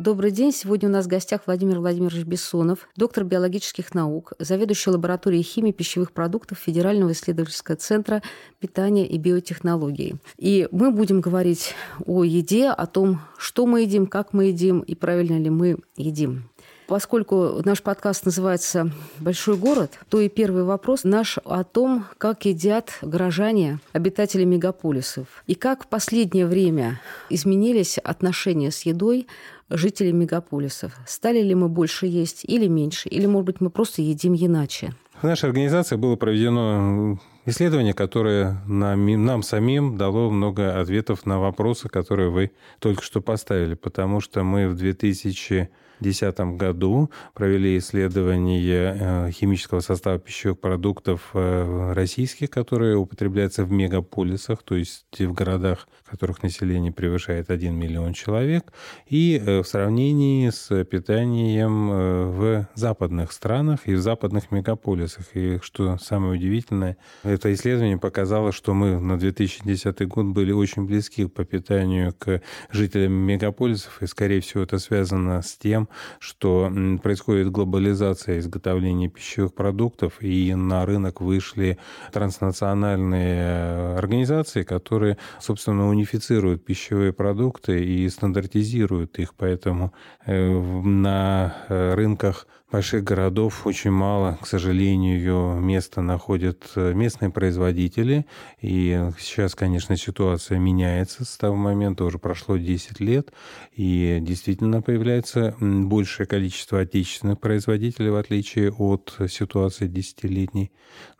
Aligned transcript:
Добрый 0.00 0.30
день. 0.30 0.50
Сегодня 0.50 0.88
у 0.88 0.92
нас 0.92 1.04
в 1.04 1.08
гостях 1.08 1.42
Владимир 1.44 1.78
Владимирович 1.78 2.24
Бессонов, 2.24 2.88
доктор 2.96 3.22
биологических 3.22 3.92
наук, 3.94 4.32
заведующий 4.38 4.88
лабораторией 4.88 5.42
химии 5.42 5.72
пищевых 5.72 6.12
продуктов 6.12 6.56
Федерального 6.56 7.12
исследовательского 7.12 7.76
центра 7.76 8.22
питания 8.60 9.06
и 9.06 9.18
биотехнологий. 9.18 10.16
И 10.38 10.66
мы 10.70 10.90
будем 10.90 11.20
говорить 11.20 11.74
о 12.06 12.24
еде, 12.24 12.70
о 12.70 12.86
том, 12.86 13.20
что 13.36 13.66
мы 13.66 13.82
едим, 13.82 14.06
как 14.06 14.32
мы 14.32 14.46
едим 14.46 14.80
и 14.80 14.94
правильно 14.94 15.38
ли 15.38 15.50
мы 15.50 15.76
едим. 15.98 16.44
Поскольку 16.90 17.60
наш 17.64 17.82
подкаст 17.82 18.24
называется 18.24 18.90
«Большой 19.20 19.56
город», 19.56 19.92
то 20.08 20.18
и 20.18 20.28
первый 20.28 20.64
вопрос 20.64 21.04
наш 21.04 21.38
о 21.44 21.62
том, 21.62 22.04
как 22.18 22.46
едят 22.46 22.90
горожане, 23.00 23.78
обитатели 23.92 24.42
мегаполисов, 24.42 25.44
и 25.46 25.54
как 25.54 25.84
в 25.84 25.86
последнее 25.86 26.46
время 26.46 27.00
изменились 27.28 27.98
отношения 27.98 28.72
с 28.72 28.82
едой 28.82 29.28
жителей 29.70 30.12
мегаполисов. 30.12 30.98
Стали 31.06 31.40
ли 31.40 31.54
мы 31.54 31.68
больше 31.68 32.06
есть 32.06 32.44
или 32.44 32.66
меньше, 32.66 33.08
или, 33.08 33.26
может 33.26 33.46
быть, 33.46 33.60
мы 33.60 33.70
просто 33.70 34.02
едим 34.02 34.34
иначе? 34.34 34.92
В 35.20 35.24
нашей 35.24 35.46
организации 35.46 35.96
было 35.96 36.16
проведено 36.16 37.18
исследование, 37.44 37.94
которое 37.94 38.62
нам, 38.66 39.24
нам 39.24 39.42
самим 39.42 39.96
дало 39.96 40.30
много 40.30 40.80
ответов 40.80 41.26
на 41.26 41.38
вопросы, 41.38 41.88
которые 41.88 42.30
вы 42.30 42.52
только 42.78 43.02
что 43.02 43.20
поставили, 43.20 43.74
потому 43.74 44.20
что 44.20 44.42
мы 44.42 44.68
в 44.68 44.74
2000 44.74 45.70
2010 46.00 46.56
году 46.56 47.10
провели 47.34 47.78
исследование 47.78 48.96
э, 48.98 49.30
химического 49.30 49.80
состава 49.80 50.18
пищевых 50.18 50.58
продуктов 50.58 51.30
э, 51.34 51.92
российских, 51.92 52.50
которые 52.50 52.96
употребляются 52.96 53.64
в 53.64 53.70
мегаполисах, 53.70 54.62
то 54.62 54.74
есть 54.74 55.04
в 55.18 55.32
городах, 55.32 55.88
в 56.04 56.10
которых 56.10 56.42
население 56.42 56.92
превышает 56.92 57.50
1 57.50 57.74
миллион 57.74 58.14
человек, 58.14 58.72
и 59.06 59.40
э, 59.44 59.62
в 59.62 59.66
сравнении 59.66 60.50
с 60.50 60.84
питанием 60.84 61.90
в 62.30 62.68
западных 62.74 63.32
странах 63.32 63.80
и 63.84 63.94
в 63.94 64.00
западных 64.00 64.50
мегаполисах. 64.50 65.24
И 65.34 65.58
что 65.62 65.98
самое 65.98 66.34
удивительное, 66.34 66.96
это 67.22 67.52
исследование 67.52 67.98
показало, 67.98 68.52
что 68.52 68.74
мы 68.74 68.98
на 68.98 69.18
2010 69.18 70.08
год 70.08 70.26
были 70.26 70.52
очень 70.52 70.86
близки 70.86 71.26
по 71.26 71.44
питанию 71.44 72.14
к 72.14 72.40
жителям 72.70 73.12
мегаполисов, 73.12 74.02
и, 74.02 74.06
скорее 74.06 74.40
всего, 74.40 74.62
это 74.62 74.78
связано 74.78 75.42
с 75.42 75.56
тем, 75.56 75.88
что 76.18 76.70
происходит 77.02 77.50
глобализация 77.50 78.38
изготовления 78.38 79.08
пищевых 79.08 79.54
продуктов, 79.54 80.20
и 80.20 80.54
на 80.54 80.86
рынок 80.86 81.20
вышли 81.20 81.78
транснациональные 82.12 83.36
э, 83.40 83.98
организации, 83.98 84.62
которые, 84.62 85.18
собственно, 85.38 85.88
унифицируют 85.88 86.64
пищевые 86.64 87.12
продукты 87.12 87.84
и 87.84 88.08
стандартизируют 88.08 89.18
их. 89.18 89.34
Поэтому 89.34 89.92
э, 90.26 90.50
на 90.50 91.56
э, 91.68 91.94
рынках 91.94 92.46
больших 92.70 93.04
городов 93.04 93.66
очень 93.66 93.90
мало, 93.90 94.38
к 94.40 94.46
сожалению, 94.46 95.56
места 95.60 96.02
находят 96.02 96.70
э, 96.76 96.92
местные 96.92 97.30
производители. 97.30 98.26
И 98.60 99.10
сейчас, 99.18 99.54
конечно, 99.54 99.96
ситуация 99.96 100.58
меняется 100.58 101.24
с 101.24 101.36
того 101.36 101.56
момента, 101.56 102.04
уже 102.04 102.18
прошло 102.18 102.56
10 102.56 103.00
лет, 103.00 103.32
и 103.72 104.18
действительно 104.20 104.82
появляется 104.82 105.56
большее 105.60 106.26
количество 106.26 106.80
отечественных 106.80 107.40
производителей, 107.40 108.10
в 108.10 108.16
отличие 108.16 108.70
от 108.70 109.16
ситуации 109.28 109.86
десятилетней. 109.86 110.70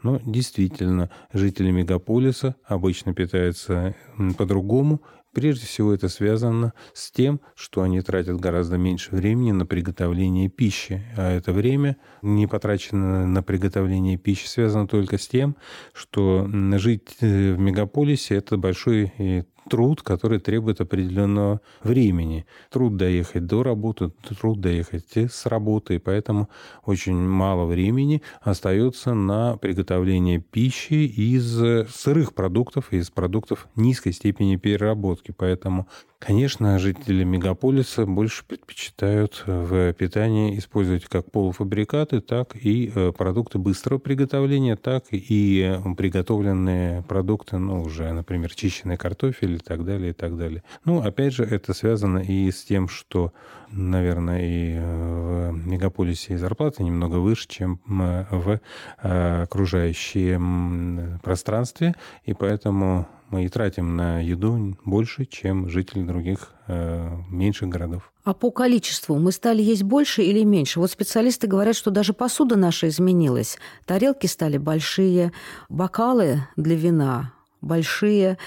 Но 0.02 0.20
действительно, 0.24 1.10
жители 1.32 1.70
мегаполиса 1.70 2.56
обычно 2.64 3.14
питаются 3.14 3.94
по-другому, 4.38 5.02
Прежде 5.33 5.67
всего 5.67 5.95
это 5.95 6.08
связано 6.08 6.73
с 6.92 7.13
тем, 7.13 7.41
что 7.55 7.83
они 7.83 8.01
тратят 8.01 8.41
гораздо 8.41 8.79
меньше 8.79 9.14
времени 9.14 9.52
на 9.52 9.64
приготовление 9.64 10.48
пищи, 10.48 11.05
а 11.17 11.30
это 11.30 11.52
время, 11.52 11.96
не 12.23 12.48
потраченное 12.48 13.27
на 13.27 13.42
приготовление 13.42 14.17
пищи, 14.17 14.46
связано 14.46 14.89
только 14.89 15.19
с 15.19 15.29
тем, 15.29 15.57
что 15.92 16.48
жить 16.79 17.17
э, 17.20 17.52
в 17.52 17.58
мегаполисе– 17.61 18.35
это 18.36 18.57
большой 18.57 19.46
труд, 19.70 20.03
который 20.03 20.41
требует 20.41 20.81
определенного 20.81 21.61
времени. 21.83 22.45
Труд 22.70 22.97
доехать 22.97 23.47
до 23.47 23.63
работы, 23.63 24.11
труд 24.39 24.61
доехать 24.61 25.17
с 25.17 25.47
работы, 25.47 25.95
и 25.95 25.98
поэтому 25.98 26.51
очень 26.85 27.17
мало 27.17 27.64
времени 27.64 28.23
остается 28.42 29.14
на 29.14 29.57
приготовление 29.57 30.41
пищи 30.41 31.07
из 31.07 31.91
сырых 31.95 32.35
продуктов, 32.35 32.92
из 32.92 33.11
продуктов 33.11 33.69
низкой 33.77 34.13
степени 34.13 34.57
переработки. 34.57 35.33
Поэтому 35.36 35.87
Конечно, 36.20 36.79
жители 36.79 37.25
мегаполиса 37.25 38.05
больше 38.05 38.45
предпочитают 38.45 39.42
в 39.47 39.95
питании 39.95 40.58
использовать 40.58 41.07
как 41.07 41.31
полуфабрикаты, 41.33 42.20
так 42.20 42.55
и 42.55 42.92
э, 42.95 43.11
продукты 43.13 43.58
быстрого 43.58 43.98
приготовления, 43.98 44.77
так 44.77 45.05
и 45.13 45.81
приготовленные 45.97 47.03
продукты, 47.05 47.57
ну, 47.57 47.81
уже, 47.81 48.13
например, 48.13 48.55
чищенный 48.55 48.98
картофель 48.98 49.55
и 49.55 49.58
так 49.58 49.83
далее, 49.86 50.11
и 50.11 50.13
так 50.13 50.36
далее. 50.36 50.63
Ну, 50.85 51.01
опять 51.01 51.33
же, 51.33 51.42
это 51.42 51.73
связано 51.73 52.19
и 52.19 52.51
с 52.51 52.64
тем, 52.64 52.89
что, 52.89 53.33
наверное, 53.70 54.42
и 54.42 54.79
в 54.79 55.52
мегаполисе 55.67 56.37
зарплаты 56.37 56.85
немного 56.85 57.17
выше, 57.17 57.48
чем 57.48 57.81
в 57.87 58.61
э, 59.02 59.42
окружающем 59.42 61.19
пространстве, 61.23 61.95
и 62.27 62.35
поэтому 62.35 63.08
мы 63.30 63.48
тратим 63.48 63.96
на 63.96 64.20
еду 64.20 64.77
больше, 64.85 65.24
чем 65.24 65.68
жители 65.68 66.02
других 66.02 66.52
э, 66.67 67.17
меньших 67.30 67.68
городов. 67.68 68.13
А 68.24 68.35
по 68.35 68.51
количеству 68.51 69.18
мы 69.18 69.33
стали 69.33 69.63
есть 69.63 69.83
больше 69.83 70.23
или 70.23 70.45
меньше? 70.45 70.80
Вот 70.80 70.91
специалисты 70.91 71.46
говорят, 71.46 71.77
что 71.77 71.90
даже 71.90 72.13
посуда 72.13 72.57
наша 72.57 72.89
изменилась. 72.89 73.58
Тарелки 73.86 74.27
стали 74.27 74.58
большие, 74.58 75.33
бокалы 75.69 76.46
для 76.57 76.77
вина 76.77 77.33
большие. 77.61 78.39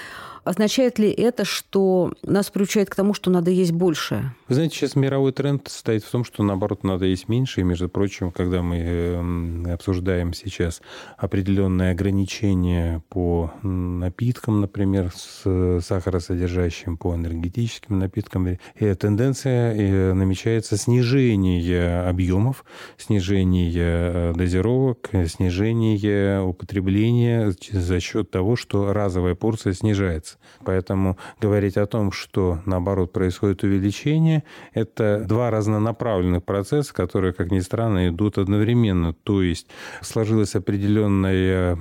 Означает 0.44 0.98
ли 0.98 1.10
это, 1.10 1.46
что 1.46 2.12
нас 2.22 2.50
приучает 2.50 2.90
к 2.90 2.94
тому, 2.94 3.14
что 3.14 3.30
надо 3.30 3.50
есть 3.50 3.72
больше? 3.72 4.34
Вы 4.46 4.56
знаете, 4.56 4.76
сейчас 4.76 4.94
мировой 4.94 5.32
тренд 5.32 5.66
стоит 5.68 6.04
в 6.04 6.10
том, 6.10 6.22
что, 6.22 6.42
наоборот, 6.42 6.84
надо 6.84 7.06
есть 7.06 7.28
меньше. 7.28 7.62
И, 7.62 7.64
между 7.64 7.88
прочим, 7.88 8.30
когда 8.30 8.60
мы 8.60 8.76
эм, 8.76 9.66
обсуждаем 9.72 10.34
сейчас 10.34 10.82
определенные 11.16 11.92
ограничения 11.92 13.02
по 13.08 13.52
напиткам, 13.62 14.60
например, 14.60 15.10
с 15.14 15.80
сахаросодержащим, 15.80 16.98
по 16.98 17.14
энергетическим 17.14 17.98
напиткам, 17.98 18.48
и 18.48 18.94
тенденция 18.94 19.74
э, 19.74 20.12
намечается 20.12 20.76
снижение 20.76 22.02
объемов, 22.02 22.66
снижение 22.98 23.72
э, 23.74 24.32
дозировок, 24.36 25.10
снижение 25.26 26.42
употребления 26.42 27.54
за 27.72 28.00
счет 28.00 28.30
того, 28.30 28.56
что 28.56 28.92
разовая 28.92 29.34
порция 29.34 29.72
снижается. 29.72 30.33
Поэтому 30.64 31.16
говорить 31.40 31.76
о 31.76 31.86
том, 31.86 32.12
что 32.12 32.60
наоборот 32.66 33.12
происходит 33.12 33.62
увеличение, 33.62 34.44
это 34.72 35.24
два 35.26 35.50
разнонаправленных 35.50 36.44
процесса, 36.44 36.92
которые, 36.92 37.32
как 37.32 37.50
ни 37.50 37.60
странно, 37.60 38.08
идут 38.08 38.38
одновременно. 38.38 39.12
То 39.12 39.42
есть 39.42 39.66
сложилась 40.00 40.54
определенная 40.54 41.76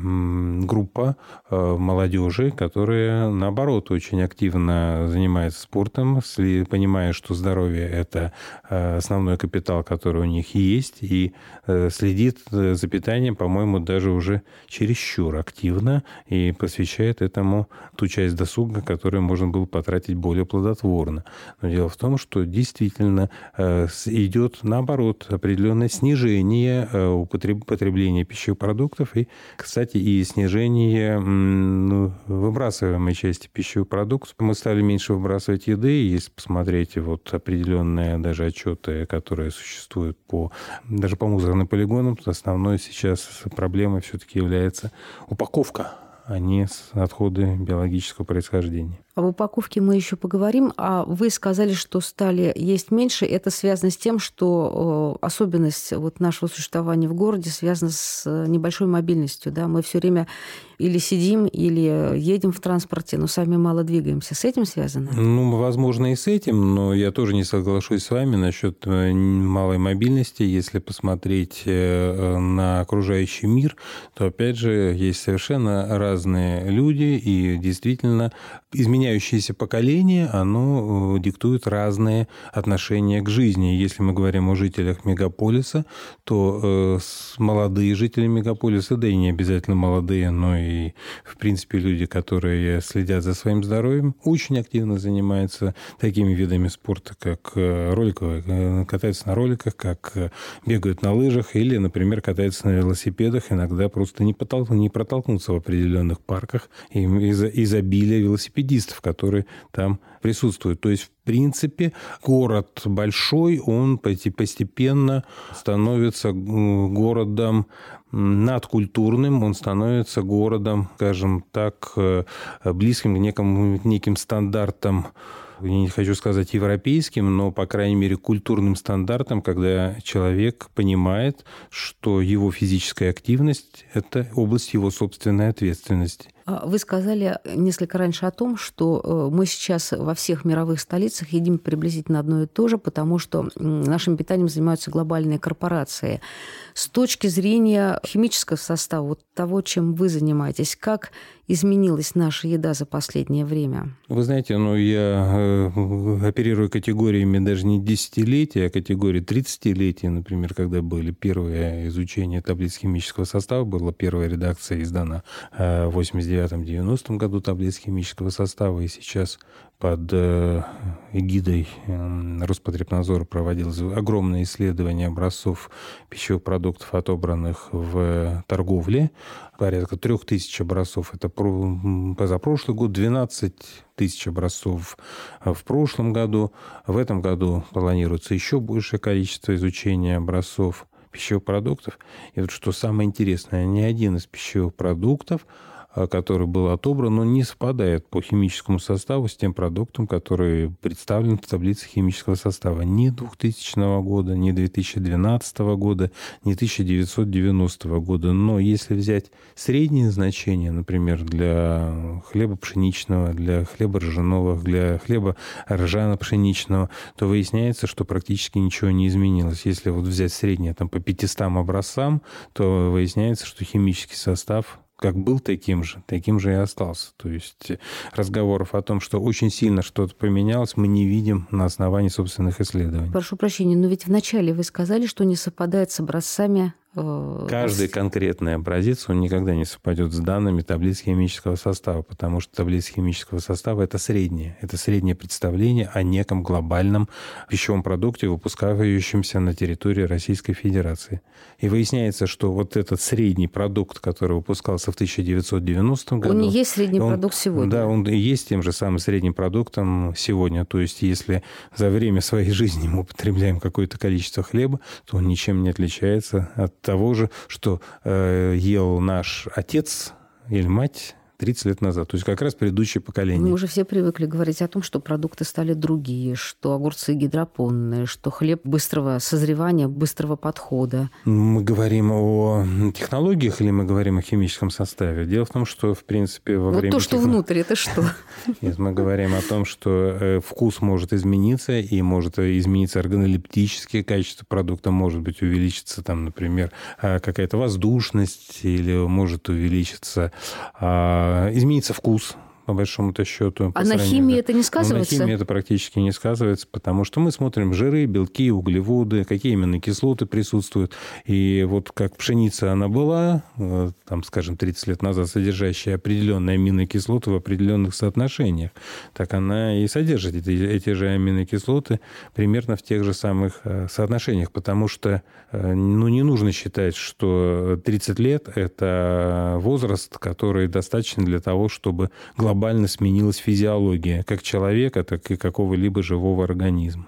группа 0.66 1.16
э, 1.50 1.76
молодежи, 1.78 2.52
которая 2.52 3.30
наоборот 3.30 3.92
очень 3.92 4.22
активно 4.22 5.08
занимается 5.08 5.62
спортом, 5.62 6.22
понимая, 6.70 7.14
что 7.14 7.34
здоровье– 7.34 7.88
это 7.92 8.34
э, 8.70 8.98
основной 8.98 9.38
капитал, 9.38 9.84
который 9.84 10.22
у 10.22 10.26
них 10.26 10.56
есть, 10.56 10.98
и 11.02 11.34
э, 11.68 11.90
следит 11.90 12.40
за 12.50 12.88
питанием, 12.88 13.36
по-моему, 13.36 13.80
даже 13.80 14.12
уже 14.12 14.42
чересчур 14.68 15.36
активно 15.36 16.04
и 16.28 16.54
посвящает 16.58 17.22
этому 17.22 17.68
ту 17.96 18.08
часть 18.08 18.36
досуга, 18.44 18.82
который 18.82 19.22
можно 19.22 19.48
было 19.48 19.66
потратить 19.66 20.16
более 20.16 20.46
плодотворно. 20.46 21.24
Но 21.62 21.70
дело 21.70 21.90
в 21.90 21.96
том, 21.96 22.18
что 22.18 22.44
действительно 22.44 23.30
э, 23.58 23.88
идет, 24.06 24.60
наоборот, 24.64 25.28
определенное 25.30 25.88
снижение 25.88 26.90
э, 26.92 27.08
употребления 27.08 28.26
пищевых 28.26 28.60
продуктов 28.60 29.16
и, 29.16 29.28
кстати, 29.56 29.98
и 29.98 30.24
снижение 30.24 31.20
ну, 31.20 32.12
выбрасываемой 32.28 33.14
части 33.14 33.50
пищевых 33.52 33.88
продуктов. 33.88 34.36
Мы 34.40 34.54
стали 34.56 34.82
меньше 34.82 35.14
выбрасывать 35.14 35.68
еды, 35.68 36.10
если 36.10 36.32
посмотреть 36.32 36.98
вот 36.98 37.34
определенные 37.34 38.18
даже 38.18 38.46
отчеты, 38.46 39.06
которые 39.06 39.52
существуют 39.52 40.18
по, 40.28 40.52
даже 40.90 41.16
по 41.16 41.28
мусорным 41.28 41.68
полигонам, 41.68 42.18
основной 42.26 42.78
сейчас 42.78 43.44
проблемой 43.56 44.02
все-таки 44.02 44.40
является 44.40 44.92
упаковка 45.28 46.03
а 46.26 46.40
не 46.40 46.68
отходы 46.94 47.56
биологического 47.56 48.26
происхождения. 48.26 49.00
Об 49.16 49.26
упаковке 49.26 49.80
мы 49.80 49.96
еще 49.96 50.16
поговорим. 50.16 50.74
А 50.78 51.04
вы 51.06 51.30
сказали, 51.30 51.74
что 51.74 52.02
стали 52.02 52.52
есть 52.56 52.92
меньше. 52.92 53.26
Это 53.26 53.50
связано 53.50 53.92
с 53.92 53.98
тем, 53.98 54.20
что 54.20 55.18
особенность 55.22 55.94
вот 55.94 56.20
нашего 56.20 56.50
существования 56.50 57.08
в 57.08 57.14
городе 57.14 57.50
связана 57.50 57.92
с 57.92 58.24
небольшой 58.48 58.88
мобильностью. 58.88 59.52
Да? 59.52 59.68
Мы 59.68 59.82
все 59.84 60.00
время 60.00 60.28
или 60.80 60.98
сидим, 60.98 61.46
или 61.46 62.18
едем 62.18 62.52
в 62.52 62.60
транспорте, 62.60 63.18
но 63.18 63.28
сами 63.28 63.56
мало 63.56 63.84
двигаемся. 63.84 64.36
С 64.36 64.44
этим 64.44 64.66
связано? 64.66 65.12
Ну, 65.12 65.58
возможно, 65.58 66.12
и 66.12 66.16
с 66.16 66.28
этим, 66.28 66.76
но 66.76 66.94
я 66.94 67.12
тоже 67.12 67.34
не 67.34 67.44
соглашусь 67.44 68.04
с 68.04 68.12
вами 68.12 68.36
насчет 68.36 68.86
э, 68.86 69.14
малой 69.14 69.78
мобильности. 69.78 70.44
Если 70.44 70.80
посмотреть 70.80 71.64
э, 71.66 72.38
на 72.38 72.82
окружающий 72.82 73.48
мир, 73.48 73.76
то, 74.14 74.26
опять 74.26 74.58
же, 74.58 74.94
есть 74.98 75.22
совершенно 75.22 75.98
разные 75.98 76.70
люди, 76.70 77.22
и 77.24 77.58
действительно 77.58 78.32
изменяющееся 79.04 79.54
поколение, 79.54 80.28
оно 80.28 81.16
э, 81.18 81.20
диктует 81.20 81.68
разные 81.68 82.28
отношения 82.52 83.22
к 83.22 83.30
жизни. 83.30 83.76
Если 83.76 84.02
мы 84.02 84.14
говорим 84.14 84.50
о 84.50 84.56
жителях 84.56 85.06
мегаполиса, 85.06 85.86
то 86.24 87.00
молодые 87.38 87.96
жители 87.96 88.28
мегаполиса, 88.28 88.96
да 88.96 89.08
и 89.08 89.16
не 89.16 89.30
обязательно 89.30 89.76
молодые, 89.76 90.32
но 90.32 90.58
и 90.58 90.94
в 91.24 91.38
принципе, 91.38 91.80
люди, 91.80 92.06
которые 92.06 92.82
следят 92.82 93.24
за 93.24 93.34
своим 93.34 93.64
здоровьем, 93.64 94.16
очень 94.24 94.60
активно 94.60 95.00
занимаются 95.00 95.76
такими 96.00 96.34
видами 96.34 96.68
спорта, 96.68 97.16
как 97.20 97.54
э, 97.56 97.94
роликовые, 97.94 98.44
э, 98.46 98.86
катаются 98.86 99.28
на 99.28 99.36
роликах, 99.36 99.76
как 99.76 100.12
э, 100.16 100.30
бегают 100.66 101.02
на 101.02 101.14
лыжах 101.14 101.56
или, 101.56 101.78
например, 101.78 102.22
катаются 102.22 102.68
на 102.68 102.72
велосипедах. 102.72 103.52
Иногда 103.52 103.90
просто 103.90 104.24
не, 104.24 104.34
потол... 104.34 104.68
не 104.70 104.90
протолкнуться 104.90 105.54
в 105.54 105.58
определенных 105.58 106.20
парках 106.22 106.70
из-за 106.92 107.48
изобилия 107.48 108.20
велосипедистов, 108.20 108.93
которые 109.02 109.46
там 109.72 110.00
присутствуют. 110.22 110.82
То 110.82 110.90
есть, 110.90 111.04
в 111.04 111.10
принципе, 111.24 111.94
город 112.24 112.82
большой, 112.86 113.60
он 113.60 113.98
постепенно 113.98 115.24
становится 115.54 116.32
городом 116.32 117.68
надкультурным, 118.12 119.44
он 119.44 119.56
становится 119.56 120.22
городом, 120.22 120.90
скажем 120.96 121.44
так, 121.52 121.94
э, 121.96 122.24
близким 122.64 123.16
к 123.16 123.20
неким, 123.20 123.82
неким 123.84 124.16
стандартам 124.16 125.08
я 125.62 125.70
не 125.70 125.90
хочу 125.90 126.16
сказать 126.16 126.54
европейским, 126.54 127.36
но, 127.36 127.52
по 127.52 127.66
крайней 127.66 127.96
мере, 127.96 128.16
культурным 128.16 128.76
стандартам, 128.76 129.42
когда 129.42 129.96
человек 130.04 130.70
понимает, 130.74 131.46
что 131.70 132.22
его 132.22 132.52
физическая 132.52 133.10
активность– 133.10 133.86
это 133.94 134.30
область 134.36 134.74
его 134.74 134.92
собственной 134.92 135.50
ответственности. 135.50 136.30
А 136.46 136.66
вы 136.66 136.78
сказали 136.78 137.40
несколько 137.46 137.98
раньше 137.98 138.26
о 138.26 138.32
том, 138.32 138.58
что 138.58 139.02
э, 139.02 139.34
мы 139.34 139.46
сейчас 139.46 139.94
во 139.94 140.14
всех 140.14 140.44
мировых 140.44 140.82
столицах 140.82 141.30
едим 141.30 141.58
приблизительно 141.58 142.20
одно 142.20 142.44
и 142.44 142.48
то 142.48 142.68
же, 142.68 142.78
потому 142.78 143.18
что 143.18 143.50
нашим 143.56 144.18
питанием 144.18 144.50
занимаются 144.50 144.92
глобальные 144.92 145.40
корпорации. 145.40 146.20
С 146.74 146.90
точки 146.90 147.28
зрения 147.28 148.00
химического 148.06 148.58
состава, 148.58 149.08
вот 149.08 149.22
того, 149.34 149.62
чем 149.62 149.94
вы 149.94 150.10
занимаетесь, 150.10 150.76
как 150.76 151.12
изменилась 151.48 152.16
наша 152.16 152.48
еда 152.48 152.74
за 152.74 152.86
последнее 152.86 153.46
время? 153.46 153.96
Вы 154.08 154.24
знаете, 154.24 154.58
ну, 154.58 154.76
я 154.76 155.72
э, 155.76 156.28
оперирую 156.28 156.70
категориями 156.70 157.40
даже 157.40 157.66
не 157.66 157.82
десятилетия, 157.82 158.68
а 158.68 158.70
категории 158.70 159.22
30-летия, 159.22 160.10
например, 160.10 160.54
когда 160.54 160.82
были 160.82 161.12
первые 161.12 161.88
изучения 161.88 162.42
таблиц 162.42 162.78
химического 162.78 163.26
состава, 163.26 163.64
была 163.66 163.92
первая 163.92 164.30
редакция 164.30 164.82
издана 164.82 165.24
э, 165.58 165.88
в 165.88 166.00
89-90 166.00 167.18
году 167.18 167.42
таблиц 167.42 167.78
химического 167.78 168.30
состава, 168.30 168.80
и 168.82 168.88
сейчас 168.88 169.40
под 169.84 170.14
э, 170.14 170.62
эгидой 171.12 171.68
Роспотребнадзора 171.88 173.26
проводилось 173.26 173.82
огромное 173.82 174.44
исследование 174.44 175.08
образцов 175.08 175.70
пищевых 176.10 176.42
продуктов, 176.42 176.94
отобранных 176.94 177.68
в 177.74 178.46
торговле. 178.48 179.12
Порядка 179.64 179.96
трех 179.96 180.26
тысяч 180.26 180.60
образцов. 180.60 181.14
Это 181.14 181.30
позапрошлый 181.30 182.76
год, 182.76 182.92
12 182.92 183.54
тысяч 183.96 184.28
образцов 184.28 184.98
в 185.42 185.64
прошлом 185.64 186.12
году. 186.12 186.52
В 186.86 186.98
этом 186.98 187.22
году 187.22 187.64
планируется 187.72 188.34
еще 188.34 188.60
большее 188.60 189.00
количество 189.00 189.56
изучения 189.56 190.18
образцов 190.18 190.86
пищевых 191.12 191.46
продуктов. 191.46 191.98
И 192.34 192.42
вот 192.42 192.52
что 192.52 192.74
самое 192.74 193.08
интересное, 193.08 193.64
ни 193.64 193.80
один 193.80 194.18
из 194.18 194.26
пищевых 194.26 194.76
продуктов– 194.76 195.48
а, 195.58 195.73
который 195.94 196.48
был 196.48 196.70
отобран, 196.70 197.20
он 197.20 197.34
не 197.34 197.44
совпадает 197.44 198.08
по 198.08 198.22
химическому 198.22 198.80
составу 198.80 199.28
с 199.28 199.36
тем 199.36 199.54
продуктом, 199.54 200.08
который 200.08 200.72
представлен 200.82 201.38
в 201.38 201.46
таблице 201.46 201.88
химического 201.88 202.36
состава 202.36 202.82
ни 202.82 203.10
2000 203.10 204.02
года, 204.02 204.36
ни 204.36 204.52
2012 204.52 205.60
года, 205.60 206.12
ни 206.44 206.54
1990 206.54 208.00
года. 208.00 208.34
Но 208.34 208.60
если 208.60 208.96
взять 208.96 209.32
средние 209.56 210.12
значения, 210.12 210.72
например, 210.72 211.24
для 211.24 212.22
хлеба 212.26 212.56
пшеничного, 212.56 213.34
для 213.34 213.66
хлеба 213.66 214.00
ржаного, 214.00 214.60
для 214.60 214.98
хлеба 215.00 215.36
ржано-пшеничного, 215.70 216.90
то 217.16 217.28
выясняется, 217.28 217.88
что 217.88 218.06
практически 218.06 218.58
ничего 218.58 218.92
не 218.92 219.08
изменилось. 219.08 219.66
Если 219.66 219.90
вот 219.90 220.06
взять 220.06 220.34
среднее 220.34 220.74
там, 220.74 220.90
по 220.90 221.00
500 221.00 221.42
образцам, 221.42 222.22
то 222.54 222.92
выясняется, 222.92 223.46
что 223.46 223.64
химический 223.64 224.18
состав 224.18 224.80
как 225.04 225.18
был 225.18 225.42
таким 225.42 225.84
же, 225.84 226.02
таким 226.08 226.40
же 226.40 226.52
и 226.52 226.56
остался. 226.56 227.12
То 227.18 227.28
есть 227.28 227.74
разговоров 228.14 228.74
о 228.74 228.82
том, 228.82 229.02
что 229.02 229.20
очень 229.20 229.50
сильно 229.50 229.82
что-то 229.82 230.16
поменялось, 230.16 230.78
мы 230.78 230.88
не 230.88 231.06
видим 231.06 231.46
на 231.52 231.66
основании 231.66 232.08
собственных 232.08 232.62
исследований. 232.62 233.12
Прошу 233.12 233.36
прощения, 233.36 233.76
но 233.76 233.88
ведь 233.88 234.06
вначале 234.06 234.54
вы 234.54 234.64
сказали, 234.64 235.06
что 235.06 235.26
не 235.26 235.36
совпадает 235.36 235.92
с 235.92 236.00
образцами 236.00 236.74
Каждый 236.96 237.88
конкретный 237.88 238.56
образец, 238.56 239.10
он 239.10 239.20
никогда 239.20 239.56
не 239.56 239.66
совпадет 239.66 240.14
с 240.14 240.20
данными 240.20 240.62
таблиц 240.62 241.00
химического 241.00 241.56
состава, 241.56 242.04
потому 242.04 242.40
что 242.40 242.56
таблица 242.56 242.94
химического 242.94 243.40
состава– 243.40 243.82
это 243.84 243.98
среднее. 243.98 244.58
Это 244.62 244.78
среднее 244.78 245.16
представление 245.16 245.90
о 245.92 246.04
неком 246.04 246.44
глобальном 246.44 247.10
пищевом 247.50 247.82
продукте, 247.82 248.28
выпускающемся 248.28 249.40
на 249.40 249.56
территории 249.56 250.04
Российской 250.04 250.54
Федерации. 250.54 251.22
И 251.58 251.68
выясняется, 251.68 252.28
что 252.28 252.52
вот 252.52 252.78
этот 252.78 253.02
средний 253.02 253.48
продукт, 253.48 254.00
который 254.00 254.34
выпускался 254.34 254.92
в 254.92 254.96
1990 254.96 256.18
году... 256.18 256.36
Он 256.36 256.42
не 256.42 256.50
есть 256.50 256.72
средний 256.72 257.00
он, 257.00 257.14
продукт 257.14 257.36
сегодня. 257.36 257.72
Да, 257.72 257.88
он 257.88 258.04
и 258.04 258.16
есть 258.16 258.50
тем 258.50 258.62
же 258.62 258.72
самым 258.72 259.00
средним 259.00 259.34
продуктом 259.34 260.14
сегодня. 260.16 260.64
То 260.64 260.80
есть 260.80 261.02
если 261.02 261.42
за 261.76 261.90
время 261.90 262.22
своей 262.22 262.52
жизни 262.52 262.88
мы 262.88 263.02
употребляем 263.02 263.60
какое-то 263.60 263.98
количество 263.98 264.44
хлеба, 264.44 264.80
то 265.06 265.18
он 265.18 265.28
ничем 265.28 265.64
не 265.64 265.70
отличается 265.70 266.52
от 266.56 266.83
того 266.84 267.16
же, 267.16 267.32
что 267.48 267.82
э, 268.04 268.54
ел 268.58 269.00
наш 269.00 269.48
отец 269.56 270.14
или 270.50 270.68
мать 270.68 271.16
30 271.44 271.66
лет 271.66 271.82
назад. 271.82 272.08
То 272.08 272.16
есть 272.16 272.26
как 272.26 272.42
раз 272.42 272.56
предыдущее 272.56 273.02
поколение. 273.02 273.42
Мы 273.42 273.52
уже 273.52 273.68
все 273.68 273.84
привыкли 273.84 274.26
говорить 274.26 274.62
о 274.62 274.68
том, 274.70 274.82
что 274.82 275.02
продукты 275.02 275.44
стали 275.44 275.74
другие, 275.74 276.36
что 276.36 276.74
огурцы 276.74 277.14
гидропонные, 277.14 278.06
что 278.06 278.32
хлеб 278.32 278.62
быстрого 278.64 279.20
созревания, 279.20 279.90
быстрого 279.90 280.38
подхода. 280.38 281.10
Мы 281.26 281.62
говорим 281.62 282.12
о 282.14 282.66
технологиях 282.96 283.60
или 283.60 283.72
мы 283.72 283.84
говорим 283.84 284.20
о 284.20 284.22
химическом 284.22 284.70
составе? 284.70 285.26
Дело 285.26 285.44
в 285.44 285.50
том, 285.50 285.66
что, 285.66 285.94
в 285.94 286.06
принципе, 286.06 286.58
во 286.58 286.72
вот 286.72 286.80
время... 286.80 286.94
то, 286.94 287.02
что 287.02 287.18
техно... 287.18 287.34
внутрь, 287.34 287.58
это 287.58 287.76
что? 287.76 288.06
Нет, 288.62 288.78
мы 288.78 288.94
говорим 288.94 289.36
о 289.36 289.42
том, 289.42 289.66
что 289.66 289.90
э, 289.90 290.40
вкус 290.40 290.80
может 290.80 291.12
измениться, 291.12 291.78
и 291.78 292.02
может 292.02 292.40
измениться 292.40 293.02
органолептические 293.02 294.06
качества 294.06 294.46
продукта, 294.48 294.92
может 294.92 295.20
быть, 295.20 295.42
увеличиться, 295.42 296.02
там, 296.04 296.24
например, 296.24 296.72
э, 297.02 297.20
какая-то 297.20 297.58
воздушность, 297.58 298.62
или 298.64 298.96
может 298.96 299.50
увеличиться 299.50 300.32
а, 300.80 301.33
Э, 301.33 301.33
изменится 301.52 301.94
вкус 301.94 302.36
по 302.66 302.74
большому-то 302.74 303.26
счету. 303.26 303.72
А 303.76 303.84
на 303.84 303.98
химии 303.98 304.38
это 304.38 304.54
не 304.54 304.64
сказывается? 304.64 305.16
на 305.16 305.22
химии 305.22 305.36
это 305.36 305.46
практически 305.46 306.00
не 306.00 306.12
сказывается, 306.12 306.68
потому 306.70 307.04
что 307.04 307.20
мы 307.20 307.32
смотрим 307.32 307.74
жиры, 307.74 308.06
белки, 308.06 308.52
углеводы, 308.52 309.26
какие 309.26 309.54
именно 309.54 309.80
кислоты 309.80 310.26
присутствуют. 310.26 310.94
И 311.26 311.66
вот 311.68 311.92
как 311.92 312.16
пшеница 312.18 312.72
она 312.72 312.88
была, 312.88 313.44
э, 313.58 313.92
там, 314.06 314.24
скажем, 314.24 314.58
30 314.58 314.88
лет 314.88 315.02
назад, 315.02 315.28
содержащая 315.28 315.96
определенные 315.96 316.56
аминокислоты 316.56 317.32
в 317.32 317.36
определенных 317.36 317.96
соотношениях, 317.96 318.72
так 319.14 319.34
она 319.34 319.78
и 319.78 319.88
содержит 319.88 320.36
эти, 320.36 320.52
эти 320.52 320.92
же 320.92 321.10
аминокислоты 321.10 322.00
примерно 322.34 322.76
в 322.76 322.84
тех 322.84 323.04
же 323.04 323.14
самых 323.14 323.62
э, 323.64 323.88
соотношениях, 323.90 324.52
потому 324.52 324.88
что 324.88 325.22
э, 325.52 325.74
ну, 325.74 326.08
не 326.08 326.24
нужно 326.24 326.52
считать, 326.52 326.96
что 326.96 327.80
30 327.84 328.20
лет– 328.20 328.50
это 328.56 329.58
возраст, 329.60 330.18
который 330.18 330.68
достаточно 330.68 331.26
для 331.26 331.40
того, 331.40 331.68
чтобы 331.68 332.10
глобально 332.38 332.53
глобально 332.54 332.88
сменилась 332.88 333.38
физиология 333.38 334.24
как 334.24 334.44
человека, 334.44 335.04
так 335.04 335.32
и 335.32 335.36
какого-либо 335.36 336.04
живого 336.04 336.44
организма. 336.44 337.08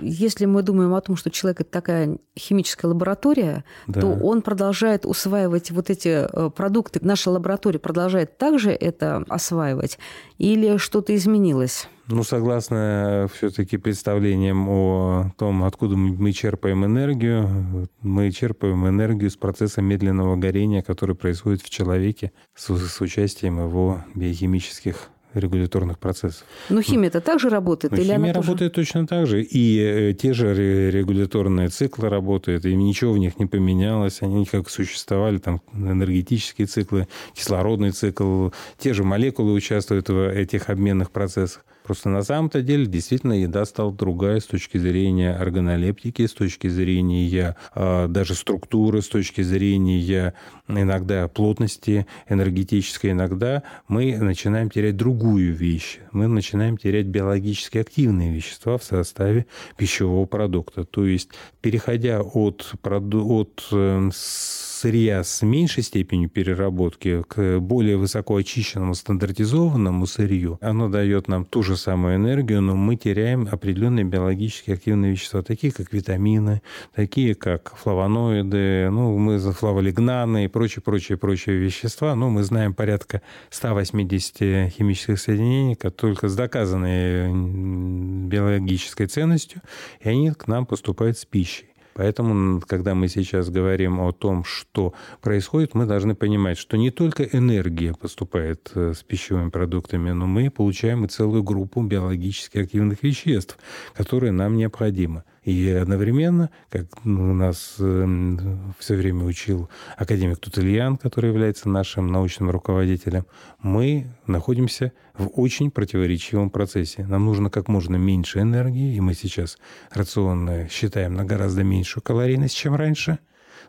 Если 0.00 0.46
мы 0.46 0.62
думаем 0.62 0.94
о 0.94 1.00
том, 1.00 1.16
что 1.16 1.30
человек– 1.30 1.60
это 1.62 1.70
такая 1.70 2.18
химическая 2.38 2.88
лаборатория, 2.88 3.64
да. 3.88 4.00
то 4.00 4.06
он 4.08 4.42
продолжает 4.42 5.06
усваивать 5.06 5.70
вот 5.70 5.90
эти 5.90 6.08
э, 6.08 6.50
продукты. 6.50 7.00
Наша 7.02 7.30
лаборатория 7.30 7.78
продолжает 7.78 8.38
также 8.38 8.70
это 8.70 9.24
осваивать 9.28 9.98
или 10.38 10.76
что-то 10.76 11.14
изменилось? 11.16 11.88
Ну, 12.08 12.22
согласно 12.22 13.28
все-таки 13.34 13.78
представлениям 13.78 14.68
о 14.68 15.32
том, 15.36 15.64
откуда 15.64 15.96
мы 15.96 16.32
черпаем 16.32 16.84
энергию, 16.84 17.88
мы 18.00 18.30
черпаем 18.30 18.86
энергию 18.88 19.30
с 19.30 19.36
процесса 19.36 19.82
медленного 19.82 20.36
горения, 20.36 20.82
который 20.82 21.16
происходит 21.16 21.62
в 21.62 21.70
человеке 21.70 22.32
с, 22.54 22.68
с 22.68 23.00
участием 23.00 23.58
его 23.58 24.04
биохимических 24.14 25.10
регуляторных 25.34 25.98
процессов. 25.98 26.44
Но 26.68 26.80
химия-то 26.80 27.20
также 27.20 27.48
работает? 27.48 27.92
Но 27.92 27.98
или 27.98 28.12
химия 28.12 28.30
она 28.30 28.32
работает 28.32 28.72
тоже... 28.72 28.86
точно 28.86 29.06
так 29.06 29.26
же. 29.26 29.42
И 29.42 29.78
э, 29.78 30.12
те 30.14 30.32
же 30.32 30.54
регуляторные 30.90 31.68
циклы 31.68 32.08
работают, 32.08 32.64
и 32.64 32.74
ничего 32.74 33.12
в 33.12 33.18
них 33.18 33.38
не 33.38 33.46
поменялось. 33.46 34.22
Они 34.22 34.46
как 34.46 34.70
существовали, 34.70 35.38
там 35.38 35.60
энергетические 35.74 36.66
циклы, 36.66 37.08
кислородный 37.34 37.90
цикл, 37.90 38.50
те 38.78 38.94
же 38.94 39.04
молекулы 39.04 39.52
участвуют 39.52 40.08
в 40.08 40.30
этих 40.30 40.70
обменных 40.70 41.10
процессах. 41.10 41.64
Просто 41.86 42.08
на 42.08 42.22
самом-то 42.22 42.62
деле 42.62 42.86
действительно 42.86 43.34
еда 43.34 43.64
стала 43.64 43.92
другая 43.92 44.40
с 44.40 44.46
точки 44.46 44.76
зрения 44.76 45.32
органолептики, 45.32 46.26
с 46.26 46.32
точки 46.32 46.66
зрения 46.66 47.56
э, 47.76 48.08
даже 48.08 48.34
структуры, 48.34 49.02
с 49.02 49.08
точки 49.08 49.42
зрения 49.42 50.34
иногда 50.66 51.28
плотности 51.28 52.08
энергетической. 52.28 53.12
Иногда 53.12 53.62
мы 53.86 54.16
начинаем 54.16 54.68
терять 54.68 54.96
другую 54.96 55.54
вещь. 55.54 56.00
Мы 56.10 56.26
начинаем 56.26 56.76
терять 56.76 57.06
биологически 57.06 57.78
активные 57.78 58.34
вещества 58.34 58.78
в 58.78 58.82
составе 58.82 59.46
пищевого 59.76 60.26
продукта. 60.26 60.82
То 60.82 61.06
есть, 61.06 61.30
переходя 61.60 62.20
от, 62.20 62.74
от 62.82 63.68
э, 63.70 64.10
сырья 64.76 65.24
с 65.24 65.42
меньшей 65.42 65.82
степенью 65.82 66.28
переработки 66.28 67.22
к 67.26 67.58
более 67.60 67.96
высоко 67.96 68.36
очищенному 68.36 68.94
стандартизованному 68.94 70.06
сырью, 70.06 70.58
оно 70.60 70.88
дает 70.88 71.28
нам 71.28 71.44
ту 71.44 71.62
же 71.62 71.76
самую 71.76 72.16
энергию, 72.16 72.60
но 72.60 72.76
мы 72.76 72.96
теряем 72.96 73.48
определенные 73.50 74.04
биологически 74.04 74.72
активные 74.72 75.12
вещества, 75.12 75.42
такие 75.42 75.72
как 75.72 75.92
витамины, 75.92 76.60
такие 76.94 77.34
как 77.34 77.74
флавоноиды, 77.76 78.90
ну, 78.90 79.16
мы 79.16 79.38
флаволигнаны 79.38 80.44
и 80.44 80.48
прочие, 80.48 80.82
прочие, 80.82 81.16
прочие 81.16 81.56
вещества. 81.56 82.14
Ну, 82.14 82.28
мы 82.28 82.42
знаем 82.42 82.74
порядка 82.74 83.22
180 83.50 84.72
химических 84.72 85.18
соединений, 85.18 85.74
только 85.74 86.28
с 86.28 86.36
доказанной 86.36 87.32
биологической 88.26 89.06
ценностью, 89.06 89.62
и 90.00 90.08
они 90.08 90.32
к 90.32 90.46
нам 90.46 90.66
поступают 90.66 91.16
с 91.16 91.24
пищей. 91.24 91.66
Поэтому, 91.96 92.60
когда 92.60 92.94
мы 92.94 93.08
сейчас 93.08 93.48
говорим 93.48 94.00
о 94.00 94.12
том, 94.12 94.44
что 94.44 94.92
происходит, 95.22 95.74
мы 95.74 95.86
должны 95.86 96.14
понимать, 96.14 96.58
что 96.58 96.76
не 96.76 96.90
только 96.90 97.22
энергия 97.24 97.94
поступает 97.94 98.70
э, 98.74 98.92
с 98.92 99.02
пищевыми 99.02 99.48
продуктами, 99.48 100.10
но 100.10 100.26
мы 100.26 100.50
получаем 100.50 101.06
и 101.06 101.08
целую 101.08 101.42
группу 101.42 101.80
биологически 101.80 102.58
активных 102.58 103.02
веществ, 103.02 103.56
которые 103.94 104.32
нам 104.32 104.58
необходимы. 104.58 105.24
И 105.46 105.70
одновременно, 105.70 106.50
как 106.70 106.86
нас 107.04 107.76
эм, 107.78 108.74
все 108.80 108.96
время 108.96 109.24
учил 109.24 109.70
академик 109.96 110.38
Тутельян, 110.38 110.96
который 110.96 111.30
является 111.30 111.68
нашим 111.68 112.08
научным 112.08 112.50
руководителем, 112.50 113.26
мы 113.62 114.08
находимся 114.26 114.92
в 115.16 115.30
очень 115.34 115.70
противоречивом 115.70 116.50
процессе. 116.50 117.06
Нам 117.06 117.26
нужно 117.26 117.48
как 117.48 117.68
можно 117.68 117.94
меньше 117.94 118.40
энергии, 118.40 118.96
и 118.96 119.00
мы 119.00 119.14
сейчас 119.14 119.56
рационно 119.92 120.68
считаем 120.68 121.14
на 121.14 121.24
гораздо 121.24 121.62
меньшую 121.62 122.02
калорийность, 122.02 122.56
чем 122.56 122.74
раньше. 122.74 123.20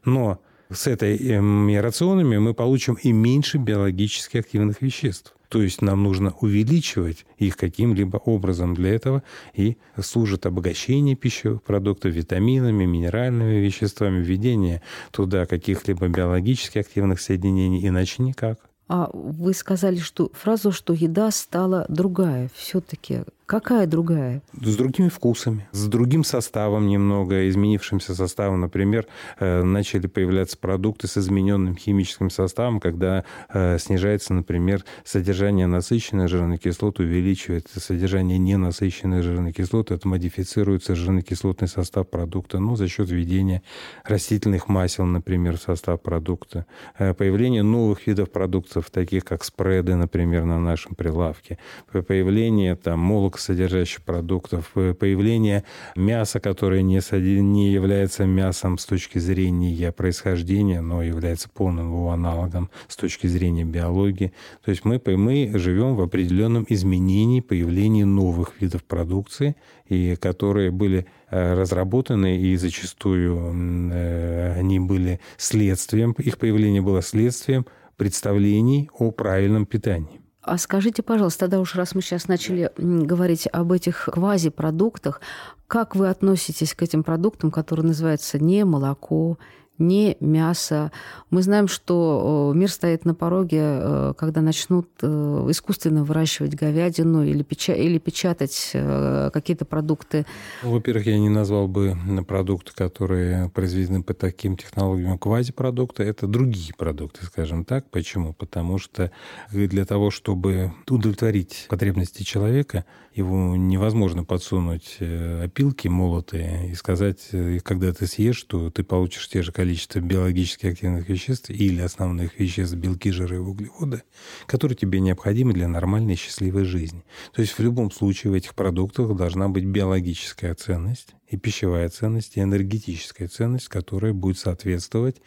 Но 0.04 0.42
с 0.72 0.88
этими 0.88 1.76
рационами 1.76 2.40
мы 2.40 2.56
получим 2.56 2.96
и 2.96 3.12
меньше 3.12 3.60
биологически 3.60 4.38
активных 4.38 4.82
веществ. 4.82 5.37
То 5.50 5.62
есть 5.62 5.82
нам 5.82 6.04
нужно 6.04 6.34
увеличивать 6.42 7.26
их 7.38 7.58
каким-либо 7.58 8.18
образом. 8.18 8.74
Для 8.74 8.94
этого 8.94 9.24
и 9.54 9.78
служит 10.02 10.46
обогащение 10.46 11.16
пищевых 11.16 11.64
продуктов 11.64 12.14
витаминами, 12.14 12.86
минеральными 12.86 13.56
веществами, 13.56 14.22
введение 14.22 14.82
туда 15.12 15.46
каких-либо 15.46 16.08
биологически 16.08 16.80
активных 16.80 17.22
соединений, 17.22 17.88
иначе 17.88 18.24
никак. 18.24 18.60
А 18.90 19.10
вы 19.14 19.54
сказали 19.54 19.98
что 19.98 20.32
фразу, 20.34 20.72
что 20.72 20.94
еда 20.94 21.32
стала 21.32 21.86
другая. 21.90 22.50
Все-таки 22.56 23.24
Какая 23.48 23.88
другая? 23.88 24.42
С 24.62 24.76
другими 24.76 25.08
вкусами, 25.08 25.70
с 25.72 25.88
другим 25.88 26.26
составом 26.26 26.90
немного, 26.90 27.48
изменившимся 27.48 28.14
составом. 28.14 28.60
Например, 28.60 29.08
э, 29.40 29.64
начали 29.64 30.08
появляться 30.08 30.58
продукты 30.58 31.08
с 31.08 31.18
измененным 31.18 31.78
химическим 31.78 32.30
составом, 32.30 32.82
когда 32.82 33.24
э, 33.48 33.78
снижается, 33.80 34.34
например, 34.34 34.84
содержание 35.06 35.66
насыщенных 35.66 36.28
жирных 36.28 36.60
кислот, 36.60 37.00
увеличивается 37.00 37.80
содержание 37.80 38.38
ненасыщенных 38.38 39.24
жирных 39.24 39.56
кислот, 39.56 39.92
это 39.92 40.06
модифицируется 40.10 40.94
жирно-кислотный 40.94 41.70
состав 41.70 42.10
продукта, 42.10 42.60
ну, 42.60 42.76
за 42.76 42.90
счет 42.90 43.10
введения 43.10 43.64
растительных 44.04 44.68
масел, 44.68 45.06
например, 45.06 45.58
в 45.58 45.62
состав 45.62 46.02
продукта. 46.02 46.66
Э, 47.00 47.14
появление 47.14 47.64
новых 47.64 48.08
видов 48.08 48.30
продуктов, 48.30 48.90
таких 48.90 49.24
как 49.24 49.46
спреды, 49.46 49.96
например, 49.96 50.44
на 50.44 50.60
нашем 50.60 50.96
прилавке. 50.96 51.58
Появление 51.94 52.76
там 52.76 53.00
молок 53.00 53.37
содержащих 53.40 54.02
продуктов, 54.02 54.72
э, 54.76 54.94
появление 54.94 55.64
мяса, 55.96 56.40
которое 56.40 56.82
не, 56.82 57.00
не 57.42 57.72
является 57.72 58.26
мясом 58.26 58.78
с 58.78 58.86
точки 58.86 59.20
зрения 59.20 59.92
происхождения, 59.92 60.82
но 60.82 61.02
является 61.04 61.50
полным 61.50 61.88
его 61.88 62.12
аналогом 62.12 62.70
с 62.88 62.96
точки 62.96 63.28
зрения 63.28 63.66
биологии. 63.66 64.34
То 64.64 64.72
есть 64.72 64.86
мы, 64.86 65.02
мы 65.06 65.52
живем 65.56 65.96
в 65.96 66.02
определенном 66.02 66.66
изменении, 66.70 67.42
появлении 67.42 68.04
новых 68.04 68.62
видов 68.62 68.84
продукции, 68.84 69.56
и 69.90 70.16
которые 70.16 70.72
были 70.72 71.06
э, 71.30 71.54
разработаны, 71.54 72.38
и 72.40 72.56
зачастую 72.58 73.92
э, 73.92 74.54
они 74.60 74.80
были 74.80 75.20
следствием, 75.38 76.14
их 76.14 76.38
появление 76.38 76.82
было 76.82 77.02
следствием 77.02 77.66
представлений 77.98 78.90
о 78.94 79.12
правильном 79.12 79.66
питании. 79.66 80.17
А 80.48 80.58
скажите, 80.58 81.04
пожалуйста, 81.04 81.42
тогда 81.42 81.60
уж 81.60 81.76
раз 81.76 81.94
мы 81.94 82.02
сейчас 82.02 82.30
начали 82.30 82.72
говорить 82.78 83.50
об 83.52 83.74
этих 83.74 84.06
квазипродуктах, 84.06 85.20
как 85.68 85.94
вы 85.94 86.10
относитесь 86.10 86.74
к 86.74 86.82
этим 86.82 87.04
продуктам, 87.04 87.52
которые 87.52 87.88
называются 87.88 88.40
не 88.40 88.64
молоко, 88.64 89.38
не 89.78 90.18
мясо. 90.20 90.92
Мы 91.30 91.42
знаем, 91.42 91.68
что 91.68 92.52
э, 92.54 92.58
мир 92.58 92.72
стоит 92.72 93.06
на 93.06 93.14
пороге, 93.14 93.62
э, 93.62 94.14
когда 94.18 94.42
начнут 94.42 94.88
э, 95.02 95.48
искусственно 95.50 96.04
выращивать 96.04 96.56
говядину 96.56 97.24
или, 97.24 97.44
печа 97.44 97.74
или 97.74 97.98
печатать 97.98 98.72
какие-то 98.74 99.66
продукты. 99.66 100.26
Ну, 100.64 100.72
во-первых, 100.72 101.06
я 101.08 101.18
не 101.18 101.30
назвал 101.30 101.68
бы 101.68 101.98
продукты, 102.28 102.72
которые 102.74 103.50
произведены 103.50 104.04
по 104.04 104.14
таким 104.14 104.58
технологиям 104.58 105.18
квазипродукты. 105.18 106.04
Это 106.04 106.28
другие 106.28 106.74
продукты, 106.78 107.26
скажем 107.26 107.66
так. 107.66 107.90
Почему? 107.90 108.34
Потому 108.34 108.78
что 108.78 109.12
для 109.52 109.86
того, 109.86 110.12
чтобы 110.12 110.74
удовлетворить 110.90 111.68
потребности 111.70 112.24
человека, 112.24 112.86
его 113.18 113.56
невозможно 113.56 114.24
подсунуть 114.24 114.98
опилки 115.00 115.88
молотые 115.88 116.72
и 116.72 116.76
сказать, 116.76 117.30
когда 117.64 117.92
ты 117.94 118.08
съешь, 118.08 118.38
что 118.38 118.70
ты 118.70 118.84
получишь 118.84 119.28
те 119.28 119.42
же 119.42 119.52
количество 119.52 120.00
биологически 120.00 120.68
активных 120.68 121.10
веществ 121.10 121.50
или 121.50 121.82
основных 121.82 122.40
веществ, 122.40 122.76
белки, 122.76 123.12
жиры 123.12 123.38
и 123.38 123.40
углеводы, 123.40 124.04
которые 124.46 124.78
тебе 124.78 125.00
необходимы 125.00 125.54
для 125.54 125.68
нормальной 125.68 126.16
счастливой 126.16 126.64
жизни. 126.64 127.04
То 127.34 127.42
есть 127.42 127.54
в 127.54 127.60
любом 127.60 127.92
случае 127.92 128.32
в 128.32 128.36
этих 128.36 128.56
продуктах 128.56 129.16
должна 129.16 129.50
быть 129.50 129.66
биологическая 129.66 130.54
ценность 130.56 131.16
и 131.28 131.38
пищевая 131.38 131.90
ценность, 131.90 132.38
и 132.38 132.42
энергетическая 132.42 133.28
ценность, 133.28 133.68
которая 133.68 134.14
будет 134.14 134.40
соответствовать 134.40 135.18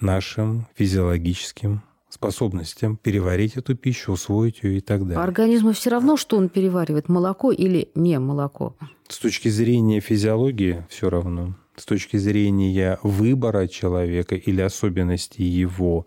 нашим 0.00 0.66
физиологическим 0.74 1.82
способностям 2.08 2.96
переварить 2.96 3.56
эту 3.56 3.76
пищу, 3.76 4.12
усвоить 4.12 4.62
ее 4.62 4.78
и 4.78 4.80
так 4.80 5.02
далее. 5.02 5.22
Организму 5.22 5.72
все 5.72 5.90
равно, 5.90 6.16
что 6.16 6.36
он 6.36 6.48
переваривает, 6.48 7.08
молоко 7.08 7.52
или 7.52 7.90
не 7.94 8.18
молоко? 8.18 8.74
С 9.08 9.18
точки 9.18 9.48
зрения 9.48 10.00
физиологии 10.00 10.86
все 10.88 11.10
равно 11.10 11.54
с 11.80 11.84
точки 11.84 12.16
зрения 12.16 12.98
выбора 13.02 13.68
человека 13.68 14.34
или 14.34 14.60
особенностей 14.60 15.44
его 15.44 16.06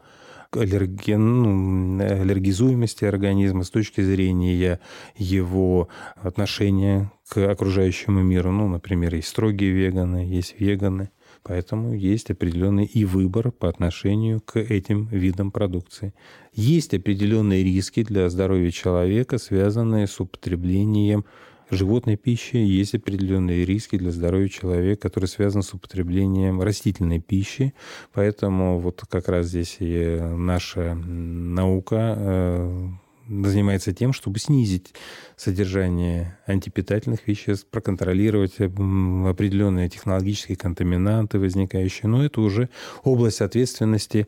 аллерген, 0.51 1.97
ну, 1.97 2.03
аллергизуемости 2.03 3.05
организма, 3.05 3.63
с 3.63 3.69
точки 3.69 4.01
зрения 4.01 4.81
его 5.15 5.87
отношения 6.15 7.11
к 7.29 7.37
окружающему 7.37 8.21
миру. 8.21 8.51
Ну, 8.51 8.67
например, 8.67 9.15
есть 9.15 9.29
строгие 9.29 9.71
веганы, 9.71 10.17
есть 10.17 10.55
веганы. 10.59 11.11
Поэтому 11.43 11.93
есть 11.93 12.29
определенный 12.29 12.85
и 12.85 13.03
выбор 13.03 13.51
по 13.51 13.67
отношению 13.67 14.41
к 14.41 14.59
этим 14.59 15.07
видам 15.07 15.51
продукции. 15.51 16.13
Есть 16.53 16.93
определенные 16.93 17.63
риски 17.63 18.03
для 18.03 18.29
здоровья 18.29 18.71
человека, 18.71 19.37
связанные 19.37 20.07
с 20.07 20.19
употреблением 20.19 21.25
животной 21.71 22.17
пище 22.17 22.65
есть 22.65 22.93
определенные 22.95 23.65
риски 23.65 23.97
для 23.97 24.11
здоровья 24.11 24.49
человека, 24.49 25.03
которые 25.03 25.27
связаны 25.27 25.63
с 25.63 25.73
употреблением 25.73 26.61
растительной 26.61 27.19
пищи. 27.19 27.73
Поэтому 28.13 28.79
вот 28.79 29.03
как 29.09 29.29
раз 29.29 29.47
здесь 29.47 29.77
и 29.79 30.19
наша 30.21 30.93
наука 30.95 32.15
э, 32.17 32.89
занимается 33.45 33.93
тем, 33.93 34.11
чтобы 34.13 34.39
снизить 34.39 34.93
содержание 35.37 36.37
антипитательных 36.45 37.27
веществ, 37.27 37.67
проконтролировать 37.69 38.59
определенные 38.59 39.89
технологические 39.89 40.57
контаминанты, 40.57 41.39
возникающие. 41.39 42.09
Но 42.09 42.25
это 42.25 42.41
уже 42.41 42.69
область 43.03 43.41
ответственности 43.41 44.27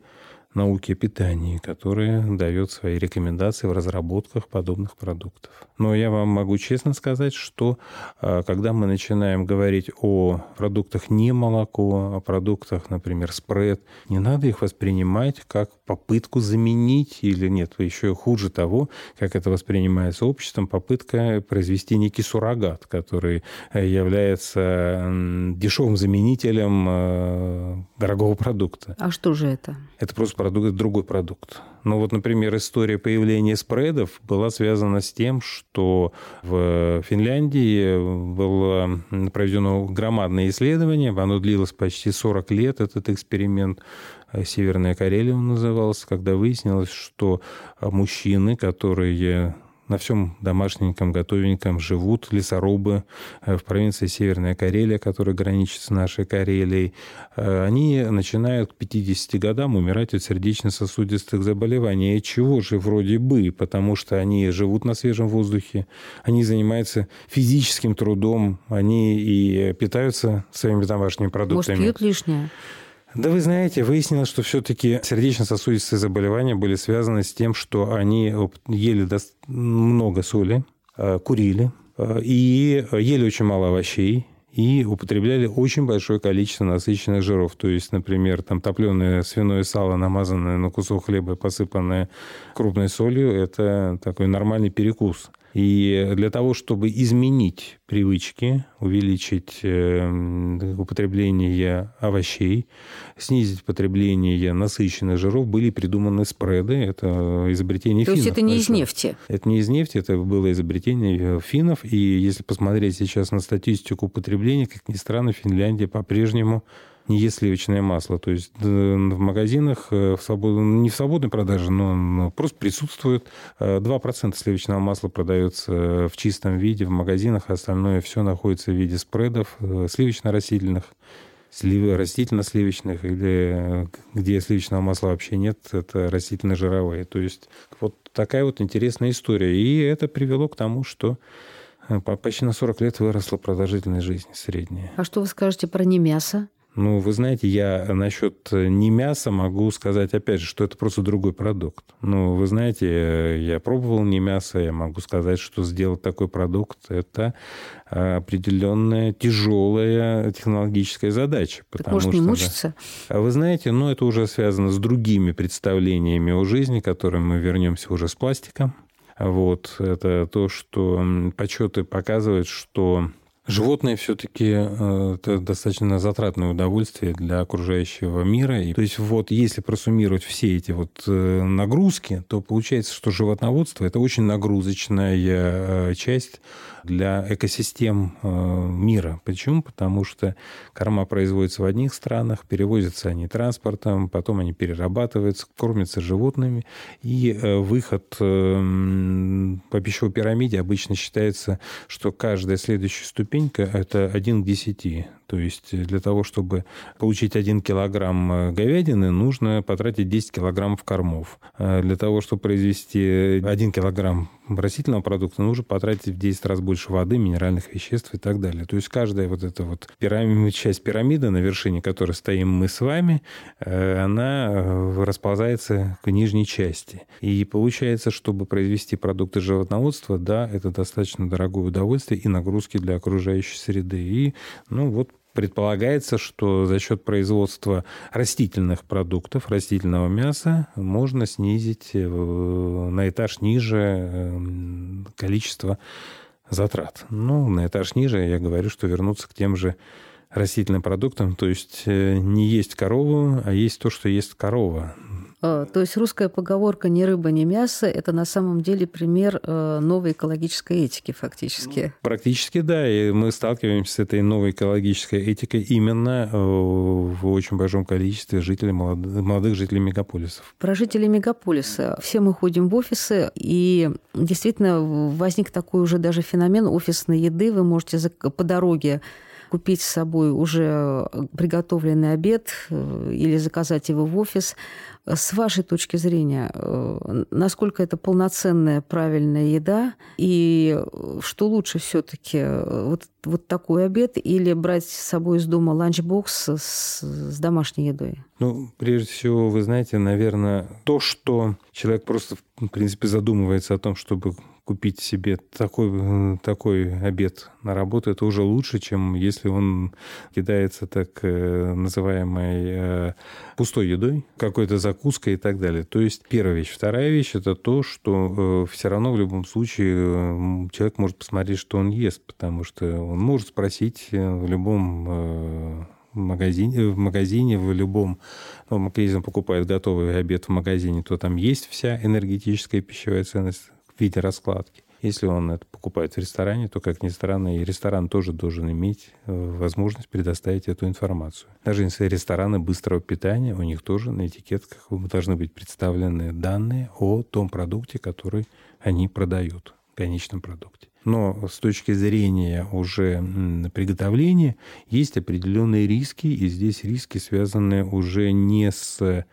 науки 0.54 0.92
о 0.92 0.94
питании, 0.94 1.58
которая 1.58 2.22
дает 2.36 2.70
свои 2.70 2.98
рекомендации 2.98 3.66
в 3.66 3.72
разработках 3.72 4.48
подобных 4.48 4.96
продуктов. 4.96 5.52
Но 5.78 5.94
я 5.94 6.10
вам 6.10 6.28
могу 6.28 6.56
честно 6.58 6.94
сказать, 6.94 7.34
что 7.34 7.78
а, 8.20 8.42
когда 8.42 8.72
мы 8.72 8.86
начинаем 8.86 9.44
говорить 9.44 9.90
о 10.00 10.40
продуктах 10.56 11.10
не 11.10 11.32
молоко, 11.32 12.14
о 12.16 12.20
продуктах, 12.20 12.90
например, 12.90 13.32
спред, 13.32 13.82
не 14.08 14.18
надо 14.18 14.46
их 14.46 14.62
воспринимать 14.62 15.40
как 15.46 15.70
попытку 15.84 16.40
заменить 16.40 17.18
или 17.22 17.48
нет, 17.48 17.74
еще 17.78 18.14
хуже 18.14 18.50
того, 18.50 18.88
как 19.18 19.36
это 19.36 19.50
воспринимается 19.50 20.26
обществом, 20.26 20.66
попытка 20.66 21.42
произвести 21.46 21.96
некий 21.98 22.22
суррогат, 22.22 22.86
который 22.86 23.42
является 23.72 25.10
дешевым 25.56 25.96
заменителем 25.96 26.86
э, 26.88 27.76
дорогого 27.98 28.34
продукта. 28.34 28.96
А 28.98 29.10
что 29.10 29.34
же 29.34 29.48
это? 29.48 29.76
Это 29.98 30.14
просто 30.14 30.36
продукт, 30.44 30.76
другой 30.76 31.04
продукт. 31.04 31.62
Ну 31.84 31.98
вот, 31.98 32.12
например, 32.12 32.54
история 32.56 32.98
появления 32.98 33.56
спредов 33.56 34.20
была 34.22 34.50
связана 34.50 35.00
с 35.00 35.10
тем, 35.10 35.40
что 35.40 36.12
в 36.42 37.02
Финляндии 37.02 38.34
было 38.34 39.00
проведено 39.32 39.86
громадное 39.86 40.50
исследование, 40.50 41.12
оно 41.12 41.38
длилось 41.38 41.72
почти 41.72 42.10
40 42.12 42.50
лет, 42.50 42.80
этот 42.82 43.08
эксперимент, 43.08 43.80
Северная 44.44 44.94
Карелия 44.94 45.32
он 45.32 45.48
назывался, 45.48 46.06
когда 46.06 46.34
выяснилось, 46.34 46.90
что 46.90 47.40
мужчины, 47.80 48.56
которые 48.56 49.54
на 49.88 49.98
всем 49.98 50.36
домашненьком, 50.40 51.12
готовеньком 51.12 51.78
живут 51.78 52.28
лесорубы 52.32 53.04
э, 53.42 53.56
в 53.56 53.64
провинции 53.64 54.06
Северная 54.06 54.54
Карелия, 54.54 54.98
которая 54.98 55.34
граничит 55.34 55.82
с 55.82 55.90
нашей 55.90 56.24
Карелией. 56.24 56.94
Э, 57.36 57.64
они 57.64 58.02
начинают 58.02 58.72
к 58.72 58.76
50 58.76 59.40
годам 59.40 59.76
умирать 59.76 60.14
от 60.14 60.22
сердечно-сосудистых 60.22 61.42
заболеваний. 61.42 62.16
И 62.16 62.22
чего 62.22 62.60
же 62.60 62.78
вроде 62.78 63.18
бы? 63.18 63.52
Потому 63.52 63.96
что 63.96 64.16
они 64.16 64.50
живут 64.50 64.84
на 64.84 64.94
свежем 64.94 65.28
воздухе, 65.28 65.86
они 66.22 66.44
занимаются 66.44 67.08
физическим 67.28 67.94
трудом, 67.94 68.58
они 68.68 69.20
и 69.20 69.72
питаются 69.74 70.44
своими 70.50 70.84
домашними 70.84 71.28
продуктами. 71.28 71.76
Может, 71.76 71.96
пьют 71.96 72.00
лишнее? 72.00 72.50
Да 73.14 73.30
вы 73.30 73.40
знаете, 73.40 73.84
выяснилось, 73.84 74.28
что 74.28 74.42
все-таки 74.42 74.98
сердечно-сосудистые 75.02 76.00
заболевания 76.00 76.56
были 76.56 76.74
связаны 76.74 77.22
с 77.22 77.32
тем, 77.32 77.54
что 77.54 77.94
они 77.94 78.34
ели 78.66 79.08
много 79.46 80.22
соли, 80.22 80.64
э, 80.96 81.20
курили 81.20 81.70
э, 81.96 82.20
и 82.22 82.84
ели 82.90 83.24
очень 83.24 83.44
мало 83.44 83.68
овощей, 83.68 84.26
и 84.50 84.84
употребляли 84.84 85.46
очень 85.46 85.86
большое 85.86 86.18
количество 86.18 86.64
насыщенных 86.64 87.22
жиров. 87.22 87.54
То 87.54 87.68
есть, 87.68 87.92
например, 87.92 88.42
там 88.42 88.60
топленое 88.60 89.22
свиное 89.22 89.62
сало, 89.62 89.94
намазанное 89.94 90.56
на 90.56 90.70
кусок 90.70 91.06
хлеба 91.06 91.34
и 91.34 91.36
посыпанное 91.36 92.08
крупной 92.54 92.88
солью, 92.88 93.32
это 93.32 93.96
такой 94.02 94.26
нормальный 94.26 94.70
перекус– 94.70 95.30
и 95.54 96.12
для 96.16 96.30
того, 96.30 96.52
чтобы 96.52 96.88
изменить 96.88 97.78
привычки, 97.86 98.64
увеличить 98.80 99.60
э, 99.62 100.74
употребление 100.76 101.94
овощей, 102.00 102.66
снизить 103.16 103.62
потребление 103.62 104.52
насыщенных 104.52 105.16
жиров, 105.16 105.46
были 105.46 105.70
придуманы 105.70 106.24
спреды. 106.24 106.74
Это 106.74 107.46
изобретение 107.50 108.04
То 108.04 108.16
финнов. 108.16 108.24
То 108.24 108.28
есть 108.30 108.38
это 108.38 108.42
не 108.44 108.56
из 108.56 108.68
нефти? 108.68 109.16
Это 109.28 109.48
не 109.48 109.60
из 109.60 109.68
нефти, 109.68 109.98
это 109.98 110.18
было 110.18 110.50
изобретение 110.50 111.38
финнов. 111.38 111.84
И 111.84 111.96
если 111.96 112.42
посмотреть 112.42 112.96
сейчас 112.96 113.30
на 113.30 113.38
статистику 113.38 114.06
употребления, 114.06 114.66
как 114.66 114.88
ни 114.88 114.94
странно, 114.94 115.32
Финляндия 115.32 115.86
по-прежнему 115.86 116.64
не 117.08 117.18
есть 117.18 117.38
сливочное 117.38 117.82
масло. 117.82 118.18
То 118.18 118.30
есть 118.30 118.52
э, 118.60 118.64
в 118.64 119.18
магазинах 119.18 119.88
э, 119.90 120.16
в 120.16 120.22
свобод... 120.22 120.60
не 120.60 120.88
в 120.88 120.94
свободной 120.94 121.30
продаже, 121.30 121.70
но 121.70 122.30
просто 122.30 122.56
присутствует. 122.56 123.26
2% 123.60 124.32
э, 124.32 124.36
сливочного 124.36 124.78
масла 124.78 125.08
продается 125.08 126.08
в 126.08 126.16
чистом 126.16 126.56
виде 126.58 126.84
в 126.84 126.90
магазинах, 126.90 127.44
а 127.48 127.54
остальное 127.54 128.00
все 128.00 128.22
находится 128.22 128.70
в 128.70 128.74
виде 128.74 128.98
спредов 128.98 129.56
сливочно-растительных 129.60 130.84
растительно-сливочных, 131.62 133.04
или 133.04 133.88
где 134.12 134.40
сливочного 134.40 134.80
масла 134.80 135.08
вообще 135.08 135.36
нет, 135.36 135.58
это 135.70 136.10
растительно-жировые. 136.10 137.04
То 137.04 137.20
есть 137.20 137.48
вот 137.80 137.94
такая 138.12 138.44
вот 138.44 138.60
интересная 138.60 139.10
история. 139.10 139.56
И 139.56 139.78
это 139.78 140.08
привело 140.08 140.48
к 140.48 140.56
тому, 140.56 140.82
что 140.82 141.18
почти 142.20 142.44
на 142.44 142.52
40 142.52 142.80
лет 142.80 142.98
выросла 142.98 143.36
продолжительность 143.36 144.04
жизни 144.04 144.32
средняя. 144.32 144.90
А 144.96 145.04
что 145.04 145.20
вы 145.20 145.26
скажете 145.26 145.66
про 145.66 145.84
не 145.84 145.98
мясо? 145.98 146.48
Ну, 146.76 146.98
вы 146.98 147.12
знаете, 147.12 147.46
я 147.46 147.86
насчет 147.94 148.48
э, 148.52 148.66
не 148.66 148.90
мяса 148.90 149.30
могу 149.30 149.70
сказать, 149.70 150.12
опять 150.12 150.40
же, 150.40 150.46
что 150.46 150.64
это 150.64 150.76
просто 150.76 151.02
другой 151.02 151.32
продукт. 151.32 151.84
Ну, 152.02 152.34
вы 152.34 152.46
знаете, 152.48 152.86
э, 152.88 153.38
я 153.42 153.60
пробовал 153.60 154.02
не 154.02 154.18
мясо, 154.18 154.58
я 154.58 154.72
могу 154.72 155.00
сказать, 155.00 155.38
что 155.38 155.62
сделать 155.62 156.02
такой 156.02 156.28
продукт– 156.28 156.78
это 156.88 157.34
определенная 157.86 159.12
тяжелая 159.12 160.32
технологическая 160.32 161.12
задача. 161.12 161.62
Так 161.70 161.92
может 161.92 162.12
не 162.12 162.20
мучиться? 162.20 162.74
Да, 163.08 163.20
вы 163.20 163.30
знаете, 163.30 163.70
ну, 163.70 163.88
это 163.90 164.04
уже 164.04 164.26
связано 164.26 164.70
с 164.70 164.78
другими 164.78 165.30
представлениями 165.30 166.32
о 166.32 166.44
жизни, 166.44 166.80
к 166.80 166.84
которым 166.84 167.28
мы 167.28 167.38
вернемся 167.38 167.92
уже 167.92 168.08
с 168.08 168.16
пластиком. 168.16 168.74
Вот, 169.16 169.76
это 169.78 170.26
то, 170.26 170.48
что 170.48 171.04
подсчеты 171.36 171.84
показывают, 171.84 172.48
что 172.48 173.10
Животные 173.46 173.96
все-таки 173.96 174.52
э, 174.56 175.16
это 175.16 175.38
достаточно 175.38 175.98
затратное 175.98 176.48
удовольствие 176.48 177.12
для 177.12 177.40
окружающего 177.40 178.22
мира. 178.22 178.62
И, 178.62 178.72
то 178.72 178.80
есть 178.80 178.98
вот 178.98 179.30
если 179.30 179.60
просуммировать 179.60 180.24
все 180.24 180.56
эти 180.56 180.72
вот 180.72 181.02
э, 181.06 181.42
нагрузки, 181.42 182.24
то 182.26 182.40
получается, 182.40 182.94
что 182.94 183.10
животноводство– 183.10 183.84
это 183.86 183.98
очень 183.98 184.22
нагрузочная 184.22 185.16
э, 185.16 185.94
часть 185.94 186.40
для 186.84 187.26
экосистем 187.28 188.16
мира. 188.22 189.20
Почему? 189.24 189.62
Потому 189.62 190.04
что 190.04 190.36
корма 190.72 191.04
производится 191.04 191.62
в 191.62 191.64
одних 191.66 191.92
странах, 191.92 192.46
перевозятся 192.46 193.10
они 193.10 193.28
транспортом, 193.28 194.08
потом 194.08 194.40
они 194.40 194.52
перерабатываются, 194.52 195.46
кормятся 195.56 196.00
животными. 196.00 196.64
И 197.02 197.32
выход 197.32 198.08
по 198.10 199.80
пищевой 199.80 200.12
пирамиде 200.12 200.60
обычно 200.60 200.94
считается, 200.94 201.60
что 201.88 202.10
каждая 202.10 202.56
следующая 202.56 203.04
ступень 203.04 203.24
ступенька– 203.24 203.62
это 203.72 204.10
1 204.12 204.42
к 204.42 204.46
10. 204.46 205.06
То 205.34 205.40
есть 205.40 205.76
для 205.86 205.98
того, 205.98 206.22
чтобы 206.22 206.64
получить 206.96 207.34
1 207.34 207.60
килограмм 207.60 208.32
э, 208.32 208.52
говядины, 208.52 209.10
нужно 209.10 209.64
потратить 209.64 210.08
10 210.08 210.30
килограммов 210.30 210.84
кормов. 210.84 211.40
А 211.58 211.82
для 211.82 211.96
того, 211.96 212.20
чтобы 212.20 212.42
произвести 212.42 213.42
1 213.44 213.72
килограмм 213.72 214.30
растительного 214.48 215.02
продукта, 215.02 215.42
нужно 215.42 215.64
потратить 215.64 216.14
в 216.14 216.18
10 216.18 216.46
раз 216.46 216.60
больше 216.60 216.92
воды, 216.92 217.18
минеральных 217.18 217.74
веществ 217.74 218.14
и 218.14 218.18
так 218.18 218.40
далее. 218.40 218.64
То 218.64 218.76
есть 218.76 218.88
каждая 218.88 219.26
вот 219.26 219.42
эта 219.42 219.64
вот 219.64 219.88
пирамид, 219.98 220.54
часть 220.54 220.84
пирамиды, 220.84 221.30
на 221.30 221.38
вершине 221.38 221.82
которой 221.82 222.12
стоим 222.12 222.50
мы 222.50 222.68
с 222.68 222.80
вами, 222.80 223.22
э, 223.58 223.98
она 223.98 224.52
э, 224.52 225.02
расползается 225.02 225.98
к 226.04 226.12
нижней 226.12 226.46
части. 226.46 227.02
И 227.22 227.44
получается, 227.44 228.12
чтобы 228.12 228.46
произвести 228.46 228.94
продукты 228.94 229.40
животноводства, 229.40 230.16
да, 230.16 230.48
это 230.48 230.70
достаточно 230.70 231.28
дорогое 231.28 231.64
удовольствие 231.64 232.20
и 232.20 232.28
нагрузки 232.28 232.78
для 232.78 232.94
окружающей 232.94 233.58
среды. 233.58 233.98
И, 233.98 234.34
ну, 234.70 234.92
вот 234.92 235.10
Предполагается, 235.34 236.16
что 236.16 236.64
за 236.64 236.78
счет 236.78 237.04
производства 237.04 237.84
растительных 238.12 238.84
продуктов, 238.84 239.48
растительного 239.48 240.06
мяса, 240.06 240.68
можно 240.76 241.26
снизить 241.26 241.90
э, 241.92 242.06
на 242.06 243.08
этаж 243.08 243.40
ниже 243.40 243.78
э, 243.80 244.40
количество 245.16 245.78
затрат. 246.48 247.04
Ну, 247.10 247.48
на 247.48 247.66
этаж 247.66 247.96
ниже 247.96 248.20
я 248.20 248.38
говорю, 248.38 248.70
что 248.70 248.86
вернуться 248.86 249.28
к 249.28 249.34
тем 249.34 249.56
же 249.56 249.74
растительным 250.30 250.82
продуктам, 250.82 251.34
то 251.34 251.48
есть 251.48 251.82
э, 251.86 252.16
не 252.16 252.46
есть 252.46 252.76
корову, 252.76 253.42
а 253.44 253.52
есть 253.52 253.80
то, 253.80 253.90
что 253.90 254.08
есть 254.08 254.34
корова. 254.34 254.94
Э, 255.44 255.66
то 255.70 255.80
есть 255.80 255.96
русская 255.98 256.30
поговорка 256.30 256.88
«ни 256.88 257.02
рыба, 257.02 257.30
ни 257.30 257.44
мясо»– 257.44 257.86
это 258.00 258.12
на 258.12 258.24
самом 258.24 258.62
деле 258.62 258.86
пример 258.86 259.40
э, 259.42 259.78
новой 259.80 260.12
экологической 260.12 260.84
этики 260.84 261.12
фактически. 261.12 261.80
Ну, 261.80 261.92
практически 262.00 262.62
да, 262.62 262.88
и 262.88 263.10
мы 263.10 263.30
сталкиваемся 263.30 263.92
с 263.92 263.98
этой 263.98 264.22
новой 264.22 264.52
экологической 264.52 265.20
этикой 265.20 265.60
именно 265.60 266.30
э, 266.32 266.36
в 266.36 267.26
очень 267.26 267.58
большом 267.58 267.84
количестве 267.84 268.40
жителей, 268.40 268.72
молодых 268.72 269.54
жителей 269.54 269.80
мегаполисов. 269.80 270.54
Про 270.58 270.74
жителей 270.74 271.08
мегаполиса. 271.08 271.98
Все 272.00 272.20
мы 272.20 272.32
ходим 272.32 272.70
в 272.70 272.74
офисы, 272.74 273.30
и 273.34 273.90
действительно 274.14 274.80
возник 274.80 275.50
такой 275.50 275.82
уже 275.82 275.98
даже 275.98 276.22
феномен 276.22 276.66
офисной 276.66 277.18
еды. 277.18 277.52
Вы 277.52 277.64
можете 277.64 278.08
по 278.08 278.44
дороге 278.44 279.02
купить 279.54 279.82
с 279.82 279.86
собой 279.86 280.32
уже 280.32 281.06
приготовленный 281.38 282.12
обед 282.12 282.50
или 282.70 283.36
заказать 283.36 283.88
его 283.88 284.04
в 284.04 284.18
офис. 284.18 284.56
С 285.06 285.32
вашей 285.32 285.62
точки 285.62 285.96
зрения, 285.96 286.50
э, 286.52 287.24
насколько 287.30 287.80
это 287.80 287.96
полноценная, 287.96 288.80
правильная 288.80 289.44
еда, 289.44 289.94
и 290.16 290.76
что 291.20 291.46
лучше 291.46 291.78
все-таки 291.78 292.38
э, 292.38 292.84
вот, 292.84 293.04
вот 293.22 293.46
такой 293.46 293.86
обед 293.86 294.14
или 294.16 294.54
брать 294.54 294.86
с 294.86 295.08
собой 295.08 295.38
из 295.38 295.46
дома 295.46 295.70
ланчбокс 295.70 296.48
с, 296.48 297.00
с 297.02 297.38
домашней 297.38 297.86
едой? 297.88 298.24
Ну, 298.40 298.70
прежде 298.76 299.12
всего, 299.12 299.50
вы 299.50 299.62
знаете, 299.62 299.98
наверное, 299.98 300.66
то, 300.82 300.98
что 300.98 301.54
человек 301.70 302.04
просто, 302.04 302.34
в 302.56 302.68
принципе, 302.68 303.06
задумывается 303.06 303.74
о 303.74 303.78
том, 303.78 303.94
чтобы 303.94 304.34
купить 304.64 305.00
себе 305.00 305.36
такой, 305.36 306.38
такой 306.38 306.98
обед 307.00 307.50
на 307.62 307.74
работу, 307.74 308.10
это 308.10 308.24
уже 308.24 308.42
лучше, 308.42 308.78
чем 308.78 309.14
если 309.14 309.48
он 309.48 309.94
кидается 310.34 310.86
так 310.86 311.10
э, 311.22 311.74
называемой 311.74 312.64
э, 312.66 313.12
пустой 313.56 313.88
едой, 313.88 314.24
какой-то 314.38 314.78
закуской 314.78 315.34
и 315.34 315.36
так 315.36 315.58
далее. 315.60 315.84
То 315.84 316.00
есть 316.00 316.22
первая 316.28 316.54
вещь. 316.54 316.70
Вторая 316.70 317.10
вещь– 317.10 317.32
это 317.34 317.54
то, 317.54 317.82
что 317.82 318.64
э, 318.64 318.72
все 318.72 318.88
равно 318.88 319.12
в 319.12 319.18
любом 319.18 319.44
случае 319.44 320.68
человек 320.72 320.98
может 320.98 321.18
посмотреть, 321.18 321.58
что 321.58 321.78
он 321.78 321.90
ест, 321.90 322.22
потому 322.24 322.64
что 322.64 322.86
он 322.86 323.18
может 323.18 323.48
спросить 323.48 324.08
в 324.10 324.46
любом 324.46 325.86
магазине, 326.14 326.88
в 326.88 326.96
магазине, 326.96 327.58
в 327.58 327.72
любом, 327.72 328.18
ну, 328.70 328.92
если 328.96 329.16
он 329.16 329.22
покупает 329.22 329.66
готовый 329.66 330.16
обед 330.16 330.46
в 330.46 330.48
магазине, 330.48 331.02
то 331.02 331.18
там 331.18 331.36
есть 331.36 331.68
вся 331.68 332.00
энергетическая 332.02 332.80
пищевая 332.80 333.24
ценность 333.24 333.73
в 333.96 334.00
виде 334.00 334.20
раскладки. 334.20 334.82
Если 335.02 335.26
он 335.26 335.50
это 335.50 335.66
покупает 335.66 336.14
в 336.14 336.18
ресторане, 336.18 336.66
то, 336.68 336.80
как 336.80 337.02
ни 337.02 337.10
странно, 337.10 337.58
и 337.58 337.64
ресторан 337.64 338.08
тоже 338.08 338.32
должен 338.32 338.70
иметь 338.70 339.10
э, 339.26 339.32
возможность 339.58 340.08
предоставить 340.08 340.66
эту 340.66 340.86
информацию. 340.86 341.50
Даже 341.62 341.82
если 341.82 342.06
рестораны 342.06 342.58
быстрого 342.58 343.02
питания, 343.02 343.54
у 343.54 343.62
них 343.62 343.82
тоже 343.82 344.12
на 344.12 344.26
этикетках 344.26 344.86
должны 344.90 345.36
быть 345.36 345.52
представлены 345.52 346.32
данные 346.32 346.90
о 346.98 347.22
том 347.22 347.50
продукте, 347.50 347.98
который 347.98 348.48
они 348.80 349.08
продают, 349.08 349.74
конечном 349.94 350.40
продукте. 350.40 350.88
Но 351.04 351.48
с 351.48 351.58
точки 351.58 351.92
зрения 351.92 352.66
уже 352.72 353.22
приготовления 353.74 354.56
есть 354.88 355.18
определенные 355.18 355.86
риски, 355.86 356.28
и 356.28 356.48
здесь 356.48 356.82
риски 356.82 357.18
связаны 357.18 357.84
уже 357.84 358.32
не 358.32 358.70
с 358.72 359.26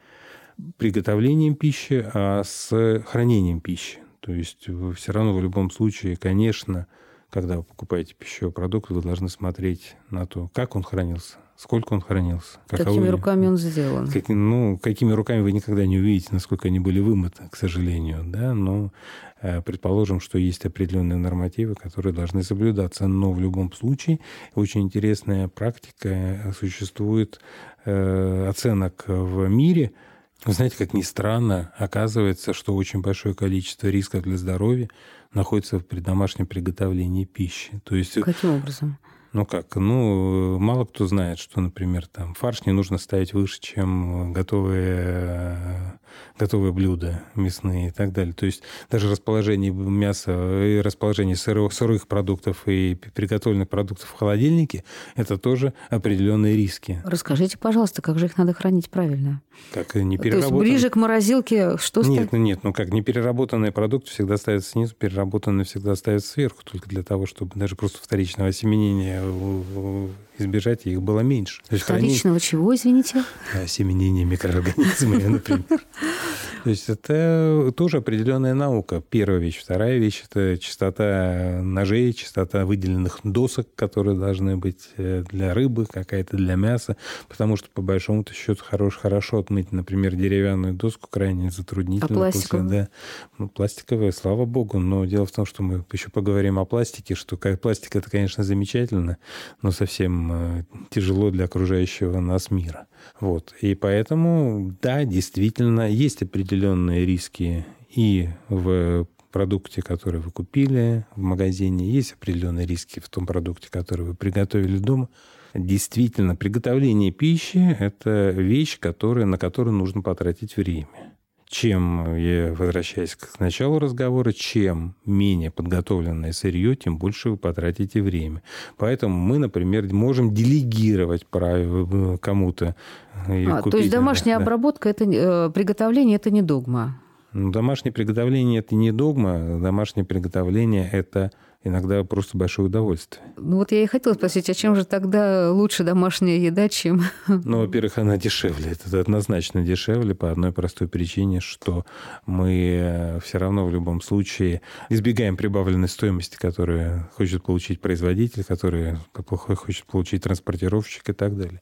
приготовлением 0.77 1.55
пищи, 1.55 2.05
а 2.13 2.43
с 2.43 3.01
хранением 3.07 3.61
пищи. 3.61 3.99
То 4.21 4.33
есть 4.33 4.67
вы 4.67 4.93
все 4.93 5.11
равно 5.11 5.33
в 5.33 5.41
любом 5.41 5.71
случае, 5.71 6.15
конечно, 6.15 6.85
когда 7.31 7.57
вы 7.57 7.63
покупаете 7.63 8.13
пищевой 8.13 8.51
продукт, 8.51 8.91
вы 8.91 9.01
должны 9.01 9.29
смотреть 9.29 9.95
на 10.11 10.27
то, 10.27 10.49
как 10.53 10.75
он 10.75 10.83
хранился, 10.83 11.37
сколько 11.55 11.93
он 11.93 12.01
хранился. 12.01 12.59
Какими 12.67 12.85
каковы... 12.85 13.09
руками 13.09 13.47
он 13.47 13.57
сделан. 13.57 14.07
Как, 14.11 14.29
ну, 14.29 14.77
какими 14.77 15.11
руками 15.11 15.41
вы 15.41 15.51
никогда 15.51 15.87
не 15.87 15.97
увидите, 15.97 16.29
насколько 16.33 16.67
они 16.67 16.79
были 16.79 16.99
вымыты, 16.99 17.49
к 17.49 17.55
сожалению. 17.55 18.23
Да? 18.27 18.53
Но 18.53 18.93
э, 19.41 19.63
предположим, 19.63 20.19
что 20.19 20.37
есть 20.37 20.65
определенные 20.65 21.17
нормативы, 21.17 21.73
которые 21.73 22.13
должны 22.13 22.43
соблюдаться. 22.43 23.07
Но 23.07 23.31
в 23.31 23.39
любом 23.39 23.73
случае 23.73 24.19
очень 24.53 24.81
интересная 24.81 25.47
практика 25.47 26.53
существует 26.55 27.41
э, 27.85 28.47
оценок 28.47 29.05
в 29.07 29.47
мире– 29.47 29.93
вы 30.45 30.53
знаете, 30.53 30.77
как 30.77 30.93
ни 30.93 31.01
странно, 31.01 31.71
оказывается, 31.77 32.53
что 32.53 32.75
очень 32.75 33.01
большое 33.01 33.35
количество 33.35 33.87
рисков 33.87 34.23
для 34.23 34.37
здоровья 34.37 34.89
находится 35.33 35.79
при 35.79 35.99
домашнем 35.99 36.47
приготовлении 36.47 37.25
пищи. 37.25 37.79
То 37.83 37.95
есть, 37.95 38.13
Каким 38.21 38.55
образом? 38.55 38.97
Ну 39.33 39.45
как? 39.45 39.75
Ну, 39.75 40.59
мало 40.59 40.83
кто 40.83 41.07
знает, 41.07 41.39
что, 41.39 41.61
например, 41.61 42.05
там 42.07 42.33
фарш 42.33 42.65
не 42.65 42.73
нужно 42.73 42.97
ставить 42.97 43.33
выше, 43.33 43.61
чем 43.61 44.33
готовые, 44.33 45.99
готовые 46.37 46.73
блюда 46.73 47.23
мясные 47.35 47.87
и 47.87 47.91
так 47.91 48.11
далее. 48.11 48.33
То 48.33 48.45
есть 48.45 48.61
даже 48.89 49.09
расположение 49.09 49.71
мяса 49.71 50.31
и 50.65 50.81
расположение 50.81 51.37
сырых, 51.37 51.71
сырых 51.71 52.07
продуктов 52.07 52.67
и 52.67 52.95
приготовленных 52.95 53.69
продуктов 53.69 54.09
в 54.09 54.17
холодильнике– 54.17 54.83
это 55.15 55.37
тоже 55.37 55.73
определенные 55.89 56.57
риски. 56.57 57.01
Расскажите, 57.05 57.57
пожалуйста, 57.57 58.01
как 58.01 58.19
же 58.19 58.25
их 58.25 58.37
надо 58.37 58.53
хранить 58.53 58.89
правильно? 58.89 59.41
Как 59.73 59.95
не 59.95 60.17
переработанные... 60.17 60.49
То 60.49 60.63
есть 60.65 60.71
ближе 60.71 60.89
к 60.89 60.95
морозилке 60.97 61.77
что 61.77 62.01
Нет, 62.01 62.13
ставить? 62.13 62.31
ну 62.33 62.37
нет, 62.37 62.59
ну 62.63 62.73
как, 62.73 62.91
не 62.91 63.01
переработанные 63.01 63.71
продукты 63.71 64.09
всегда 64.11 64.35
ставятся 64.35 64.71
снизу, 64.71 64.93
переработанные 64.95 65.63
всегда 65.63 65.95
ставятся 65.95 66.33
сверху, 66.33 66.63
только 66.63 66.89
для 66.89 67.03
того, 67.03 67.25
чтобы 67.25 67.51
даже 67.55 67.77
просто 67.77 67.99
вторичного 67.99 68.49
осеменения 68.49 69.20
избежать, 70.37 70.85
их 70.85 71.01
было 71.01 71.21
меньше. 71.21 71.61
Вторичного 71.63 72.19
хранить... 72.19 72.43
чего, 72.43 72.75
извините? 72.75 73.23
Осеменение 73.53 74.25
микроорганизмов, 74.25 75.23
например. 75.27 75.63
То 76.63 76.69
есть 76.69 76.89
это 76.89 77.73
тоже 77.75 77.97
определенная 77.97 78.53
наука. 78.53 79.01
Первая 79.09 79.39
вещь. 79.39 79.59
Вторая 79.59 79.97
вещь– 79.97 80.23
это 80.29 80.57
частота 80.57 81.61
ножей, 81.63 82.13
частота 82.13 82.65
выделенных 82.65 83.19
досок, 83.23 83.67
которые 83.75 84.17
должны 84.17 84.57
быть 84.57 84.89
э, 84.97 85.23
для 85.29 85.53
рыбы, 85.53 85.85
какая-то 85.85 86.37
для 86.37 86.55
мяса. 86.55 86.97
Потому 87.27 87.57
что, 87.57 87.69
по 87.69 87.81
большому-то 87.81 88.33
счету, 88.33 88.63
хорош, 88.63 88.97
хорошо 88.97 89.39
отмыть, 89.39 89.71
например, 89.71 90.15
деревянную 90.15 90.73
доску 90.73 91.07
крайне 91.09 91.49
затруднительно. 91.49 92.27
А 92.27 92.31
пластиковую? 92.31 92.69
Да. 92.69 92.89
Ну, 93.39 93.49
пластиковая, 93.49 94.11
слава 94.11 94.45
богу. 94.45 94.77
Но 94.77 95.05
дело 95.05 95.25
в 95.25 95.31
том, 95.31 95.45
что 95.45 95.63
мы 95.63 95.83
еще 95.91 96.09
поговорим 96.09 96.59
о 96.59 96.65
пластике, 96.65 97.15
что 97.15 97.37
пластик– 97.37 97.95
это, 97.97 98.09
конечно, 98.09 98.43
замечательно, 98.43 99.17
но 99.63 99.71
совсем 99.71 100.31
э, 100.31 100.63
тяжело 100.91 101.31
для 101.31 101.45
окружающего 101.45 102.19
нас 102.19 102.51
мира. 102.51 102.87
Вот. 103.19 103.53
И 103.61 103.73
поэтому, 103.73 104.75
да, 104.81 105.05
действительно, 105.05 105.89
есть 105.89 106.21
определенные 106.21 106.50
риски 107.05 107.65
и 107.89 108.29
в 108.49 109.07
продукте, 109.31 109.81
который 109.81 110.19
вы 110.19 110.31
купили 110.31 111.05
в 111.15 111.21
магазине, 111.21 111.89
есть 111.89 112.13
определенные 112.13 112.65
риски 112.65 112.99
в 112.99 113.09
том 113.09 113.25
продукте, 113.25 113.69
который 113.69 114.05
вы 114.05 114.15
приготовили 114.15 114.77
дома. 114.77 115.09
Действительно, 115.53 116.35
приготовление 116.35 117.11
пищи– 117.11 117.75
это 117.79 118.31
вещь, 118.31 118.79
которая, 118.79 119.25
на 119.25 119.37
которую 119.37 119.75
нужно 119.75 120.01
потратить 120.01 120.55
время 120.55 120.87
чем, 121.51 122.15
я 122.15 122.53
возвращаюсь 122.53 123.15
к 123.15 123.39
началу 123.39 123.77
разговора, 123.77 124.31
чем 124.31 124.95
менее 125.05 125.51
подготовленное 125.51 126.31
сырье, 126.31 126.75
тем 126.77 126.97
больше 126.97 127.29
вы 127.29 127.37
потратите 127.37 128.01
время. 128.01 128.41
Поэтому 128.77 129.17
мы, 129.17 129.37
например, 129.37 129.93
можем 129.93 130.33
делегировать 130.33 131.27
право 131.27 132.17
кому-то. 132.17 132.75
А, 133.27 133.61
то 133.63 133.77
есть 133.77 133.91
домашняя 133.91 134.37
да. 134.37 134.43
обработка, 134.43 134.89
это, 134.89 135.03
э, 135.03 135.49
приготовление– 135.51 136.15
это 136.17 136.31
не 136.31 136.41
догма? 136.41 137.01
Ну, 137.33 137.51
домашнее 137.51 137.91
приготовление– 137.91 138.59
это 138.61 138.73
не 138.75 138.93
догма. 138.93 139.59
Домашнее 139.59 140.05
приготовление– 140.05 140.87
это 140.91 141.31
иногда 141.63 142.03
просто 142.03 142.37
большое 142.37 142.67
удовольствие. 142.67 143.23
Ну 143.37 143.57
вот 143.57 143.71
я 143.71 143.83
и 143.83 143.85
хотела 143.85 144.13
спросить, 144.13 144.49
а 144.49 144.53
чем 144.53 144.75
же 144.75 144.85
тогда 144.85 145.51
лучше 145.51 145.83
домашняя 145.83 146.37
еда, 146.37 146.69
чем... 146.69 147.03
Ну, 147.27 147.59
во-первых, 147.59 147.97
она 147.97 148.17
дешевле. 148.17 148.71
Это 148.71 148.99
однозначно 148.99 149.61
дешевле 149.63 150.15
по 150.15 150.31
одной 150.31 150.51
простой 150.51 150.87
причине, 150.87 151.39
что 151.39 151.85
мы 152.25 152.79
э, 152.81 153.19
все 153.21 153.37
равно 153.37 153.65
в 153.65 153.71
любом 153.71 154.01
случае 154.01 154.61
избегаем 154.89 155.37
прибавленной 155.37 155.87
стоимости, 155.87 156.37
которую 156.37 157.09
хочет 157.15 157.43
получить 157.43 157.81
производитель, 157.81 158.43
которую 158.43 158.99
хочет 159.13 159.85
получить 159.85 160.23
транспортировщик 160.23 161.09
и 161.09 161.13
так 161.13 161.37
далее. 161.37 161.61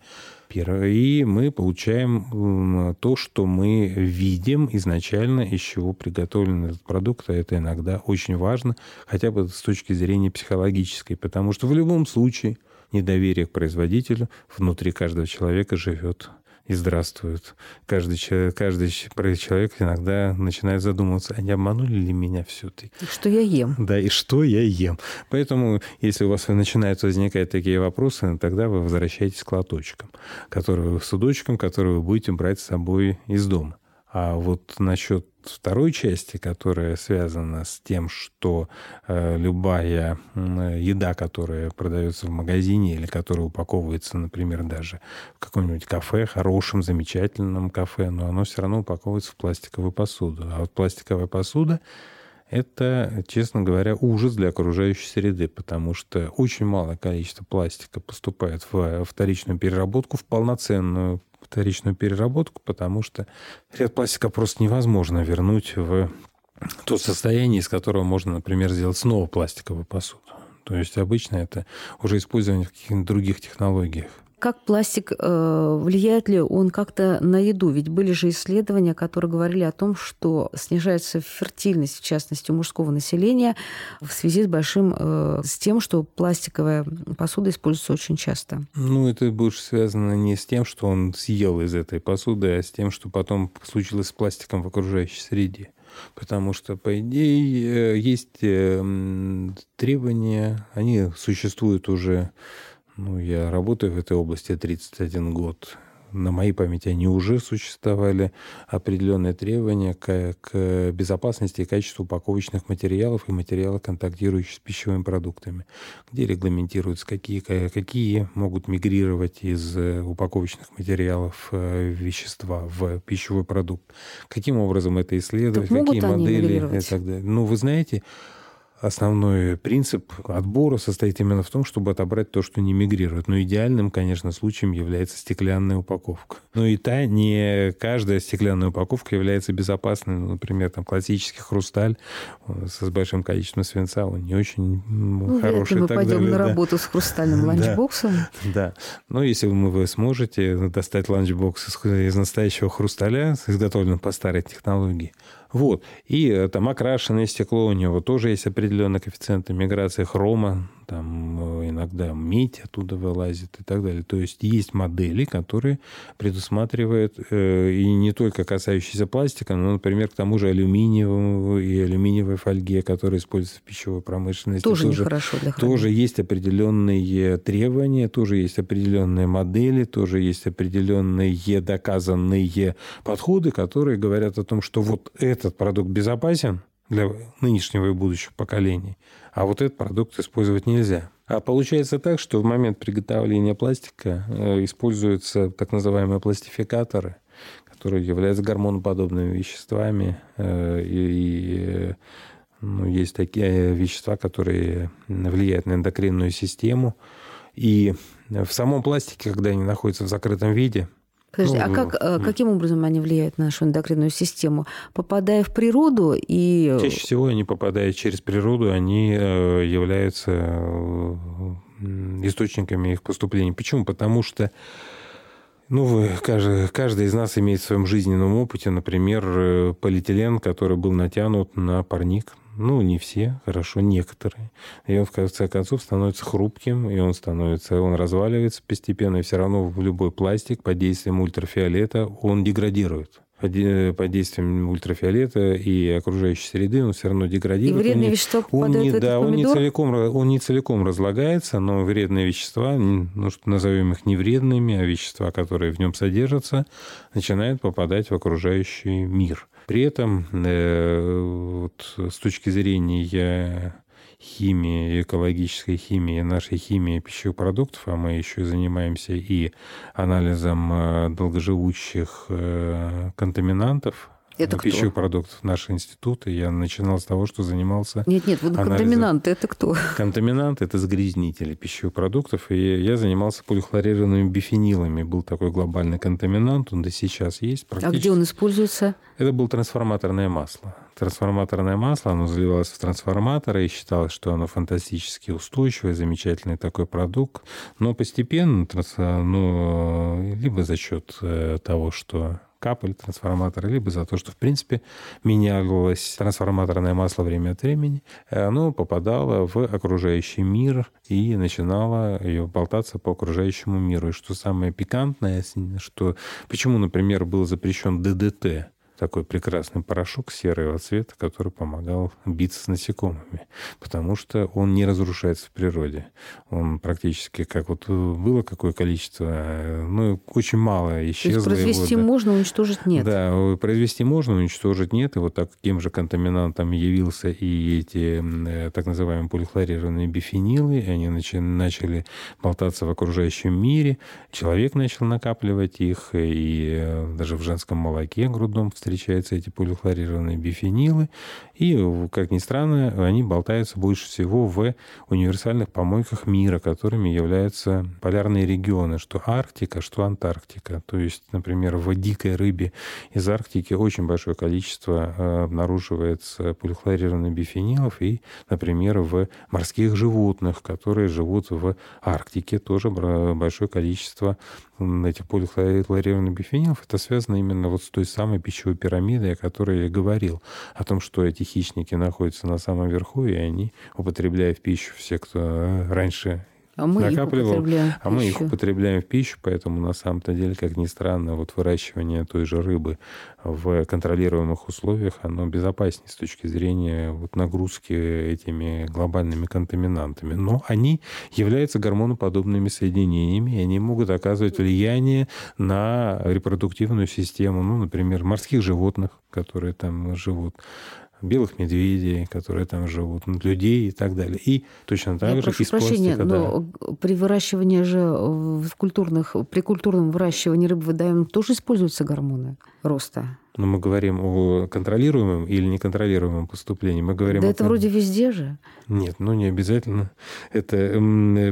И 0.51 1.23
мы 1.25 1.51
получаем 1.51 2.95
то, 2.99 3.15
что 3.15 3.45
мы 3.45 3.87
видим 3.87 4.67
изначально, 4.71 5.41
из 5.41 5.61
чего 5.61 5.93
приготовлен 5.93 6.65
этот 6.65 6.81
продукт. 6.81 7.29
А 7.29 7.33
это 7.33 7.57
иногда 7.57 8.01
очень 8.05 8.35
важно, 8.35 8.75
хотя 9.05 9.31
бы 9.31 9.47
с 9.47 9.61
точки 9.61 9.93
зрения 9.93 10.31
психологической, 10.31 11.15
потому 11.15 11.53
что 11.53 11.67
в 11.67 11.73
любом 11.73 12.07
случае 12.07 12.57
недоверие 12.91 13.45
к 13.45 13.51
производителю 13.51 14.29
внутри 14.57 14.91
каждого 14.91 15.27
человека 15.27 15.77
живет 15.77 16.31
и 16.69 16.75
здравствуют. 16.75 17.55
Каждый, 17.87 18.15
человек, 18.15 18.55
каждый 18.55 18.89
человек 18.89 19.73
иногда 19.79 20.35
начинает 20.37 20.83
задумываться, 20.83 21.33
а 21.35 21.41
не 21.41 21.49
обманули 21.49 21.95
ли 21.95 22.13
меня 22.13 22.43
все-таки? 22.43 22.91
Что 23.11 23.27
я 23.27 23.41
ем. 23.41 23.75
Да, 23.79 23.99
и 23.99 24.07
что 24.07 24.43
я 24.43 24.61
ем. 24.61 24.99
Поэтому, 25.31 25.81
если 25.99 26.25
у 26.25 26.29
вас 26.29 26.47
начинают 26.47 27.01
возникать 27.01 27.49
такие 27.49 27.79
вопросы, 27.79 28.37
тогда 28.37 28.69
вы 28.69 28.81
возвращаетесь 28.81 29.43
к 29.43 29.51
лоточкам, 29.51 30.11
которые, 30.49 30.99
судочкам, 30.99 31.57
которые 31.57 31.95
вы 31.95 32.03
будете 32.03 32.33
брать 32.33 32.59
с 32.59 32.65
собой 32.65 33.17
из 33.25 33.47
дома. 33.47 33.77
А 34.11 34.33
вот 34.35 34.73
насчет 34.79 35.27
второй 35.43 35.91
части, 35.91 36.37
которая 36.37 36.95
связана 36.95 37.63
с 37.63 37.79
тем, 37.79 38.09
что 38.09 38.67
э, 39.07 39.37
любая 39.37 40.17
э, 40.33 40.77
еда, 40.79 41.13
которая 41.13 41.69
продается 41.69 42.25
в 42.25 42.31
магазине 42.31 42.95
или 42.95 43.05
которая 43.05 43.45
упаковывается, 43.45 44.17
например, 44.17 44.63
даже 44.63 44.99
в 45.35 45.39
каком-нибудь 45.39 45.85
кафе, 45.85 46.25
хорошем, 46.25 46.81
замечательном 46.81 47.69
кафе, 47.69 48.09
но 48.09 48.27
оно 48.27 48.45
все 48.45 48.63
равно 48.63 48.79
упаковывается 48.79 49.31
в 49.31 49.35
пластиковую 49.35 49.91
посуду. 49.91 50.43
А 50.51 50.61
вот 50.61 50.73
пластиковая 50.73 51.27
посуда 51.27 51.79
это, 52.49 53.23
честно 53.27 53.61
говоря, 53.61 53.95
ужас 53.95 54.35
для 54.35 54.49
окружающей 54.49 55.07
среды, 55.07 55.47
потому 55.47 55.93
что 55.93 56.29
очень 56.35 56.65
малое 56.65 56.97
количество 56.97 57.43
пластика 57.43 57.99
поступает 57.99 58.65
в 58.71 59.05
вторичную 59.05 59.59
переработку, 59.59 60.17
в 60.17 60.25
полноценную 60.25 61.21
вторичную 61.41 61.95
переработку, 61.95 62.61
потому 62.63 63.01
что 63.01 63.27
ряд 63.77 63.93
пластика 63.95 64.29
просто 64.29 64.63
невозможно 64.63 65.19
вернуть 65.19 65.75
в 65.75 66.11
то 66.85 66.97
состояние, 66.97 67.59
из 67.59 67.69
которого 67.69 68.03
можно, 68.03 68.33
например, 68.33 68.71
сделать 68.71 68.97
снова 68.97 69.27
пластиковую 69.27 69.85
посуду. 69.85 70.21
То 70.63 70.75
есть 70.75 70.97
обычно 70.97 71.37
это 71.37 71.65
уже 72.01 72.17
использование 72.17 72.67
в 72.67 72.71
каких-то 72.71 73.03
других 73.03 73.41
технологиях. 73.41 74.11
Как 74.39 74.63
пластик, 74.63 75.11
э, 75.11 75.79
влияет 75.81 76.29
ли 76.29 76.39
он 76.39 76.69
как-то 76.69 77.19
на 77.21 77.37
еду? 77.39 77.69
Ведь 77.69 77.89
были 77.89 78.13
же 78.13 78.29
исследования, 78.29 78.93
которые 78.93 79.29
говорили 79.29 79.63
о 79.63 79.73
том, 79.73 79.95
что 79.95 80.49
снижается 80.55 81.19
фертильность, 81.19 81.97
в 81.97 82.03
частности, 82.03 82.49
у 82.49 82.53
мужского 82.53 82.89
населения 82.91 83.57
в 83.99 84.11
связи 84.13 84.43
с 84.43 84.47
большим, 84.47 84.95
э, 84.97 85.41
с 85.43 85.57
тем, 85.57 85.81
что 85.81 86.03
пластиковая 86.03 86.85
посуда 87.17 87.49
используется 87.49 87.91
очень 87.91 88.15
часто. 88.15 88.65
Ну, 88.75 89.09
это 89.09 89.29
больше 89.29 89.61
связано 89.61 90.13
не 90.13 90.37
с 90.37 90.45
тем, 90.45 90.63
что 90.63 90.87
он 90.87 91.13
съел 91.13 91.59
из 91.59 91.75
этой 91.75 91.99
посуды, 91.99 92.57
а 92.57 92.63
с 92.63 92.71
тем, 92.71 92.91
что 92.91 93.09
потом 93.09 93.51
случилось 93.63 94.07
с 94.07 94.13
пластиком 94.13 94.63
в 94.63 94.67
окружающей 94.67 95.19
среде. 95.19 95.71
Потому 96.15 96.53
что, 96.53 96.77
по 96.77 96.97
идее, 96.99 97.95
э, 97.95 97.97
есть 97.97 98.39
требования, 99.75 100.67
они 100.73 101.11
существуют 101.17 101.89
уже 101.89 102.31
ну, 102.99 103.17
я 103.17 103.49
работаю 103.49 103.93
в 103.93 103.97
этой 103.97 104.17
области 104.17 104.55
31 104.55 105.33
год. 105.33 105.77
На 106.11 106.31
моей 106.31 106.53
памяти 106.53 106.89
они 106.89 107.07
уже 107.07 107.39
существовали 107.39 108.31
определенные 108.67 109.33
требования 109.33 109.93
к, 109.93 110.35
к 110.41 110.91
безопасности 110.91 111.61
и 111.61 111.65
качеству 111.65 112.03
упаковочных 112.03 112.67
материалов 112.67 113.29
и 113.29 113.31
материалов, 113.31 113.83
контактирующих 113.83 114.55
с 114.55 114.59
пищевыми 114.59 115.03
продуктами, 115.03 115.65
где 116.11 116.25
регламентируются, 116.25 117.05
какие, 117.05 117.39
какие 117.39 118.27
могут 118.33 118.67
мигрировать 118.67 119.43
из 119.43 119.77
э, 119.77 120.01
упаковочных 120.01 120.67
материалов 120.77 121.49
э, 121.51 121.89
вещества 121.89 122.65
в 122.67 122.99
пищевой 123.01 123.45
продукт, 123.45 123.85
каким 124.27 124.57
образом 124.57 124.97
это 124.97 125.17
исследовать, 125.17 125.69
какие 125.69 126.01
модели 126.01 126.77
и 126.77 126.81
так 126.81 127.05
далее. 127.05 127.23
Ну, 127.23 127.45
вы 127.45 127.55
знаете, 127.55 128.01
основной 128.81 129.57
принцип 129.57 130.11
отбора 130.25 130.77
состоит 130.77 131.19
именно 131.19 131.43
в 131.43 131.49
том, 131.49 131.65
чтобы 131.65 131.91
отобрать 131.91 132.31
то, 132.31 132.41
что 132.41 132.61
не 132.61 132.73
мигрирует. 132.73 133.27
Но 133.27 133.39
идеальным, 133.41 133.91
конечно, 133.91 134.31
случаем 134.31 134.71
является 134.71 135.17
стеклянная 135.17 135.77
упаковка. 135.77 136.37
Но 136.53 136.65
и 136.65 136.77
та, 136.77 137.05
не 137.05 137.71
каждая 137.79 138.19
стеклянная 138.19 138.69
упаковка 138.69 139.15
является 139.15 139.53
безопасной. 139.53 140.17
Ну, 140.17 140.29
например, 140.31 140.69
там 140.69 140.83
классический 140.83 141.41
хрусталь 141.41 141.97
э, 142.47 142.67
с 142.67 142.89
большим 142.89 143.23
количеством 143.23 143.63
свинца, 143.63 144.05
он 144.05 144.25
не 144.25 144.35
очень 144.35 144.81
ну, 144.87 145.41
хороший. 145.41 145.81
мы 145.81 145.87
пойдем 145.87 146.19
далее, 146.19 146.31
на 146.31 146.37
да. 146.37 146.47
работу 146.47 146.77
с 146.77 146.85
хрустальным 146.85 147.43
ланчбоксом. 147.45 148.13
Да. 148.53 148.73
Но 149.09 149.23
если 149.23 149.47
вы 149.47 149.85
сможете 149.85 150.69
достать 150.69 151.09
ланчбокс 151.09 151.85
из 151.85 152.15
настоящего 152.15 152.69
хрусталя, 152.69 153.35
изготовленного 153.47 153.99
по 153.99 154.11
старой 154.11 154.41
технологии, 154.41 155.11
вот. 155.51 155.83
И 156.05 156.29
э, 156.29 156.47
там 156.47 156.69
окрашенное 156.69 157.25
стекло 157.25 157.65
у 157.65 157.73
него 157.73 158.01
тоже 158.01 158.29
есть 158.29 158.45
определенный 158.69 158.99
коэффициент 158.99 159.49
миграции 159.49 160.03
хрома, 160.03 160.69
там 160.85 161.61
э, 161.61 161.69
иногда 161.69 162.13
медь 162.13 162.59
оттуда 162.59 162.95
вылазит 162.95 163.57
и 163.59 163.63
так 163.63 163.83
далее. 163.83 164.03
То 164.03 164.17
есть 164.17 164.37
есть 164.41 164.73
модели, 164.73 165.25
которые 165.25 165.79
предусматривают 166.17 167.15
э, 167.31 167.71
и 167.71 167.85
не 167.85 168.11
только 168.11 168.43
касающиеся 168.43 169.07
пластика, 169.07 169.55
но, 169.55 169.73
например, 169.73 170.09
к 170.09 170.13
тому 170.13 170.37
же 170.37 170.49
алюминиевому 170.49 171.59
и 171.59 171.79
алюминиевой 171.79 172.37
фольге, 172.37 172.81
которые 172.81 173.19
используются 173.19 173.59
в 173.59 173.63
пищевой 173.63 174.01
промышленности. 174.01 174.63
Тоже, 174.63 174.83
тоже 174.83 175.01
нехорошо 175.01 175.37
для 175.39 175.51
хранения. 175.51 175.77
Тоже 175.77 175.89
есть 175.89 176.19
определенные 176.19 177.37
требования, 177.37 178.07
тоже 178.07 178.37
есть 178.37 178.59
определенные 178.59 179.27
модели, 179.27 179.83
тоже 179.83 180.21
есть 180.21 180.45
определенные 180.45 181.61
доказанные 181.61 182.75
подходы, 183.03 183.51
которые 183.51 183.97
говорят 183.97 184.37
о 184.37 184.43
том, 184.43 184.61
что 184.61 184.81
вот 184.81 185.11
это 185.17 185.39
этот 185.39 185.57
продукт 185.57 185.89
безопасен 185.89 186.61
для 186.89 187.11
нынешнего 187.41 187.87
и 187.87 187.93
будущего 187.93 188.33
поколений, 188.35 188.97
а 189.31 189.45
вот 189.45 189.61
этот 189.61 189.77
продукт 189.77 190.19
использовать 190.19 190.65
нельзя. 190.65 191.09
А 191.27 191.39
получается 191.39 191.99
так, 191.99 192.19
что 192.19 192.41
в 192.41 192.43
момент 192.43 192.79
приготовления 192.79 193.53
пластика 193.53 194.25
э, 194.29 194.63
используются 194.63 195.51
так 195.51 195.71
называемые 195.71 196.19
пластификаторы, 196.19 197.17
которые 197.65 198.05
являются 198.05 198.41
гормоноподобными 198.41 199.37
веществами. 199.37 200.19
Э, 200.37 200.81
и 200.83 201.93
ну, 202.61 202.87
есть 202.87 203.15
такие 203.15 203.73
вещества, 203.73 204.17
которые 204.17 204.89
влияют 205.07 205.67
на 205.67 205.73
эндокринную 205.73 206.31
систему. 206.31 206.97
И 207.53 207.93
в 208.29 208.51
самом 208.51 208.81
пластике, 208.81 209.31
когда 209.31 209.51
они 209.51 209.63
находятся 209.63 210.05
в 210.05 210.07
закрытом 210.07 210.53
виде, 210.53 210.87
Подожди, 211.31 211.57
а 211.57 211.67
ну, 211.67 211.73
а 211.73 211.75
как, 211.75 212.03
ну. 212.03 212.25
каким 212.25 212.49
образом 212.49 212.83
они 212.83 212.99
влияют 212.99 213.37
на 213.37 213.45
нашу 213.45 213.65
эндокринную 213.65 214.09
систему? 214.09 214.65
Попадая 214.93 215.43
в 215.43 215.53
природу 215.53 216.15
и... 216.15 216.77
Чаще 216.81 216.99
всего 216.99 217.27
они, 217.27 217.43
попадая 217.43 217.93
через 217.93 218.19
природу, 218.21 218.71
они 218.71 219.13
э, 219.13 219.65
являются 219.65 220.31
э, 220.31 221.55
источниками 222.23 222.93
их 222.93 223.03
поступления. 223.03 223.53
Почему? 223.53 223.85
Потому 223.85 224.23
что 224.23 224.51
ну, 225.69 225.85
вы, 225.85 226.09
каждый, 226.21 226.67
каждый 226.67 227.05
из 227.05 227.13
нас 227.13 227.37
имеет 227.37 227.61
в 227.61 227.63
своем 227.63 227.85
жизненном 227.85 228.35
опыте, 228.35 228.69
например, 228.69 229.75
полиэтилен, 229.75 230.39
который 230.39 230.77
был 230.77 230.91
натянут 230.91 231.55
на 231.55 231.83
парник, 231.83 232.35
ну, 232.57 232.81
не 232.81 232.97
все, 232.97 233.39
хорошо, 233.45 233.79
некоторые. 233.79 234.51
И 234.85 234.97
он, 234.97 235.05
в 235.05 235.11
конце 235.11 235.47
концов, 235.47 235.81
становится 235.81 236.25
хрупким, 236.25 236.89
и 236.89 236.99
он 236.99 237.13
становится, 237.13 237.79
он 237.79 237.93
разваливается 237.93 238.61
постепенно, 238.67 239.17
и 239.17 239.21
все 239.21 239.37
равно 239.37 239.69
в 239.69 239.81
любой 239.81 240.11
пластик 240.11 240.61
под 240.61 240.77
действием 240.77 241.21
ультрафиолета 241.21 242.05
он 242.05 242.43
деградирует 242.43 243.21
под 243.39 244.11
действием 244.11 244.69
ультрафиолета 244.69 245.53
и 245.53 245.89
окружающей 245.89 246.47
среды, 246.47 246.83
он 246.83 246.93
все 246.93 247.09
равно 247.09 247.25
деградирует. 247.25 247.85
И 247.85 247.89
вредные 247.89 248.07
он 248.07 248.11
вещества 248.11 248.43
он 248.51 248.71
не, 248.71 248.91
в 248.91 248.99
да, 248.99 249.19
он 249.19 249.35
не, 249.35 249.45
целиком, 249.45 249.93
он 249.93 250.27
не 250.27 250.39
целиком 250.39 250.85
разлагается, 250.85 251.59
но 251.59 251.83
вредные 251.83 252.25
вещества, 252.25 252.75
ну, 252.77 253.29
что 253.29 253.49
назовем 253.49 253.93
их 253.93 254.05
не 254.05 254.15
вредными, 254.15 254.75
а 254.75 254.83
вещества, 254.83 255.31
которые 255.31 255.71
в 255.71 255.79
нем 255.79 255.93
содержатся, 255.93 256.65
начинают 257.13 257.61
попадать 257.61 258.09
в 258.09 258.13
окружающий 258.13 259.05
мир. 259.05 259.47
При 259.67 259.83
этом 259.83 260.27
э, 260.33 261.61
вот, 261.61 262.11
с 262.11 262.17
точки 262.17 262.49
зрения 262.49 263.03
химии, 264.21 265.01
экологической 265.01 265.77
химии, 265.77 266.21
нашей 266.21 266.57
химии 266.57 266.99
пищевых 266.99 267.37
продуктов, 267.37 267.83
а 267.87 267.95
мы 267.95 268.13
еще 268.13 268.43
занимаемся 268.43 269.13
и 269.13 269.51
анализом 269.93 270.73
э, 270.73 271.09
долгоживущих 271.09 272.25
э, 272.29 273.11
контаминантов, 273.15 274.09
это 274.39 274.57
пищевых 274.57 274.93
кто? 274.93 275.01
продуктов 275.01 275.43
нашего 275.43 275.75
института. 275.75 276.29
Я 276.29 276.51
начинал 276.51 276.99
с 276.99 277.05
того, 277.05 277.25
что 277.25 277.43
занимался... 277.43 278.03
Нет, 278.07 278.25
нет, 278.27 278.41
вот 278.41 278.53
анализом. 278.53 278.77
контаминанты 278.77 279.31
это 279.31 279.47
кто? 279.47 279.75
Контаминанты– 279.97 280.65
это 280.65 280.77
загрязнители 280.77 281.55
пищевых 281.55 281.93
продуктов. 281.93 282.49
И 282.49 282.81
я 282.81 282.97
занимался 282.97 283.43
полихлорированными 283.43 284.29
бифенилами. 284.29 285.03
Был 285.03 285.23
такой 285.23 285.51
глобальный 285.51 285.99
контаминант, 285.99 286.73
он 286.73 286.81
до 286.81 286.91
сейчас 286.91 287.41
есть. 287.41 287.65
А 287.69 287.91
где 287.91 288.11
он 288.11 288.23
используется? 288.23 288.95
Это 289.17 289.31
было 289.31 289.49
трансформаторное 289.49 290.29
масло. 290.29 290.75
Трансформаторное 290.95 291.77
масло, 291.77 292.11
оно 292.11 292.27
заливалось 292.27 292.67
в 292.69 292.77
трансформаторы, 292.77 293.65
и 293.65 293.69
считалось, 293.69 294.11
что 294.11 294.33
оно 294.33 294.47
фантастически 294.47 295.31
устойчивое, 295.31 295.93
замечательный 295.93 296.57
такой 296.57 296.85
продукт. 296.85 297.43
Но 297.79 297.93
постепенно, 297.93 298.67
ну, 298.97 300.35
либо 300.35 300.63
за 300.63 300.75
счет 300.75 301.17
э, 301.21 301.57
того, 301.63 301.91
что 301.91 302.41
капали 302.59 302.93
трансформаторы, 302.93 303.69
либо 303.69 303.89
за 303.89 304.05
то, 304.05 304.17
что, 304.17 304.31
в 304.31 304.37
принципе, 304.37 304.81
менялось 305.23 306.15
трансформаторное 306.17 306.93
масло 306.93 307.23
время 307.23 307.51
от 307.51 307.61
времени, 307.63 308.03
оно 308.29 308.71
попадало 308.71 309.47
в 309.47 309.57
окружающий 309.57 310.43
мир 310.43 310.91
и 311.07 311.35
начинало 311.35 312.21
ее 312.21 312.47
болтаться 312.47 312.99
по 312.99 313.11
окружающему 313.11 313.79
миру. 313.79 314.09
И 314.09 314.11
что 314.11 314.33
самое 314.33 314.71
пикантное, 314.71 315.43
что 315.77 316.15
почему, 316.47 316.77
например, 316.77 317.25
был 317.25 317.45
запрещен 317.45 318.01
ДДТ 318.01 318.71
такой 318.99 319.23
прекрасный 319.23 319.81
порошок 319.81 320.31
серого 320.31 320.77
цвета, 320.77 321.13
который 321.17 321.51
помогал 321.51 322.11
биться 322.25 322.61
с 322.61 322.67
насекомыми, 322.67 323.47
потому 323.79 324.15
что 324.15 324.45
он 324.53 324.73
не 324.73 324.85
разрушается 324.85 325.47
в 325.47 325.51
природе. 325.51 326.07
Он 326.49 326.79
практически, 326.79 327.45
как 327.45 327.69
вот 327.69 327.87
было 327.87 328.43
какое 328.43 328.73
количество, 328.73 329.85
ну, 329.87 330.21
очень 330.27 330.57
мало 330.57 331.09
исчезло. 331.09 331.43
То 331.43 331.51
есть 331.51 331.63
произвести 331.63 331.93
его, 331.93 332.01
да. 332.01 332.07
можно, 332.07 332.33
уничтожить 332.33 332.85
нет. 332.85 333.05
Да, 333.05 333.57
произвести 333.59 334.03
можно, 334.03 334.35
уничтожить 334.35 334.91
нет. 334.91 335.15
И 335.15 335.19
вот 335.19 335.35
таким 335.35 335.79
же 335.79 335.89
контаминантом 335.89 336.71
явился 336.71 337.29
и 337.29 337.79
эти 337.79 338.21
э, 338.21 338.71
так 338.71 338.85
называемые 338.85 339.29
полихлорированные 339.29 340.07
бифенилы. 340.07 340.83
Они 340.87 341.07
начали 341.07 342.05
болтаться 342.41 342.85
в 342.85 342.89
окружающем 342.89 343.53
мире. 343.53 343.97
Человек 344.31 344.75
начал 344.75 345.05
накапливать 345.05 345.79
их, 345.79 346.09
и 346.13 346.79
э, 346.81 347.15
даже 347.17 347.37
в 347.37 347.41
женском 347.41 347.77
молоке 347.77 348.27
грудном 348.27 348.71
встречаются 348.89 349.35
эти 349.35 349.49
полихлорированные 349.49 350.37
бифенилы. 350.37 351.09
И, 351.59 351.77
как 352.13 352.31
ни 352.31 352.37
странно, 352.37 353.05
они 353.05 353.21
болтаются 353.21 353.77
больше 353.77 354.05
всего 354.05 354.47
в 354.47 354.73
универсальных 355.09 355.69
помойках 355.69 356.25
мира, 356.25 356.59
которыми 356.59 357.09
являются 357.09 357.85
полярные 357.99 358.45
регионы, 358.45 358.97
что 358.97 359.21
Арктика, 359.25 359.81
что 359.81 360.05
Антарктика. 360.05 360.81
То 360.85 360.97
есть, 360.97 361.23
например, 361.33 361.75
в 361.75 361.93
дикой 361.95 362.37
рыбе 362.37 362.71
из 363.11 363.27
Арктики 363.27 363.73
очень 363.73 364.07
большое 364.07 364.37
количество 364.37 365.13
э, 365.17 365.43
обнаруживается 365.43 366.53
полихлорированных 366.53 367.33
бифенилов, 367.33 368.01
и, 368.01 368.21
например, 368.49 368.99
в 368.99 369.27
морских 369.51 369.97
животных, 369.97 370.61
которые 370.61 371.09
живут 371.09 371.49
в 371.49 371.75
Арктике, 372.01 372.59
тоже 372.59 372.89
большое 372.89 373.67
количество 373.67 374.37
этих 374.79 375.27
полихлорированных 375.27 376.33
бифенилов. 376.33 376.83
Это 376.85 376.97
связано 376.97 377.35
именно 377.35 377.67
вот 377.67 377.83
с 377.83 377.89
той 377.89 378.05
самой 378.05 378.39
пищевой 378.39 378.75
пирамидой, 378.77 379.33
о 379.33 379.35
которой 379.35 379.83
я 379.83 379.89
говорил, 379.89 380.41
о 380.73 380.85
том, 380.85 381.01
что 381.01 381.25
эти 381.25 381.43
хищники 381.49 381.95
находятся 381.95 382.47
на 382.47 382.57
самом 382.57 382.89
верху, 382.89 383.25
и 383.25 383.33
они 383.33 383.73
употребляя 383.95 384.53
в 384.53 384.61
пищу 384.61 384.93
все, 384.95 385.17
кто 385.17 385.39
э, 385.39 385.87
раньше 385.91 386.45
а 386.79 386.87
мы 386.87 387.01
накапливал, 387.01 387.65
их 387.65 387.97
а 388.01 388.09
мы 388.09 388.25
их 388.25 388.39
употребляем 388.39 389.01
в 389.01 389.05
пищу, 389.05 389.37
поэтому 389.41 389.81
на 389.81 389.91
самом-то 389.91 390.33
деле, 390.33 390.55
как 390.55 390.77
ни 390.77 390.85
странно, 390.85 391.35
вот 391.35 391.53
выращивание 391.57 392.23
той 392.23 392.45
же 392.45 392.61
рыбы 392.61 392.97
в 393.43 393.83
контролируемых 393.85 394.69
условиях, 394.69 395.19
оно 395.21 395.45
безопаснее 395.45 396.07
с 396.07 396.15
точки 396.15 396.47
зрения 396.47 397.11
вот 397.11 397.35
нагрузки 397.35 397.91
этими 397.91 398.85
глобальными 398.85 399.45
контаминантами. 399.45 400.35
Но 400.35 400.63
они 400.67 401.01
являются 401.31 401.79
гормоноподобными 401.79 402.69
соединениями, 402.69 403.57
и 403.57 403.61
они 403.61 403.79
могут 403.79 404.09
оказывать 404.09 404.57
влияние 404.57 405.27
на 405.57 406.21
репродуктивную 406.23 407.07
систему, 407.07 407.61
ну, 407.61 407.77
например, 407.77 408.23
морских 408.23 408.61
животных, 408.61 409.11
которые 409.31 409.73
там 409.73 410.15
живут, 410.15 410.55
белых 411.21 411.59
медведей, 411.59 412.25
которые 412.25 412.65
там 412.65 412.87
живут, 412.87 413.23
людей 413.27 413.87
и 413.87 413.91
так 413.91 414.15
далее. 414.15 414.39
И 414.43 414.65
точно 414.85 415.19
так 415.19 415.29
Я 415.29 415.35
же 415.37 415.41
прошу 415.43 415.63
из 415.63 415.69
прощения, 415.69 416.15
пластика, 416.15 416.25
но 416.25 416.59
да. 416.79 416.93
при 416.99 417.15
выращивании 417.15 417.81
же 417.83 417.99
в 417.99 418.69
культурных, 418.77 419.35
при 419.49 419.61
культурном 419.61 420.11
выращивании 420.11 420.67
рыбы 420.67 420.83
водоемов 420.83 421.29
тоже 421.29 421.53
используются 421.53 422.03
гормоны 422.03 422.57
роста. 422.83 423.37
Но 423.57 423.65
мы 423.65 423.79
говорим 423.79 424.21
о 424.21 424.67
контролируемом 424.67 425.45
или 425.45 425.65
неконтролируемом 425.65 426.47
поступлении. 426.47 427.01
Мы 427.01 427.13
говорим 427.13 427.41
да 427.41 427.49
о... 427.49 427.51
это 427.51 427.65
вроде 427.65 427.89
везде 427.89 428.31
же. 428.31 428.57
Нет, 428.87 429.15
ну 429.19 429.33
не 429.33 429.47
обязательно. 429.47 430.11
Это, 430.53 430.77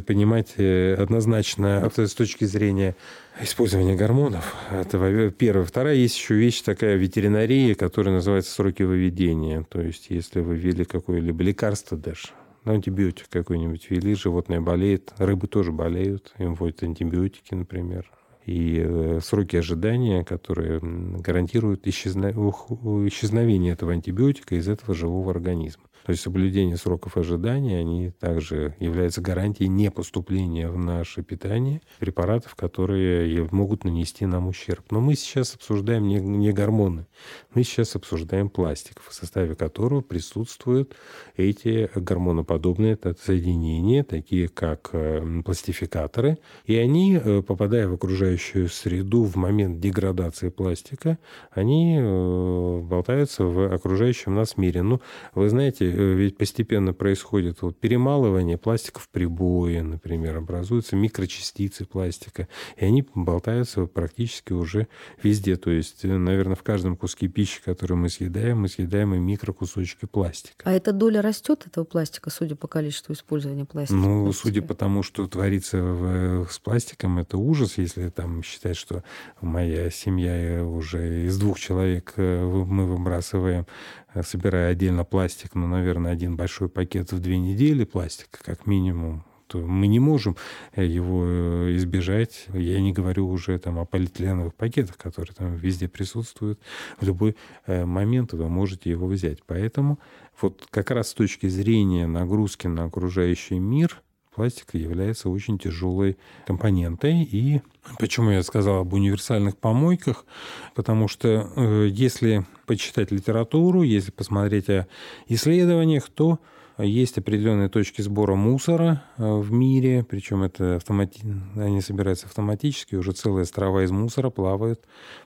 понимать 0.08 0.56
однозначно 0.58 1.91
с 1.93 2.13
точки 2.13 2.45
зрения 2.45 2.95
использования 3.41 3.95
гормонов. 3.95 4.56
Это 4.71 5.32
первое. 5.32 5.65
Вторая, 5.65 5.95
есть 5.95 6.17
еще 6.17 6.36
вещь 6.36 6.62
такая 6.62 6.95
ветеринария, 6.95 7.76
которая 7.76 8.15
называется 8.15 8.52
сроки 8.52 8.84
выведения. 8.84 9.63
То 9.69 9.82
есть, 9.82 10.08
если 10.10 10.39
вы 10.39 10.56
ввели 10.56 10.86
какое-либо 10.86 11.43
лекарство 11.43 11.97
даже, 11.97 12.30
антибиотик 12.65 13.28
какой-нибудь 13.30 13.89
ввели, 13.89 14.15
животное 14.15 14.62
болеет, 14.62 15.13
рыбы 15.17 15.47
тоже 15.47 15.71
болеют, 15.71 16.34
им 16.38 16.56
вводят 16.56 16.84
антибиотики, 16.84 17.54
например 17.54 18.10
и 18.47 18.82
э, 18.82 19.19
сроки 19.21 19.58
ожидания, 19.58 20.23
которые 20.23 20.80
гарантируют 20.82 21.86
исчезновение 21.86 23.73
этого 23.73 23.91
антибиотика 23.91 24.56
из 24.56 24.69
этого 24.69 24.95
живого 24.95 25.32
организма. 25.32 25.84
То 26.08 26.12
есть 26.12 26.24
соблюдение 26.24 26.78
сроков 26.78 27.17
ожидания, 27.17 27.80
они 27.80 28.12
также 28.12 28.74
являются 28.80 29.20
гарантией 29.20 29.67
непоступления 29.67 30.70
в 30.70 30.78
наше 30.78 31.22
питание 31.22 31.82
препаратов, 32.00 32.56
которые 32.56 33.46
могут 33.52 33.84
нанести 33.84 34.26
нам 34.26 34.48
ущерб. 34.48 34.86
Но 34.89 35.02
мы 35.02 35.15
сейчас 35.15 35.56
обсуждаем 35.56 36.08
не, 36.08 36.22
не 36.22 36.54
гормоны, 36.54 37.08
мы 37.54 37.63
сейчас 37.63 37.98
обсуждаем 37.98 38.48
пластик, 38.50 39.02
в 39.06 39.13
составе 39.13 39.56
которого 39.56 40.00
присутствуют 40.00 40.96
эти 41.36 41.89
гормоноподобные 41.93 42.98
соединения, 43.22 44.06
такие 44.06 44.48
как 44.48 44.91
э, 44.93 45.41
пластификаторы, 45.43 46.38
и 46.63 46.78
они, 46.78 47.20
э, 47.22 47.41
попадая 47.41 47.89
в 47.89 47.93
окружающую 47.96 48.70
среду 48.70 49.24
в 49.26 49.36
момент 49.36 49.82
деградации 49.82 50.48
пластика, 50.48 51.17
они 51.52 51.98
э, 52.00 52.80
болтаются 52.80 53.43
в 53.43 53.74
окружающем 53.74 54.36
нас 54.36 54.56
мире. 54.56 54.84
Ну, 54.84 55.02
вы 55.36 55.50
знаете, 55.50 55.96
ведь 56.03 56.38
постепенно 56.38 56.93
происходит 56.93 57.62
вот 57.62 57.79
перемалывание 57.79 58.57
пластика 58.57 58.99
в 58.99 59.10
прибое, 59.10 59.81
например, 59.81 60.38
образуются 60.38 60.95
микрочастицы 60.95 61.86
пластика, 61.86 62.47
и 62.75 62.86
они 62.86 63.07
болтаются 63.15 63.86
практически 63.86 64.53
уже 64.53 64.88
везде. 65.23 65.55
То 65.55 65.71
есть, 65.71 66.05
э, 66.05 66.17
наверное, 66.17 66.55
в 66.55 66.63
каждом 66.63 66.95
куске 66.95 67.27
пищи, 67.27 67.62
который 67.63 67.97
мы 67.97 68.10
съедаем, 68.10 68.62
мы 68.62 68.67
съедаем 68.67 69.15
и 69.15 69.17
микрокусочки 69.17 70.05
пластика. 70.05 70.63
А 70.63 70.73
эта 70.73 70.91
доля 70.91 71.21
растет 71.21 71.65
этого 71.65 71.83
пластика, 71.83 72.29
судя 72.29 72.55
по 72.55 72.67
количеству 72.67 73.13
использования 73.13 73.65
пластика? 73.65 73.97
Ну, 73.97 74.31
судя 74.33 74.62
по 74.62 74.75
тому, 74.75 75.03
что 75.03 75.27
творится 75.27 75.81
в, 75.81 76.47
с 76.49 76.60
пластиком, 76.60 77.17
это 77.17 77.38
ужас, 77.38 77.77
если 77.77 78.10
там 78.10 78.43
считать, 78.43 78.77
что 78.77 79.03
моя 79.41 79.89
семья 79.89 80.63
уже 80.63 81.25
из 81.25 81.38
двух 81.39 81.60
человек 81.60 82.13
э, 82.17 82.43
мы 82.43 82.86
выбрасываем 82.86 83.65
Э, 84.07 84.07
собирая 84.23 84.71
отдельно 84.71 85.03
пластик, 85.03 85.56
ну, 85.56 85.67
наверное, 85.67 86.12
один 86.12 86.36
большой 86.36 86.69
пакет 86.69 87.12
в 87.12 87.19
две 87.19 87.38
недели 87.38 87.84
пластика, 87.84 88.39
как 88.43 88.65
минимум, 88.65 89.23
то 89.47 89.60
мы 89.60 89.88
не 89.88 89.99
можем 89.99 90.36
э, 90.73 90.86
его 90.86 91.23
э, 91.25 91.75
избежать. 91.77 92.47
Я 92.53 92.82
не 92.82 92.91
говорю 92.91 93.30
уже 93.30 93.58
там 93.60 93.80
о 93.80 93.86
полиэтиленовых 93.86 94.53
пакетах, 94.56 94.97
которые 94.97 95.34
там 95.34 95.56
везде 95.56 95.88
присутствуют. 95.88 96.60
В 96.99 97.06
любой 97.06 97.36
момент 97.65 98.34
вы 98.34 98.49
можете 98.49 98.89
его 98.89 99.08
взять. 99.08 99.39
Поэтому 99.45 99.99
вот 100.41 100.67
как 100.69 100.91
раз 100.91 101.10
с 101.10 101.13
точки 101.13 101.47
зрения 101.47 102.08
нагрузки 102.08 102.67
на 102.67 102.84
окружающий 102.84 103.60
мир 103.60 104.01
пластик 104.38 104.76
является 104.76 105.30
очень 105.30 105.58
тяжелой 105.58 106.15
компонентой. 106.45 107.23
И 107.23 107.62
почему 107.97 108.30
я 108.30 108.43
сказал 108.43 108.82
об 108.82 108.93
универсальных 108.93 109.58
помойках? 109.58 110.26
Потому 110.76 111.08
что 111.08 111.52
если 111.88 112.45
почитать 112.67 113.12
литературу, 113.12 113.82
если 113.82 114.12
посмотреть 114.12 114.69
о 114.69 114.88
исследованиях, 115.28 116.08
то 116.10 116.39
есть 116.78 117.17
определенные 117.17 117.69
точки 117.69 118.04
сбора 118.04 118.36
мусора 118.36 119.04
э, 119.17 119.23
в 119.23 119.52
мире, 119.52 120.06
причем 120.08 120.43
это 120.43 120.76
автомати... 120.76 121.21
они 121.56 121.82
собираются 121.82 122.28
автоматически, 122.28 122.93
уже 122.93 123.13
целые 123.13 123.43
острова 123.43 123.84
из 123.84 123.89
мусора 123.89 124.30
плавают 124.30 124.86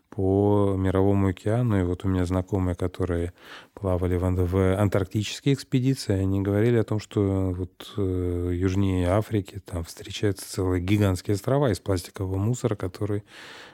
по 0.09 0.75
Мировому 0.77 1.27
океану. 1.27 1.79
И 1.79 1.83
вот 1.83 2.05
у 2.05 2.07
меня 2.07 2.25
знакомые, 2.25 2.75
которые 2.75 3.33
плавали 3.81 4.15
в 4.15 4.79
антарктические 4.79 5.55
экспедиции, 5.55 6.13
они 6.13 6.41
говорили 6.41 6.77
о 6.77 6.83
том, 6.83 6.99
что 6.99 7.51
вот 7.51 7.93
э, 7.97 8.51
южнее 8.53 9.09
Африки 9.09 9.59
там 9.65 9.83
встречаются 9.83 10.47
целые 10.47 10.83
гигантские 10.83 11.33
острова 11.33 11.71
из 11.71 11.79
пластикового 11.79 12.37
мусора, 12.37 12.75
который 12.75 13.23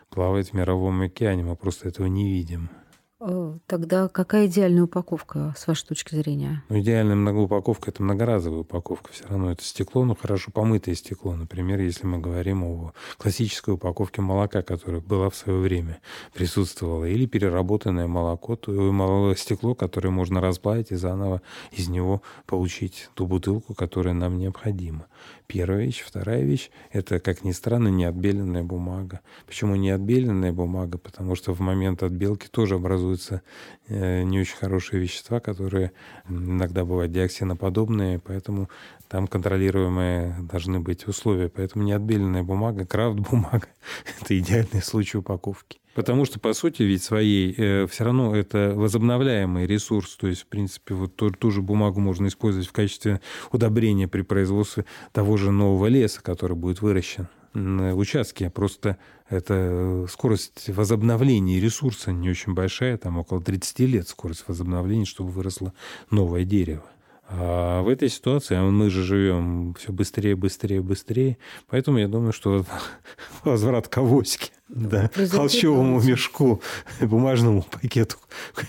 плавает 0.10 0.48
в 0.48 0.54
Мировом 0.54 1.02
океане. 1.02 1.44
Мы 1.44 1.58
просто 1.58 1.90
этого 1.90 2.08
не 2.08 2.32
видим. 2.32 2.70
Э, 3.20 3.58
тогда 3.66 4.08
какая 4.10 4.46
идеальная 4.46 4.84
упаковка, 4.84 5.54
с 5.58 5.66
вашей 5.66 5.88
точки 5.88 6.14
зрения? 6.14 6.64
Ну, 6.70 6.80
идеальная 6.80 7.16
многоупаковка– 7.16 7.90
это 7.92 8.04
многоразовая 8.04 8.60
упаковка. 8.60 9.12
Все 9.12 9.26
равно 9.28 9.52
это 9.52 9.64
стекло, 9.64 10.06
но 10.06 10.16
хорошо 10.16 10.52
помытое 10.52 10.94
стекло. 10.94 11.36
Например, 11.36 11.80
если 11.80 12.06
мы 12.06 12.20
говорим 12.20 12.64
о 12.64 12.94
классической 13.18 13.74
упаковке 13.74 14.22
молока, 14.22 14.62
которая 14.62 15.02
была 15.02 15.32
в 15.32 15.36
свое 15.36 15.60
время, 15.60 16.00
присутствовала, 16.34 17.06
или 17.06 17.26
переработанное 17.26 18.08
молоко, 18.08 18.56
то 18.56 19.34
стекло, 19.36 19.74
которое 19.74 20.10
можно 20.10 20.40
расплавить 20.40 20.92
и 20.92 20.96
заново 20.96 21.42
из 21.72 21.88
него 21.88 22.22
получить 22.46 23.10
ту 23.16 23.26
бутылку, 23.26 23.74
которая 23.74 24.14
нам 24.14 24.38
необходима. 24.38 25.08
Первая 25.48 25.86
вещь. 25.86 26.04
Вторая 26.06 26.44
вещь– 26.44 26.70
это, 26.92 27.22
как 27.22 27.46
ни 27.46 27.54
странно, 27.54 27.88
неотбеленная 27.88 28.64
бумага. 28.64 29.22
Почему 29.46 29.78
неотбеленная 29.78 30.52
бумага? 30.52 30.98
Потому 30.98 31.36
что 31.36 31.54
в 31.54 31.62
момент 31.62 32.04
отбелки 32.04 32.48
тоже 32.48 32.76
образуется 32.76 33.42
э, 33.88 34.24
не 34.24 34.42
очень 34.42 34.58
хорошие 34.58 35.00
вещества, 35.02 35.40
которые 35.40 35.94
иногда 36.28 36.84
бывают 36.84 37.14
диоксиноподобные, 37.14 38.20
поэтому 38.20 38.70
там 39.08 39.26
контролируемые 39.26 40.36
должны 40.52 40.82
быть 40.82 41.08
условия. 41.08 41.48
Поэтому 41.48 41.86
неотбеленная 41.86 42.44
бумага, 42.44 42.86
крафт-бумага– 42.86 43.68
это 44.22 44.38
идеальный 44.38 44.82
случай 44.82 45.18
упаковки. 45.18 45.80
Потому 45.98 46.26
что, 46.26 46.40
по 46.40 46.54
сути, 46.54 46.84
ведь 46.84 47.02
своей 47.02 47.56
э, 47.58 47.88
все 47.88 48.04
равно 48.04 48.36
это 48.36 48.74
возобновляемый 48.76 49.66
ресурс. 49.66 50.16
То 50.16 50.28
есть, 50.28 50.44
в 50.44 50.46
принципе, 50.46 50.94
вот 50.94 51.16
ту, 51.16 51.32
ту 51.32 51.50
же 51.50 51.64
бумагу 51.64 52.00
можно 52.00 52.28
использовать 52.28 52.68
в 52.68 52.72
качестве 52.72 53.20
удобрения 53.52 54.08
при 54.08 54.22
производстве 54.22 54.86
того 55.12 55.38
же 55.38 55.50
нового 55.50 55.88
леса, 55.88 56.22
который 56.22 56.56
будет 56.56 56.84
выращен 56.84 57.30
на 57.56 57.96
участке. 57.96 58.52
Просто 58.52 58.98
это 59.28 60.06
скорость 60.08 60.70
возобновления 60.70 61.60
ресурса 61.60 62.12
не 62.12 62.30
очень 62.30 62.54
большая, 62.54 63.00
там 63.00 63.18
около 63.18 63.42
30 63.42 63.80
лет 63.80 64.08
скорость 64.08 64.44
возобновления, 64.48 65.06
чтобы 65.06 65.32
выросло 65.32 65.74
новое 66.12 66.44
дерево. 66.44 66.86
А 67.30 67.82
в 67.82 67.90
этой 67.90 68.08
ситуации 68.08 68.56
а 68.56 68.64
мы 68.64 68.90
же 68.90 69.04
живем 69.04 69.76
все 69.78 69.92
быстрее, 69.92 70.36
быстрее, 70.36 70.82
быстрее. 70.82 71.38
Поэтому 71.68 71.98
я 71.98 72.08
думаю, 72.08 72.32
что 72.32 72.66
возврат 73.44 73.90
к 73.90 73.98
авоське, 73.98 74.52
да, 74.70 75.12
холщовому 75.32 76.02
мешку, 76.02 76.62
бумажному 77.02 77.64
пакету 77.64 78.16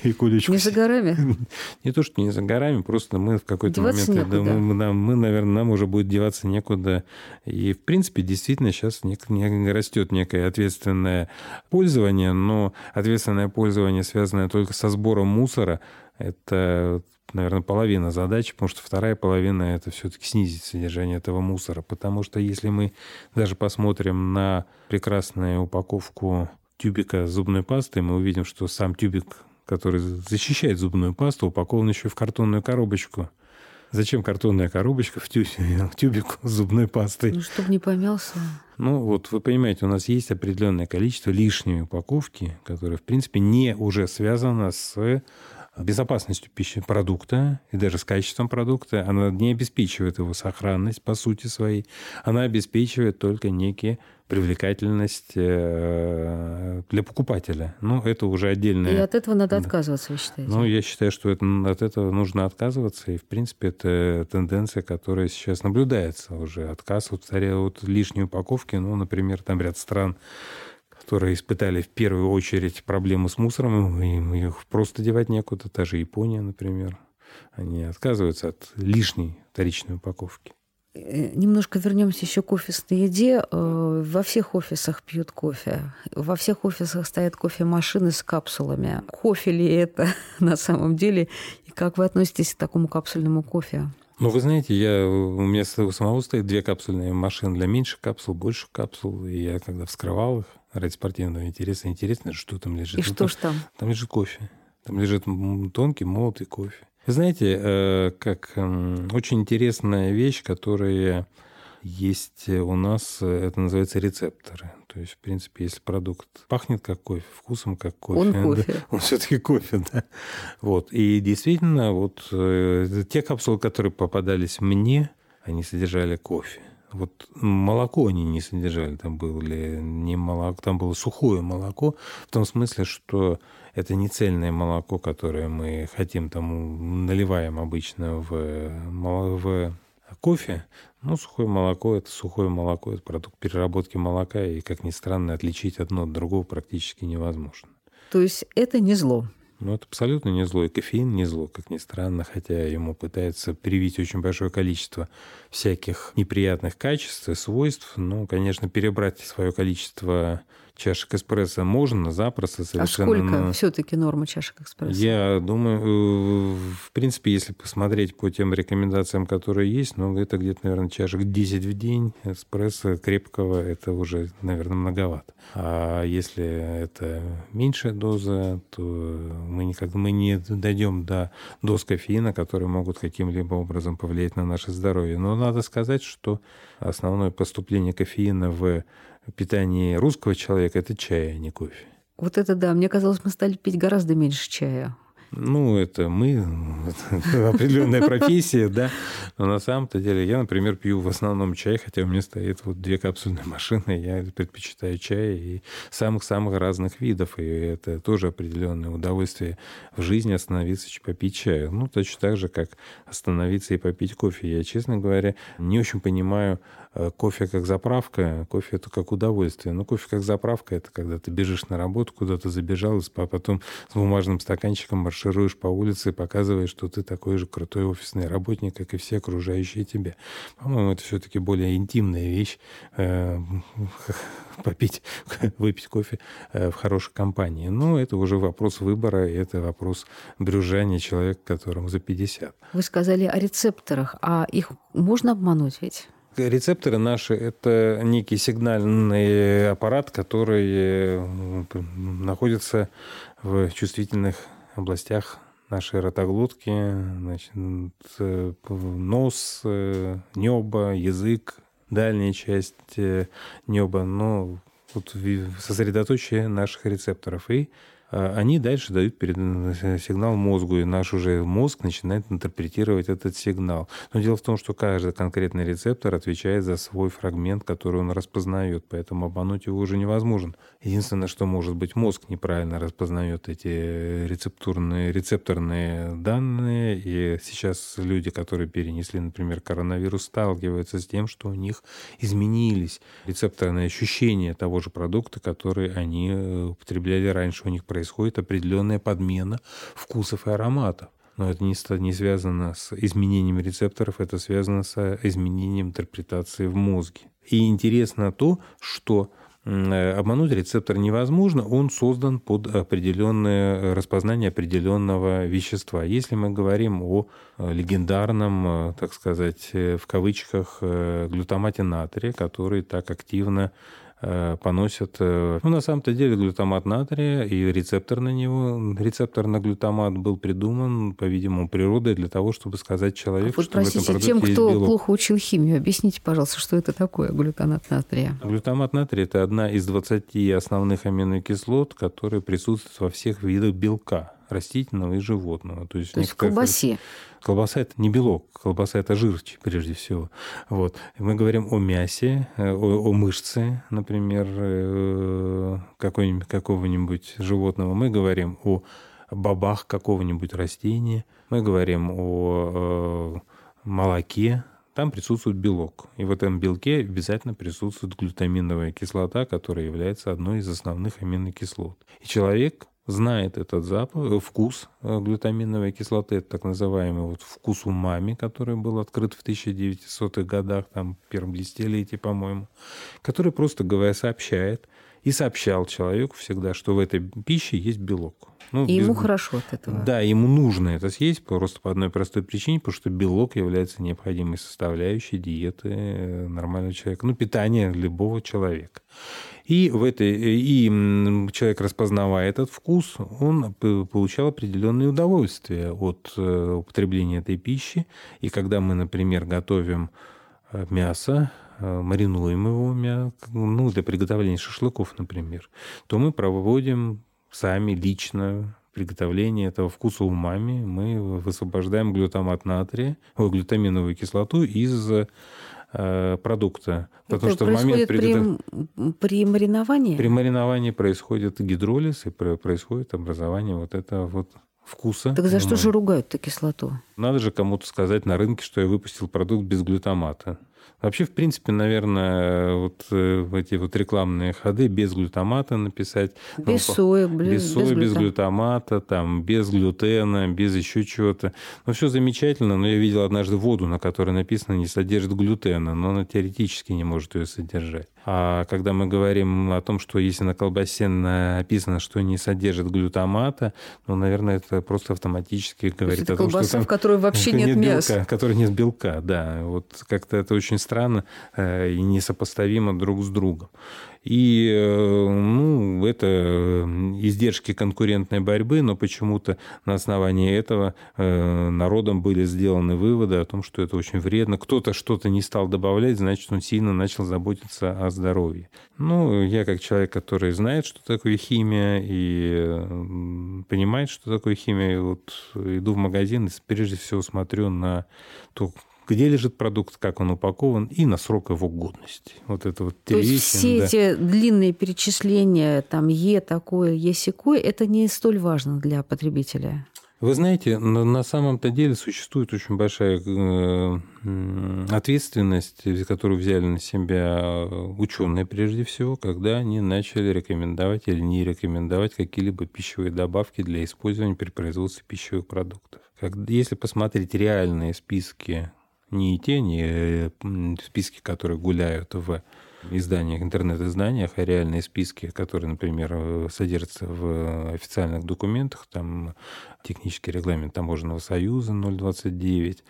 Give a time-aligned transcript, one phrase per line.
[0.02, 0.52] и куличку.
[0.52, 1.16] Не за горами?
[1.84, 4.28] Не то, что не за горами, просто мы в какой-то момент...
[4.28, 7.04] Да, мы, нам, мы, наверное, нам уже будет деваться некуда.
[7.44, 11.28] И, в принципе, действительно сейчас не, не растет некое ответственное
[11.70, 15.80] пользование, но ответственное пользование, связанное только со сбором мусора,
[16.18, 17.02] это
[17.32, 21.82] наверное, половина задачи, потому что вторая половина– это все-таки снизить содержание этого мусора.
[21.82, 22.92] Потому что если мы
[23.34, 30.78] даже посмотрим на прекрасную упаковку тюбика зубной пасты, мы увидим, что сам тюбик, который защищает
[30.78, 33.28] зубную пасту, упакован еще в картонную коробочку.
[33.90, 35.28] Зачем картонная коробочка в
[35.96, 37.32] тюбик с зубной пастой?
[37.32, 38.38] Ну, чтобы не помялся.
[38.76, 43.74] Ну, вот вы понимаете, у нас есть определенное количество лишней упаковки, которая, в принципе, не
[43.74, 45.22] уже связана с
[45.78, 49.04] безопасностью пищи продукта и даже с качеством продукта.
[49.06, 51.86] Она не обеспечивает его сохранность по сути своей.
[52.24, 53.98] Она обеспечивает только некие
[54.28, 57.74] привлекательность э, для покупателя.
[57.80, 58.92] Ну, это уже отдельное...
[58.92, 60.52] И от этого надо отказываться, вы считаете?
[60.52, 63.10] Ну, я считаю, что это, от этого нужно отказываться.
[63.10, 66.68] И, в принципе, это тенденция, которая сейчас наблюдается уже.
[66.68, 68.76] Отказ от, от лишней упаковки.
[68.76, 70.16] Ну, например, там ряд стран
[71.08, 75.96] которые испытали в первую очередь проблемы с мусором, им их просто девать некуда, та же
[75.96, 76.98] Япония, например.
[77.52, 80.52] Они отказываются от лишней вторичной упаковки.
[80.94, 83.42] Э, немножко вернемся еще к офисной еде.
[83.50, 85.94] Э, во всех офисах пьют кофе.
[86.14, 89.00] Во всех офисах стоят кофемашины с капсулами.
[89.06, 90.08] Кофе ли это
[90.40, 91.28] на самом деле?
[91.64, 93.88] И как вы относитесь к такому капсульному кофе?
[94.20, 98.34] Ну, вы знаете, я, у меня у самого стоит две капсульные машины для меньших капсул,
[98.34, 99.24] больших капсул.
[99.24, 102.94] И я когда вскрывал их ради спортивного интереса, интересно, что там лежит.
[102.94, 103.54] И ну, что ж там?
[103.76, 104.50] Там лежит кофе.
[104.84, 105.24] Там лежит
[105.72, 106.86] тонкий молотый кофе.
[107.06, 108.52] Вы знаете, э, как
[109.12, 111.26] очень интересная вещь, которая
[111.82, 114.70] есть у нас, это называется рецепторы.
[114.86, 118.64] То есть, в принципе, если продукт пахнет как кофе, вкусом как кофе, он, кофе.
[118.66, 120.04] Да, он все-таки кофе, да.
[120.60, 120.92] Вот.
[120.92, 125.10] И действительно, вот э, те капсулы, которые попадались мне,
[125.42, 126.60] они содержали кофе.
[126.92, 132.44] Вот молоко они не содержали, там было не молоко, там было сухое молоко, в том
[132.44, 133.38] смысле, что
[133.74, 139.74] это не цельное молоко, которое мы хотим, там наливаем обычно в, в
[140.20, 140.66] кофе.
[141.02, 145.78] Ну, сухое молоко– это сухое молоко, это продукт переработки молока, и, как ни странно, отличить
[145.78, 147.68] одно от другого практически невозможно.
[148.10, 149.28] То есть это не зло?
[149.60, 150.64] Ну, это абсолютно не зло.
[150.64, 155.08] И кофеин не зло, как ни странно, хотя ему пытаются привить очень большое количество
[155.50, 157.94] всяких неприятных качеств и свойств.
[157.96, 160.42] Ну, конечно, перебрать свое количество
[160.78, 163.12] чашек эспрессо можно запросто совершенно.
[163.12, 164.98] А сколько все-таки норма чашек эспрессо?
[164.98, 170.88] Я думаю, в принципе, если посмотреть по тем рекомендациям, которые есть, ну, это где-то, наверное,
[170.88, 175.34] чашек 10 в день эспрессо крепкого, это уже, наверное, многовато.
[175.54, 177.22] А если это
[177.52, 183.96] меньшая доза, то мы, никак, мы не дойдем до доз кофеина, которые могут каким-либо образом
[183.96, 185.18] повлиять на наше здоровье.
[185.18, 186.40] Но надо сказать, что
[186.78, 188.84] основное поступление кофеина в
[189.34, 191.86] питании русского человека– это чай, а не кофе.
[192.16, 192.74] Вот это да.
[192.74, 194.96] Мне казалось, мы стали пить гораздо меньше чая.
[195.30, 196.42] Ну, это мы,
[197.10, 198.90] это определенная профессия, да.
[199.36, 202.80] Но на самом-то деле я, например, пью в основном чай, хотя у меня стоит вот
[202.80, 207.38] две капсульные машины, я предпочитаю чай и самых-самых разных видов.
[207.38, 209.58] И это тоже определенное удовольствие
[209.96, 211.72] в жизни остановиться и попить чаю.
[211.72, 214.56] Ну, точно так же, как остановиться и попить кофе.
[214.56, 216.58] Я, честно говоря, не очень понимаю
[217.16, 219.72] кофе как заправка, кофе это как удовольствие.
[219.72, 223.94] Но кофе как заправка это когда ты бежишь на работу, куда-то забежал, а потом с
[223.94, 228.94] бумажным стаканчиком маршируешь по улице и показываешь, что ты такой же крутой офисный работник, как
[228.94, 230.16] и все окружающие тебя.
[230.56, 232.58] По-моему, это все-таки более интимная вещь
[232.96, 233.38] э,
[234.64, 235.02] попить,
[235.58, 236.18] выпить кофе
[236.52, 237.68] э, в хорошей компании.
[237.68, 240.06] Но это уже вопрос выбора, это вопрос
[240.38, 242.54] брюжания человека, которому за 50.
[242.72, 246.08] Вы сказали о рецепторах, а их можно обмануть ведь?
[246.38, 251.20] Рецепторы наши– это некий сигнальный аппарат, который
[251.96, 252.88] находится
[253.42, 254.36] в чувствительных
[254.76, 256.70] областях нашей ротоглотки,
[257.18, 257.52] значит,
[258.68, 261.56] нос, небо, язык,
[261.90, 262.96] дальняя часть
[263.66, 264.60] неба, но
[264.94, 265.16] вот
[265.58, 267.50] сосредоточие наших рецепторов.
[267.50, 267.68] И
[268.10, 273.88] они дальше дают сигнал мозгу, и наш уже мозг начинает интерпретировать этот сигнал.
[274.12, 278.84] Но дело в том, что каждый конкретный рецептор отвечает за свой фрагмент, который он распознает,
[278.88, 280.54] поэтому обмануть его уже невозможно.
[280.82, 288.68] Единственное, что может быть, мозг неправильно распознает эти рецептурные, рецепторные данные, и сейчас люди, которые
[288.68, 291.82] перенесли, например, коронавирус, сталкиваются с тем, что у них
[292.20, 299.00] изменились рецепторные ощущения того же продукта, который они э, употребляли раньше, у них происходит определенная
[299.00, 299.58] подмена
[299.96, 301.08] вкусов и ароматов.
[301.36, 307.22] Но это не, не связано с изменением рецепторов, это связано с изменением интерпретации в мозге.
[307.50, 309.30] И интересно то, что
[309.64, 316.04] обмануть рецептор невозможно, он создан под определенное распознание определенного вещества.
[316.04, 317.26] Если мы говорим о
[317.58, 323.72] э, легендарном, э, так сказать, э, в кавычках, глютамате натрия, который так активно Э,
[324.62, 325.16] поносят.
[325.20, 330.36] Э, ну, на самом-то деле глютамат натрия и рецептор на него, рецептор на глютамат был
[330.36, 334.84] придуман, по-видимому, природой для того, чтобы сказать человеку, а что простите, в этом тем, кто
[334.84, 338.38] плохо учил химию, объясните, пожалуйста, что это такое глютамат натрия?
[338.42, 345.14] Глютамат натрия– это одна из 20 основных аминокислот, которые присутствуют во всех видах белка растительного
[345.14, 345.86] и животного.
[345.86, 346.98] То есть, То есть в колбасе.
[347.42, 350.30] Колбаса– это не белок, колбаса– это жир, прежде всего.
[350.68, 350.96] Вот.
[351.18, 357.94] Мы говорим о мясе, э, о, о мышце, например, э, какого-нибудь животного.
[357.94, 358.82] Мы говорим о
[359.30, 361.24] бобах какого-нибудь растения.
[361.50, 363.48] Мы говорим о э,
[363.84, 364.64] молоке,
[364.98, 366.08] там присутствует белок.
[366.16, 371.96] И в этом белке обязательно присутствует глютаминовая кислота, которая является одной из основных аминокислот.
[372.20, 377.86] И человек знает этот запах, э, вкус э, глютаминовой кислоты, это так называемый вот вкус
[377.86, 382.68] умами, который был открыт в 1900-х годах, там, в первом десятилетии, по-моему,
[383.22, 384.86] который просто говоря сообщает
[385.22, 388.48] и сообщал человеку всегда, что в этой пище есть белок.
[388.72, 389.04] Ну, и без...
[389.04, 389.98] ему хорошо от этого.
[390.04, 394.58] Да, ему нужно это съесть просто по одной простой причине, потому что белок является необходимой
[394.58, 399.00] составляющей диеты э, нормального человека, ну, питания любого человека.
[399.64, 400.86] И, в этой, и
[401.52, 408.06] человек, распознавая этот вкус, он получал определенное удовольствие от э, употребления этой пищи.
[408.40, 410.10] И когда мы, например, готовим
[410.72, 411.50] э, мясо,
[411.80, 415.68] маринуем его, ну, для приготовления шашлыков, например,
[416.06, 424.16] то мы проводим сами лично приготовление этого вкуса умами мы высвобождаем глютамат натрия, о, глютаминовую
[424.16, 425.08] кислоту из
[425.92, 427.08] э, продукта.
[427.28, 428.58] Это Потому что в момент приготов...
[428.96, 430.16] при, при мариновании?
[430.16, 434.50] При мариновании происходит гидролиз и происходит образование вот этого вот
[434.84, 435.32] вкуса.
[435.34, 436.92] Так за что же ругают-то кислоту?
[437.16, 440.58] Надо же кому-то сказать на рынке, что я выпустил продукт без глютамата.
[441.00, 446.32] Вообще, в принципе, наверное, вот э, эти вот рекламные ходы без глютамата написать.
[446.56, 451.52] Без ну, сои, без, без сои, без, без глютамата, там, без глютена, без еще чего-то.
[451.86, 456.10] Ну, все замечательно, но я видел однажды воду, на которой написано «не содержит глютена», но
[456.10, 458.08] она теоретически не может ее содержать.
[458.30, 463.72] А когда мы говорим о том, что если на колбасе написано, что не содержит глютамата,
[464.06, 467.52] ну, наверное, это просто автоматически говорит это о том, колбаса, что там в которой вообще
[467.54, 468.12] нет, нет мяса.
[468.12, 469.60] Белка, в которой нет белка, да.
[469.62, 471.24] Вот как-то это очень странно
[471.56, 473.70] э, и несопоставимо друг с другом.
[474.24, 475.26] И э,
[476.08, 476.84] это э,
[477.20, 483.62] издержки конкурентной борьбы, но почему-то на основании этого э, народом были сделаны выводы о том,
[483.62, 484.58] что это очень вредно.
[484.58, 488.68] Кто-то что-то не стал добавлять, значит, он сильно начал заботиться о здоровье.
[488.98, 495.32] Ну, я как человек, который знает, что такое химия и понимает, что такое химия, вот
[495.54, 498.06] иду в магазин и прежде всего смотрю на
[498.54, 498.72] то,
[499.08, 502.34] где лежит продукт, как он упакован и на срок его годности.
[502.46, 503.84] Вот это вот То есть все да.
[503.84, 509.86] эти длинные перечисления, там Е такое, Е секое, это не столь важно для потребителя?
[510.20, 513.98] Вы знаете, на самом-то деле существует очень большая э,
[514.90, 522.14] ответственность, которую взяли на себя ученые прежде всего, когда они начали рекомендовать или не рекомендовать
[522.14, 526.00] какие-либо пищевые добавки для использования при производстве пищевых продуктов.
[526.48, 528.72] Если посмотреть реальные списки
[529.10, 530.30] не те, не э,
[530.82, 532.42] списки, которые гуляют в
[532.90, 539.34] изданиях, интернет-изданиях, а реальные списки, которые, например, э, содержатся в официальных документах, там
[539.82, 542.84] технический регламент Таможенного союза 029,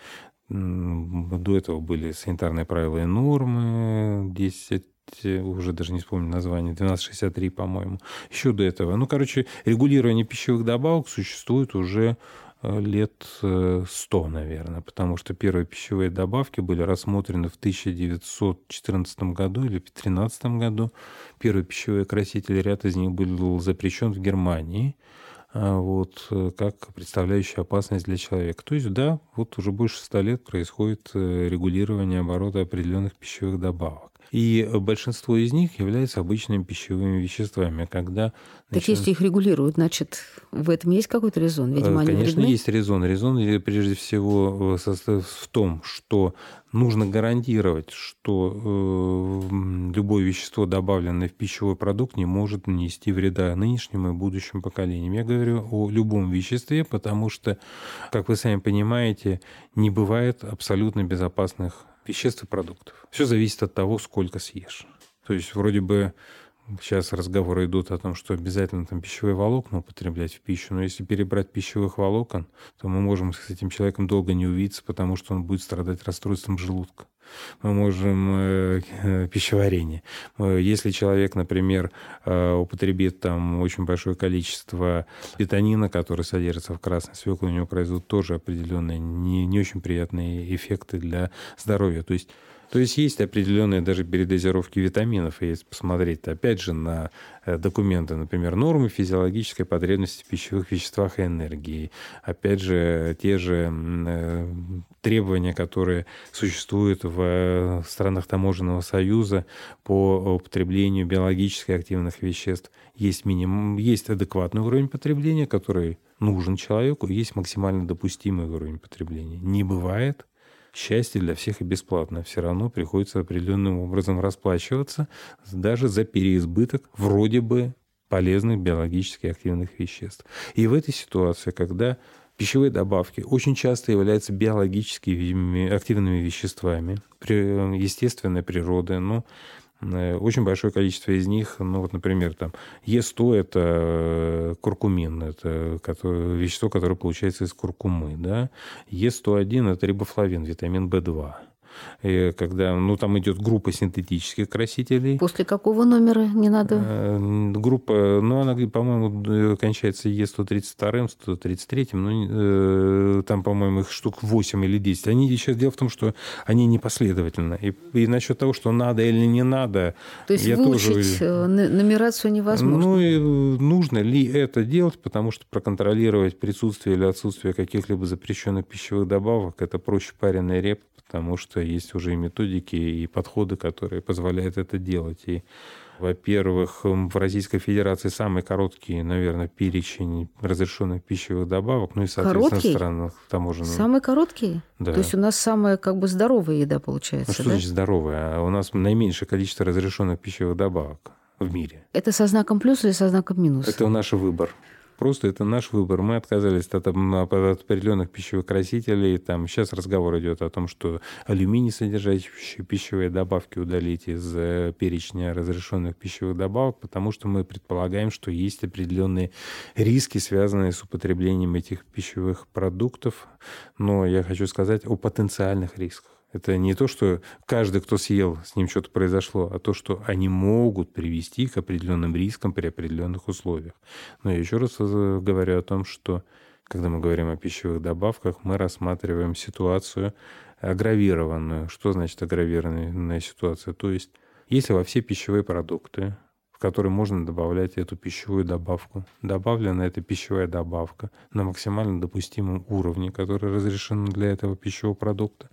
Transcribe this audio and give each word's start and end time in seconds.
до 0.49 1.57
этого 1.57 1.81
были 1.81 2.13
санитарные 2.13 2.65
правила 2.65 2.99
и 2.99 3.05
нормы 3.05 4.31
10 4.33 4.85
уже 5.25 5.73
даже 5.73 5.93
не 5.93 6.01
вспомню 6.01 6.29
название, 6.29 6.75
1263, 6.75 7.51
по-моему, 7.51 7.99
еще 8.31 8.53
до 8.53 8.63
этого. 8.63 8.95
Ну, 8.97 9.07
короче, 9.07 9.47
регулирование 9.65 10.25
пищевых 10.25 10.65
добавок 10.65 11.09
существует 11.09 11.75
уже 11.75 12.17
лет 12.63 13.25
100, 13.25 13.47
э, 13.47 14.29
наверное, 14.29 14.81
потому 14.81 15.17
что 15.17 15.35
первые 15.35 15.67
пищевые 15.67 16.11
добавки 16.11 16.61
были 16.61 16.83
рассмотрены 16.83 17.49
в 17.49 17.57
1914 17.57 19.35
году 19.35 19.61
или 19.63 19.79
в 19.79 19.85
2013 19.85 20.59
году. 20.59 20.91
Первые 21.39 21.65
пищевые 21.65 22.05
красители, 22.05 22.61
ряд 22.61 22.85
из 22.85 22.97
них 22.97 23.13
был 23.13 23.61
запрещен 23.61 24.13
в 24.13 24.19
Германии– 24.19 24.97
а, 25.51 25.79
вот, 25.79 26.27
э, 26.31 26.51
как 26.57 26.93
представляющая 26.95 27.63
опасность 27.63 28.05
для 28.05 28.19
человека. 28.19 28.63
То 28.65 28.75
есть, 28.75 28.93
да, 28.93 29.19
вот 29.35 29.57
уже 29.59 29.73
больше 29.73 29.99
ста 29.99 30.21
лет 30.21 30.45
происходит 30.45 31.11
э, 31.15 31.49
регулирование 31.49 32.21
оборота 32.21 32.61
определенных 32.61 33.17
пищевых 33.17 33.59
добавок. 33.59 34.13
И 34.31 34.69
большинство 34.75 35.37
из 35.37 35.53
них 35.53 35.79
являются 35.79 36.21
обычными 36.21 36.63
пищевыми 36.63 37.21
веществами. 37.21 37.89
Когда 37.91 38.33
так 38.71 38.87
если 38.87 39.13
их 39.13 39.23
регулируют, 39.23 39.77
значит, 39.77 40.19
в 40.53 40.69
этом 40.69 40.91
есть 40.91 41.07
какой-то 41.07 41.41
резон? 41.41 41.73
Видимо, 41.73 42.03
они 42.03 42.13
Конечно, 42.13 42.35
вредны? 42.35 42.51
есть 42.51 42.69
резон. 42.69 43.03
Резон 43.03 43.63
прежде 43.63 43.95
всего 43.95 44.75
э, 44.75 44.79
состоит 44.79 45.25
в 45.25 45.49
том, 45.49 45.81
что 45.83 46.35
нужно 46.73 47.07
гарантировать, 47.07 47.91
что 47.91 49.49
э, 49.51 49.93
любое 49.95 50.23
вещество, 50.23 50.67
добавленное 50.67 51.31
в 51.31 51.33
пищевой 51.33 51.77
продукт, 51.77 52.19
не 52.19 52.27
может 52.27 52.67
нанести 52.67 53.11
вреда 53.11 53.57
нынешним 53.57 54.09
и 54.09 54.13
будущим 54.13 54.61
поколениям. 54.61 55.15
Я 55.15 55.25
говорю 55.25 55.67
о 55.71 55.89
любом 55.89 56.31
веществе, 56.31 56.85
потому 56.85 57.31
что, 57.31 57.57
как 58.13 58.29
вы 58.29 58.37
сами 58.37 58.61
понимаете, 58.61 59.41
не 59.75 59.89
бывает 59.89 60.45
абсолютно 60.45 61.05
безопасных 61.05 61.88
веществ 62.09 62.43
и 62.43 62.47
продуктов. 62.47 63.07
Все 63.11 63.27
зависит 63.27 63.63
от 63.63 63.75
того, 63.75 63.99
сколько 63.99 64.39
съешь. 64.39 64.87
То 65.27 65.35
есть 65.35 65.55
вроде 65.55 65.81
бы 65.81 66.15
Сейчас 66.83 67.15
разговоры 67.15 67.65
идут 67.65 67.91
о 67.91 67.99
том, 67.99 68.15
что 68.15 68.35
обязательно 68.35 68.85
там 68.85 69.01
пищевые 69.01 69.35
волокна 69.35 69.79
употреблять 69.79 70.35
в 70.35 70.41
пищу, 70.43 70.75
но 70.75 70.83
если 70.83 71.03
перебрать 71.03 71.51
пищевых 71.51 71.97
волокон, 71.97 72.47
то 72.79 72.89
мы 72.89 73.01
можем 73.01 73.33
с 73.33 73.49
этим 73.49 73.71
человеком 73.71 74.07
долго 74.07 74.35
не 74.35 74.47
увидеться, 74.47 74.83
потому 74.85 75.17
что 75.17 75.35
он 75.35 75.45
будет 75.45 75.63
страдать 75.63 76.05
расстройством 76.05 76.59
желудка. 76.59 77.07
Мы 77.63 77.75
можем 77.75 78.37
э, 78.37 78.81
э, 79.03 79.29
пищеварение. 79.29 80.03
Если 80.39 80.91
человек, 80.91 81.35
например, 81.35 81.91
э, 82.25 82.53
употребит 82.53 83.21
там 83.21 83.61
очень 83.61 83.85
большое 83.85 84.17
количество 84.17 85.07
бетонина, 85.39 85.89
который 85.89 86.25
содержится 86.25 86.75
в 86.75 86.79
красной 86.79 87.15
свекле, 87.15 87.49
у 87.49 87.53
него 87.53 87.67
произойдут 87.67 88.07
тоже 88.07 88.35
определенные 88.35 88.99
не, 88.99 89.47
не 89.47 89.61
очень 89.61 89.81
приятные 89.81 90.55
эффекты 90.55 90.99
для 90.99 91.31
здоровья. 91.57 92.03
То 92.03 92.13
есть 92.13 92.29
то 92.71 92.79
есть 92.79 92.99
есть 92.99 93.21
определенные 93.21 93.81
даже 93.81 94.05
передозировки 94.05 94.79
витаминов, 94.79 95.41
если 95.41 95.65
посмотреть, 95.65 96.29
опять 96.29 96.61
же, 96.61 96.75
на 96.75 97.11
э, 97.47 97.57
документы, 97.57 98.15
например, 98.15 98.57
нормы 98.57 98.91
физиологической 98.91 99.65
потребности 99.65 100.23
в 100.23 100.27
пищевых 100.27 100.71
веществах 100.71 101.19
и 101.19 101.23
энергии. 101.23 101.91
Опять 102.23 102.61
же, 102.61 103.17
те 103.21 103.39
же 103.39 103.73
э, 103.73 104.53
требования, 105.01 105.55
которые 105.55 106.05
существуют 106.31 107.05
в 107.05 107.21
э, 107.21 107.83
странах 107.89 108.27
таможенного 108.27 108.83
союза 108.83 109.47
по 109.83 110.35
употреблению 110.35 111.07
биологически 111.07 111.73
активных 111.73 112.21
веществ. 112.21 112.71
Есть, 112.95 113.25
минимум, 113.25 113.79
есть 113.79 114.11
адекватный 114.11 114.61
уровень 114.61 114.89
потребления, 114.89 115.47
который 115.47 115.99
нужен 116.21 116.57
человеку, 116.57 117.07
есть 117.07 117.35
максимально 117.35 117.87
допустимый 117.87 118.47
уровень 118.47 118.79
потребления. 118.79 119.39
Не 119.39 119.65
бывает 119.65 120.27
счастье 120.75 121.21
для 121.21 121.35
всех 121.35 121.61
и 121.61 121.65
бесплатно. 121.65 122.23
Все 122.23 122.41
равно 122.41 122.71
приходится 122.71 123.21
определенным 123.21 123.79
образом 123.79 124.21
расплачиваться 124.21 125.09
даже 125.53 125.89
за 125.89 126.05
переизбыток 126.05 126.89
вроде 126.97 127.41
бы 127.41 127.75
полезных 128.09 128.59
биологически 128.59 129.27
активных 129.27 129.79
веществ. 129.79 130.25
И 130.55 130.67
в 130.67 130.75
этой 130.75 130.95
ситуации, 130.95 131.51
когда 131.51 131.99
пищевые 132.37 132.71
добавки 132.71 133.21
очень 133.21 133.55
часто 133.55 133.93
являются 133.93 134.33
биологически 134.33 135.71
активными 135.73 136.19
веществами 136.19 136.99
естественной 137.21 138.43
природы, 138.43 138.99
Э, 138.99 139.23
очень 139.81 140.45
большое 140.45 140.73
количество 140.73 141.13
из 141.13 141.27
них, 141.27 141.57
ну 141.59 141.81
вот, 141.81 141.93
например, 141.93 142.35
там 142.35 142.53
Е100– 142.87 143.35
это 143.37 143.61
э, 143.63 144.55
куркумин, 144.61 145.23
это 145.23 145.79
вещество, 146.03 146.69
которое 146.69 146.97
получается 146.97 147.45
из 147.45 147.53
куркумы, 147.53 148.17
да. 148.17 148.51
Е101– 148.91 149.73
это 149.73 149.87
рибофлавин, 149.87 150.45
витамин 150.45 150.89
В2 150.89 151.48
и 152.03 152.33
когда, 152.37 152.75
ну, 152.75 152.97
там 152.97 153.19
идет 153.19 153.39
группа 153.39 153.73
синтетических 153.73 154.49
красителей. 154.49 155.19
После 155.19 155.45
какого 155.45 155.85
номера 155.85 156.27
не 156.27 156.49
надо? 156.49 156.81
Э, 156.83 157.53
группа, 157.53 158.21
ну, 158.23 158.41
она, 158.41 158.55
по-моему, 158.69 159.57
кончается 159.57 160.09
Е132, 160.09 161.09
133, 161.09 161.89
ну, 161.93 163.23
там, 163.23 163.43
по-моему, 163.43 163.81
их 163.81 163.91
штук 163.91 164.23
8 164.23 164.65
или 164.65 164.79
10. 164.79 165.09
Они 165.09 165.29
сейчас 165.37 165.57
дело 165.57 165.71
в 165.71 165.77
том, 165.77 165.89
что 165.89 166.15
они 166.47 166.67
непоследовательно. 166.67 167.55
И, 167.55 167.73
и 167.95 168.07
насчет 168.07 168.39
того, 168.39 168.53
что 168.53 168.73
надо 168.73 169.03
или 169.03 169.27
не 169.27 169.43
надо, 169.43 169.95
То 170.27 170.33
есть 170.35 170.47
я 170.47 170.57
выучить 170.57 171.19
тоже... 171.19 171.25
Э, 171.25 171.47
нумерацию 171.47 172.33
невозможно? 172.33 172.79
Ну, 172.79 173.01
и 173.01 173.19
нужно 173.19 173.99
ли 173.99 174.27
это 174.27 174.65
делать, 174.65 174.99
потому 175.01 175.31
что 175.31 175.45
проконтролировать 175.51 176.39
присутствие 176.39 176.97
или 176.97 177.05
отсутствие 177.05 177.55
каких-либо 177.55 178.07
запрещенных 178.07 178.67
пищевых 178.67 179.09
добавок, 179.09 179.61
это 179.63 179.79
проще 179.79 180.13
пареный 180.19 180.61
реп, 180.61 180.81
потому 181.09 181.37
что 181.37 181.58
есть 181.61 181.95
уже 181.95 182.13
и 182.13 182.17
методики, 182.17 182.77
и 182.77 183.07
подходы, 183.07 183.57
которые 183.57 184.03
позволяют 184.03 184.57
это 184.59 184.79
делать. 184.79 185.23
И, 185.27 185.43
во-первых, 185.99 186.81
в 186.85 187.17
Российской 187.17 187.59
Федерации 187.59 188.09
самый 188.09 188.43
короткий, 188.43 189.03
наверное, 189.03 189.49
перечень 189.49 190.29
разрешенных 190.41 191.03
пищевых 191.03 191.49
добавок, 191.49 191.97
ну 191.97 192.05
и, 192.05 192.07
соответственно, 192.07 192.49
короткий? 192.51 192.73
странах 192.73 193.13
таможенных. 193.29 193.71
Самый 193.71 194.01
короткий? 194.01 194.61
Да. 194.79 194.93
То 194.93 194.99
есть 194.99 195.15
у 195.15 195.19
нас 195.19 195.37
самая 195.37 195.77
как 195.77 195.99
бы 195.99 196.07
здоровая 196.07 196.57
еда 196.57 196.79
получается, 196.79 197.31
Ну 197.31 197.35
что 197.35 197.45
да? 197.45 197.51
значит 197.51 197.69
здоровая? 197.69 198.37
А 198.37 198.43
у 198.43 198.51
нас 198.51 198.73
наименьшее 198.73 199.29
количество 199.29 199.65
разрешенных 199.65 200.21
пищевых 200.21 200.57
добавок 200.57 201.11
в 201.41 201.53
мире. 201.53 201.85
Это 201.93 202.13
со 202.13 202.27
знаком 202.27 202.61
плюс 202.61 202.85
или 202.85 202.93
со 202.93 203.09
знаком 203.09 203.43
минус? 203.43 203.69
Это 203.69 203.89
наш 203.89 204.13
выбор. 204.13 204.51
Просто 204.99 205.29
это 205.29 205.45
наш 205.45 205.73
выбор. 205.73 206.03
Мы 206.03 206.17
отказались 206.17 206.67
от, 206.67 206.89
от 206.89 206.93
определенных 206.93 208.11
пищевых 208.11 208.47
красителей. 208.47 209.17
Там 209.19 209.47
сейчас 209.47 209.73
разговор 209.73 210.19
идет 210.19 210.43
о 210.43 210.51
том, 210.51 210.67
что 210.67 211.01
алюминий, 211.25 211.71
содержащие 211.71 212.65
пищевые 212.65 213.09
добавки, 213.09 213.61
удалить 213.61 214.09
из 214.09 214.35
э, 214.35 214.73
перечня 214.77 215.33
разрешенных 215.33 215.97
пищевых 215.97 216.37
добавок, 216.37 216.81
потому 216.81 217.13
что 217.13 217.29
мы 217.29 217.45
предполагаем, 217.45 218.11
что 218.11 218.33
есть 218.33 218.65
определенные 218.65 219.31
риски, 219.77 220.19
связанные 220.19 220.73
с 220.73 220.83
употреблением 220.83 221.55
этих 221.55 221.87
пищевых 221.87 222.49
продуктов. 222.49 223.29
Но 223.79 224.05
я 224.05 224.25
хочу 224.25 224.49
сказать 224.49 224.85
о 224.85 224.97
потенциальных 224.97 225.79
рисках. 225.79 226.18
Это 226.33 226.59
не 226.59 226.75
то, 226.75 226.87
что 226.89 227.21
каждый, 227.47 227.81
кто 227.81 227.97
съел, 227.97 228.39
с 228.45 228.55
ним 228.55 228.69
что-то 228.69 228.91
произошло, 228.91 229.51
а 229.53 229.59
то, 229.59 229.73
что 229.73 230.03
они 230.07 230.29
могут 230.29 230.93
привести 230.93 231.47
к 231.47 231.57
определенным 231.57 232.15
рискам 232.15 232.53
при 232.53 232.67
определенных 232.67 233.29
условиях. 233.29 233.73
Но 234.23 234.31
я 234.31 234.39
еще 234.39 234.59
раз 234.59 234.77
говорю 234.79 235.59
о 235.59 235.63
том, 235.63 235.85
что 235.85 236.23
когда 236.65 236.91
мы 236.91 237.01
говорим 237.01 237.31
о 237.31 237.37
пищевых 237.37 237.81
добавках, 237.81 238.45
мы 238.45 238.59
рассматриваем 238.59 239.35
ситуацию 239.35 240.13
агравированную. 240.61 241.71
Что 241.71 241.93
значит 241.93 242.23
агравированная 242.23 243.21
ситуация? 243.21 243.73
То 243.73 243.91
есть, 243.91 244.11
если 244.49 244.75
во 244.75 244.85
все 244.85 245.01
пищевые 245.01 245.45
продукты 245.45 246.15
в 246.59 246.61
который 246.61 246.91
можно 246.91 247.25
добавлять 247.25 247.75
эту 247.75 247.97
пищевую 247.97 248.45
добавку. 248.45 249.05
Добавлена 249.23 249.87
эта 249.87 250.01
пищевая 250.01 250.49
добавка 250.49 251.11
на 251.33 251.45
максимально 251.45 252.01
допустимом 252.01 252.67
уровне, 252.69 253.13
который 253.13 253.53
разрешен 253.53 254.07
для 254.07 254.27
этого 254.33 254.57
пищевого 254.57 254.97
продукта, 254.97 255.51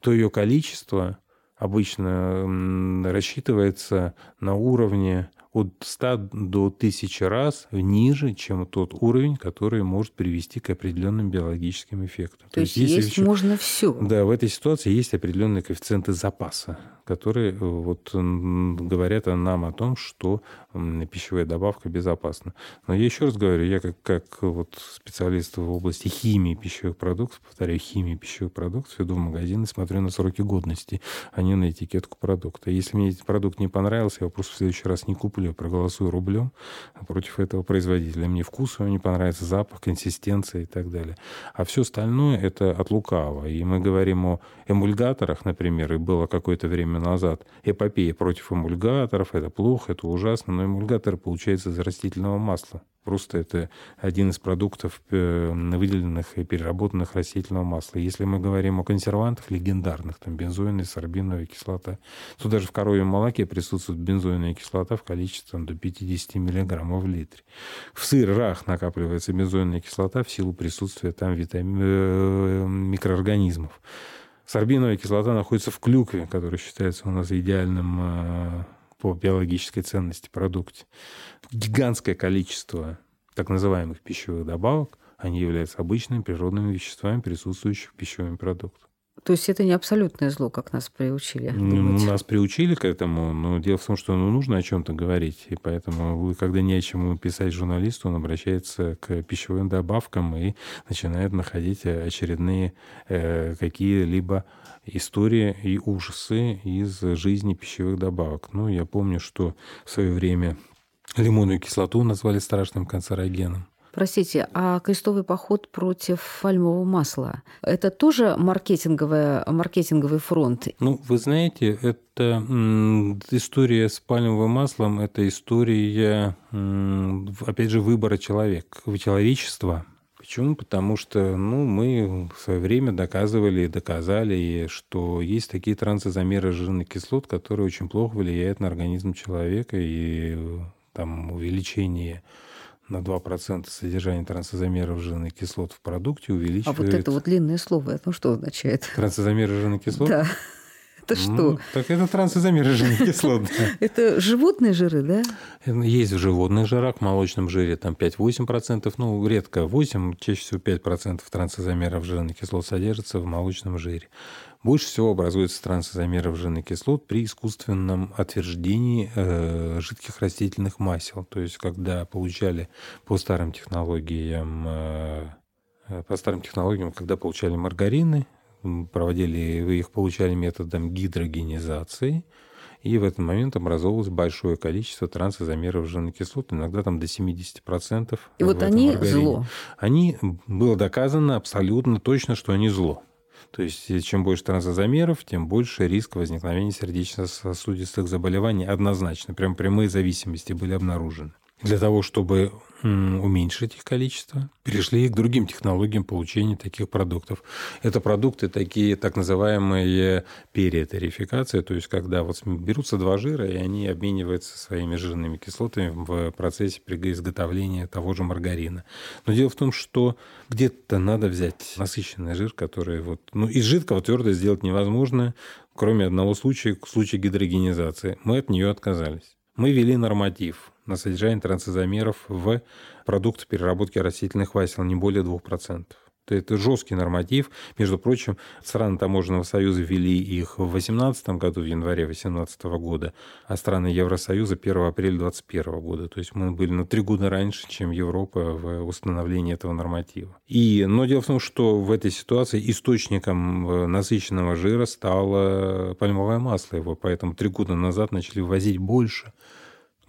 то 0.00 0.12
ее 0.12 0.28
количество 0.28 1.18
обычно 1.56 3.12
рассчитывается 3.12 4.14
на 4.40 4.54
уровне 4.54 5.30
от 5.52 5.72
100 5.80 6.16
до 6.32 6.66
1000 6.66 7.28
раз 7.28 7.68
ниже, 7.70 8.34
чем 8.34 8.66
тот 8.66 8.94
уровень, 8.94 9.36
который 9.36 9.82
может 9.82 10.14
привести 10.14 10.58
к 10.58 10.70
определенным 10.70 11.30
биологическим 11.30 12.04
эффектам. 12.06 12.48
То, 12.48 12.54
То 12.54 12.60
есть 12.60 12.76
есть 12.76 13.10
еще... 13.10 13.22
можно 13.22 13.56
все. 13.56 13.92
Да, 13.92 14.24
в 14.24 14.30
этой 14.30 14.48
ситуации 14.48 14.90
есть 14.90 15.12
определенные 15.14 15.62
коэффициенты 15.62 16.12
запаса, 16.12 16.78
которые 17.10 17.50
э, 17.50 17.56
вот 17.58 18.10
говорят 18.14 19.26
нам 19.26 19.64
о 19.64 19.72
том, 19.72 19.96
что 19.96 20.40
пищевая 21.10 21.44
добавка 21.44 21.88
безопасна. 21.88 22.54
Но 22.86 22.94
я 22.94 23.04
еще 23.04 23.26
раз 23.26 23.36
говорю, 23.36 23.64
я 23.64 23.80
как, 23.80 24.00
как 24.02 24.42
вот 24.42 24.78
специалист 24.78 25.56
в 25.56 25.70
области 25.70 26.08
химии 26.08 26.54
пищевых 26.54 26.96
продуктов, 26.96 27.40
повторяю, 27.40 27.78
химии 27.78 28.14
пищевых 28.14 28.52
продуктов, 28.52 29.00
иду 29.00 29.14
в 29.14 29.18
магазин 29.18 29.64
и 29.64 29.66
смотрю 29.66 30.00
на 30.00 30.10
сроки 30.10 30.42
годности, 30.42 31.00
а 31.32 31.42
не 31.42 31.54
на 31.54 31.70
этикетку 31.70 32.18
продукта. 32.18 32.70
Если 32.70 32.96
мне 32.96 33.10
этот 33.10 33.24
продукт 33.24 33.58
не 33.58 33.68
понравился, 33.68 34.18
я 34.20 34.24
его 34.24 34.30
просто 34.30 34.54
в 34.54 34.56
следующий 34.56 34.88
раз 34.88 35.06
не 35.08 35.14
куплю 35.14 35.54
проголосую 35.54 36.10
рублем 36.10 36.52
против 37.06 37.40
этого 37.40 37.62
производителя. 37.62 38.28
Мне 38.28 38.42
вкус 38.42 38.78
его 38.78 38.88
не 38.88 38.98
понравится, 38.98 39.44
запах, 39.44 39.80
консистенция 39.80 40.62
и 40.62 40.66
так 40.66 40.90
далее. 40.90 41.16
А 41.54 41.64
все 41.64 41.82
остальное 41.82 42.38
это 42.38 42.70
от 42.70 42.90
лукавого. 42.90 43.46
И 43.46 43.62
мы 43.64 43.80
говорим 43.80 44.26
о 44.26 44.40
эмульгаторах, 44.66 45.44
например, 45.44 45.92
и 45.92 45.96
было 45.96 46.26
какое-то 46.26 46.68
время 46.68 47.00
назад 47.00 47.46
эпопея 47.64 48.14
против 48.14 48.52
эмульгаторов, 48.52 49.34
это 49.34 49.50
плохо, 49.50 49.92
это 49.92 50.06
ужасно, 50.06 50.52
но 50.60 50.66
эмульгаторы 50.66 51.16
получаются 51.16 51.70
из 51.70 51.78
растительного 51.78 52.36
масла. 52.38 52.82
Просто 53.04 53.38
это 53.38 53.70
один 53.96 54.28
из 54.28 54.38
продуктов 54.38 55.00
э, 55.10 55.50
выделенных 55.54 56.36
и 56.36 56.44
переработанных 56.44 57.14
растительного 57.14 57.64
масла. 57.64 57.98
Если 57.98 58.24
мы 58.24 58.38
говорим 58.38 58.78
о 58.78 58.84
консервантах 58.84 59.50
легендарных, 59.50 60.18
там 60.18 60.36
бензоиная, 60.36 60.84
сорбиновая 60.84 61.46
кислота, 61.46 61.98
то 62.36 62.50
даже 62.50 62.66
в 62.66 62.72
коровьем 62.72 63.06
молоке 63.06 63.46
присутствует 63.46 63.98
бензоиновая 64.00 64.52
кислота 64.52 64.96
в 64.96 65.02
количестве 65.02 65.48
там, 65.50 65.64
до 65.64 65.74
50 65.74 66.34
миллиграммов 66.34 67.04
в 67.04 67.06
литре. 67.06 67.42
В 67.94 68.04
сырах 68.04 68.66
накапливается 68.66 69.32
бензоиновая 69.32 69.80
кислота 69.80 70.22
в 70.22 70.30
силу 70.30 70.52
присутствия 70.52 71.12
там 71.12 71.32
витамин, 71.32 71.78
э, 71.80 72.66
микроорганизмов. 72.68 73.80
Сорбиновая 74.44 74.98
кислота 74.98 75.32
находится 75.32 75.70
в 75.70 75.78
клюкве, 75.78 76.26
которая 76.26 76.58
считается 76.58 77.08
у 77.08 77.10
нас 77.12 77.32
идеальным 77.32 77.98
э, 78.00 78.64
по 79.00 79.14
биологической 79.14 79.82
ценности 79.82 80.28
продукте. 80.30 80.86
Гигантское 81.50 82.14
количество 82.14 82.98
так 83.34 83.48
называемых 83.48 84.00
пищевых 84.00 84.46
добавок, 84.46 84.98
они 85.16 85.40
являются 85.40 85.78
обычными 85.78 86.22
природными 86.22 86.72
веществами, 86.72 87.20
присутствующими 87.20 87.90
в 87.90 87.94
пищевом 87.94 88.38
продукте. 88.38 88.84
То 89.22 89.32
есть 89.32 89.48
это 89.50 89.64
не 89.64 89.72
абсолютное 89.72 90.30
зло, 90.30 90.48
как 90.48 90.72
нас 90.72 90.88
приучили? 90.88 91.50
Ну, 91.50 91.98
нас 92.06 92.22
приучили 92.22 92.74
к 92.74 92.86
этому, 92.86 93.34
но 93.34 93.58
дело 93.58 93.76
в 93.76 93.84
том, 93.84 93.96
что 93.96 94.16
ну, 94.16 94.30
нужно 94.30 94.56
о 94.56 94.62
чем-то 94.62 94.94
говорить. 94.94 95.46
И 95.50 95.56
поэтому, 95.56 96.34
когда 96.36 96.62
не 96.62 96.74
о 96.74 96.80
чем 96.80 97.18
писать 97.18 97.52
журналисту, 97.52 98.08
он 98.08 98.16
обращается 98.16 98.96
к 98.96 99.22
пищевым 99.22 99.68
добавкам 99.68 100.34
и 100.36 100.54
начинает 100.88 101.32
находить 101.32 101.84
очередные 101.84 102.72
э, 103.08 103.56
какие-либо 103.60 104.46
истории 104.84 105.56
и 105.62 105.78
ужасы 105.78 106.60
из 106.64 107.00
жизни 107.00 107.54
пищевых 107.54 107.98
добавок. 107.98 108.48
Ну, 108.52 108.68
я 108.68 108.84
помню, 108.84 109.20
что 109.20 109.54
в 109.84 109.90
свое 109.90 110.12
время 110.12 110.56
лимонную 111.16 111.60
кислоту 111.60 112.02
назвали 112.02 112.38
страшным 112.38 112.86
канцерогеном. 112.86 113.66
Простите, 113.92 114.48
а 114.54 114.78
крестовый 114.78 115.24
поход 115.24 115.68
против 115.72 116.38
пальмового 116.42 116.84
масла– 116.84 117.42
это 117.62 117.90
тоже 117.90 118.36
маркетинговый, 118.38 119.44
маркетинговый 119.46 120.20
фронт? 120.20 120.68
Ну, 120.78 121.00
вы 121.08 121.18
знаете, 121.18 121.76
это 121.82 122.38
история 123.32 123.88
с 123.88 123.98
пальмовым 123.98 124.52
маслом– 124.52 125.00
это 125.00 125.26
история, 125.26 126.36
опять 126.52 127.70
же, 127.70 127.80
выбора 127.80 128.16
человека, 128.16 128.96
человечества. 128.96 129.84
Почему? 130.20 130.54
Потому 130.54 130.98
что 130.98 131.34
ну, 131.34 131.64
мы 131.64 132.28
в 132.36 132.38
свое 132.38 132.60
время 132.60 132.92
доказывали 132.92 133.62
и 133.62 133.68
доказали, 133.68 134.66
что 134.68 135.22
есть 135.22 135.50
такие 135.50 135.74
трансозамеры 135.74 136.52
жирных 136.52 136.90
кислот, 136.90 137.26
которые 137.26 137.64
очень 137.64 137.88
плохо 137.88 138.18
влияют 138.18 138.60
на 138.60 138.66
организм 138.66 139.14
человека, 139.14 139.78
и 139.78 140.36
там 140.92 141.32
увеличение 141.32 142.22
на 142.90 142.98
2% 142.98 143.66
содержания 143.70 144.22
трансозамеров 144.22 145.00
жирных 145.00 145.32
кислот 145.32 145.72
в 145.72 145.80
продукте 145.80 146.34
увеличивает... 146.34 146.78
А 146.78 146.82
вот 146.82 146.92
это 146.92 147.10
вот 147.12 147.24
длинное 147.24 147.56
слово, 147.56 147.92
это 147.92 148.12
что 148.12 148.32
означает? 148.32 148.90
Трансозамеры 148.94 149.58
жирных 149.58 149.82
кислот? 149.82 150.10
Да. 150.10 150.26
Это 151.10 151.20
что? 151.20 151.32
Ну, 151.32 151.58
так 151.72 151.90
это 151.90 152.06
трансозамеры 152.06 152.72
жирных 152.72 152.98
кислот. 153.06 153.42
Это 153.80 154.20
животные 154.20 154.72
жиры, 154.72 155.02
да? 155.02 155.22
Есть 155.66 156.12
в 156.12 156.18
животных 156.18 156.68
жирах, 156.68 156.98
в 156.98 157.00
молочном 157.00 157.48
жире 157.48 157.76
там 157.76 157.94
5-8%, 157.94 158.92
ну, 158.96 159.26
редко 159.26 159.66
8, 159.66 160.16
чаще 160.20 160.40
всего 160.40 160.60
5% 160.60 161.22
трансозамеров 161.30 162.04
жирных 162.04 162.38
кислот 162.38 162.66
содержится 162.66 163.18
в 163.18 163.24
молочном 163.24 163.78
жире. 163.78 164.08
Больше 164.62 164.86
всего 164.86 165.12
образуется 165.12 165.62
трансозамеров 165.62 166.36
жирных 166.36 166.66
кислот 166.66 167.06
при 167.06 167.24
искусственном 167.24 168.12
отверждении 168.16 169.10
э, 169.14 169.80
жидких 169.80 170.20
растительных 170.20 170.78
масел. 170.78 171.24
То 171.24 171.40
есть, 171.40 171.56
когда 171.56 172.04
получали 172.04 172.68
по 173.06 173.16
старым 173.16 173.52
технологиям, 173.52 174.64
э, 174.68 175.28
по 176.06 176.16
старым 176.16 176.42
технологиям, 176.42 176.92
когда 176.92 177.16
получали 177.16 177.56
маргарины, 177.56 178.26
проводили, 178.92 179.62
вы 179.62 179.78
их 179.78 179.90
получали 179.90 180.34
методом 180.34 180.92
гидрогенизации, 180.92 182.24
и 182.82 182.96
в 182.96 183.04
этот 183.04 183.18
момент 183.18 183.56
образовалось 183.56 184.08
большое 184.08 184.56
количество 184.56 185.06
трансозамеров 185.06 185.86
жирных 185.86 186.16
кислот, 186.16 186.52
иногда 186.52 186.82
там 186.82 186.98
до 186.98 187.06
70%. 187.06 188.18
И 188.38 188.44
вот 188.44 188.62
они 188.62 188.88
маргарине. 188.88 189.12
зло. 189.12 189.46
Они, 189.76 190.16
было 190.46 190.76
доказано 190.76 191.36
абсолютно 191.36 192.00
точно, 192.00 192.34
что 192.34 192.52
они 192.52 192.70
зло. 192.70 193.02
То 193.50 193.62
есть 193.62 193.90
э, 193.90 194.00
чем 194.00 194.24
больше 194.24 194.44
трансозамеров, 194.44 195.24
тем 195.24 195.48
больше 195.48 195.88
риск 195.88 196.16
возникновения 196.16 196.70
сердечно-сосудистых 196.70 198.08
заболеваний 198.08 198.64
однозначно. 198.64 199.34
Прям 199.34 199.54
прямые 199.54 199.88
зависимости 199.88 200.52
были 200.52 200.72
обнаружены. 200.72 201.32
Для 201.62 201.78
того, 201.78 202.00
чтобы 202.00 202.52
уменьшить 202.82 203.76
их 203.76 203.84
количество, 203.84 204.50
перешли 204.62 205.08
к 205.08 205.14
другим 205.14 205.46
технологиям 205.46 206.04
получения 206.04 206.56
таких 206.56 206.88
продуктов. 206.88 207.42
Это 207.82 208.00
продукты 208.00 208.48
такие, 208.48 208.96
так 208.96 209.16
называемые 209.16 210.24
периэтерификация, 210.52 211.62
то 211.62 211.74
есть 211.74 211.88
когда 211.88 212.22
вот 212.22 212.44
берутся 212.44 212.96
два 212.96 213.18
жира, 213.18 213.46
и 213.46 213.56
они 213.56 213.86
обмениваются 213.86 214.56
своими 214.58 214.96
жирными 214.96 215.36
кислотами 215.36 215.90
в 215.90 216.30
процессе 216.32 216.80
изготовления 216.86 217.86
того 217.86 218.14
же 218.14 218.22
маргарина. 218.22 218.84
Но 219.26 219.32
дело 219.32 219.50
в 219.50 219.56
том, 219.56 219.72
что 219.72 220.16
где-то 220.48 220.98
надо 220.98 221.28
взять 221.28 221.74
насыщенный 221.76 222.34
жир, 222.34 222.52
который 222.52 223.00
вот... 223.00 223.20
Ну, 223.32 223.48
из 223.48 223.64
жидкого 223.64 224.00
твердое 224.00 224.34
сделать 224.34 224.62
невозможно, 224.62 225.34
кроме 225.74 226.06
одного 226.06 226.34
случая, 226.34 226.76
случая 226.86 227.18
гидрогенизации. 227.18 228.18
Мы 228.24 228.38
от 228.38 228.50
нее 228.50 228.70
отказались. 228.70 229.36
Мы 229.56 229.72
ввели 229.72 229.96
норматив 229.96 230.69
на 230.86 230.96
содержание 230.96 231.40
трансизомеров 231.40 232.16
в 232.28 232.62
продукты 233.06 233.46
переработки 233.46 233.98
растительных 233.98 234.54
масел 234.54 234.84
не 234.84 234.94
более 234.94 235.22
2%. 235.22 235.84
Это 236.30 236.56
жесткий 236.56 236.94
норматив. 236.94 237.50
Между 237.78 237.98
прочим, 237.98 238.36
страны 238.62 238.98
Таможенного 238.98 239.42
союза 239.42 239.82
ввели 239.82 240.18
их 240.18 240.58
в 240.58 240.70
2018 240.70 241.28
году, 241.30 241.62
в 241.62 241.64
январе 241.64 242.04
2018 242.04 242.62
года, 242.64 243.14
а 243.46 243.56
страны 243.56 243.88
Евросоюза 243.88 244.54
1 244.54 244.76
апреля 244.76 245.18
2021 245.18 245.80
года. 245.80 246.08
То 246.08 246.20
есть 246.20 246.34
мы 246.34 246.52
были 246.52 246.70
на 246.70 246.86
три 246.86 247.02
года 247.02 247.30
раньше, 247.30 247.68
чем 247.68 247.90
Европа 247.90 248.40
в 248.40 248.86
установлении 248.86 249.54
этого 249.54 249.72
норматива. 249.72 250.36
И, 250.46 250.84
но 250.86 251.04
дело 251.06 251.20
в 251.20 251.26
том, 251.26 251.40
что 251.40 251.80
в 251.80 251.90
этой 251.90 252.10
ситуации 252.10 252.62
источником 252.70 253.68
э, 253.68 253.86
насыщенного 253.86 254.56
жира 254.56 254.86
стало 254.86 255.94
пальмовое 255.94 256.38
масло 256.38 256.76
его, 256.76 256.94
поэтому 256.94 257.34
три 257.34 257.48
года 257.48 257.74
назад 257.74 258.12
начали 258.12 258.40
ввозить 258.40 258.78
больше 258.78 259.32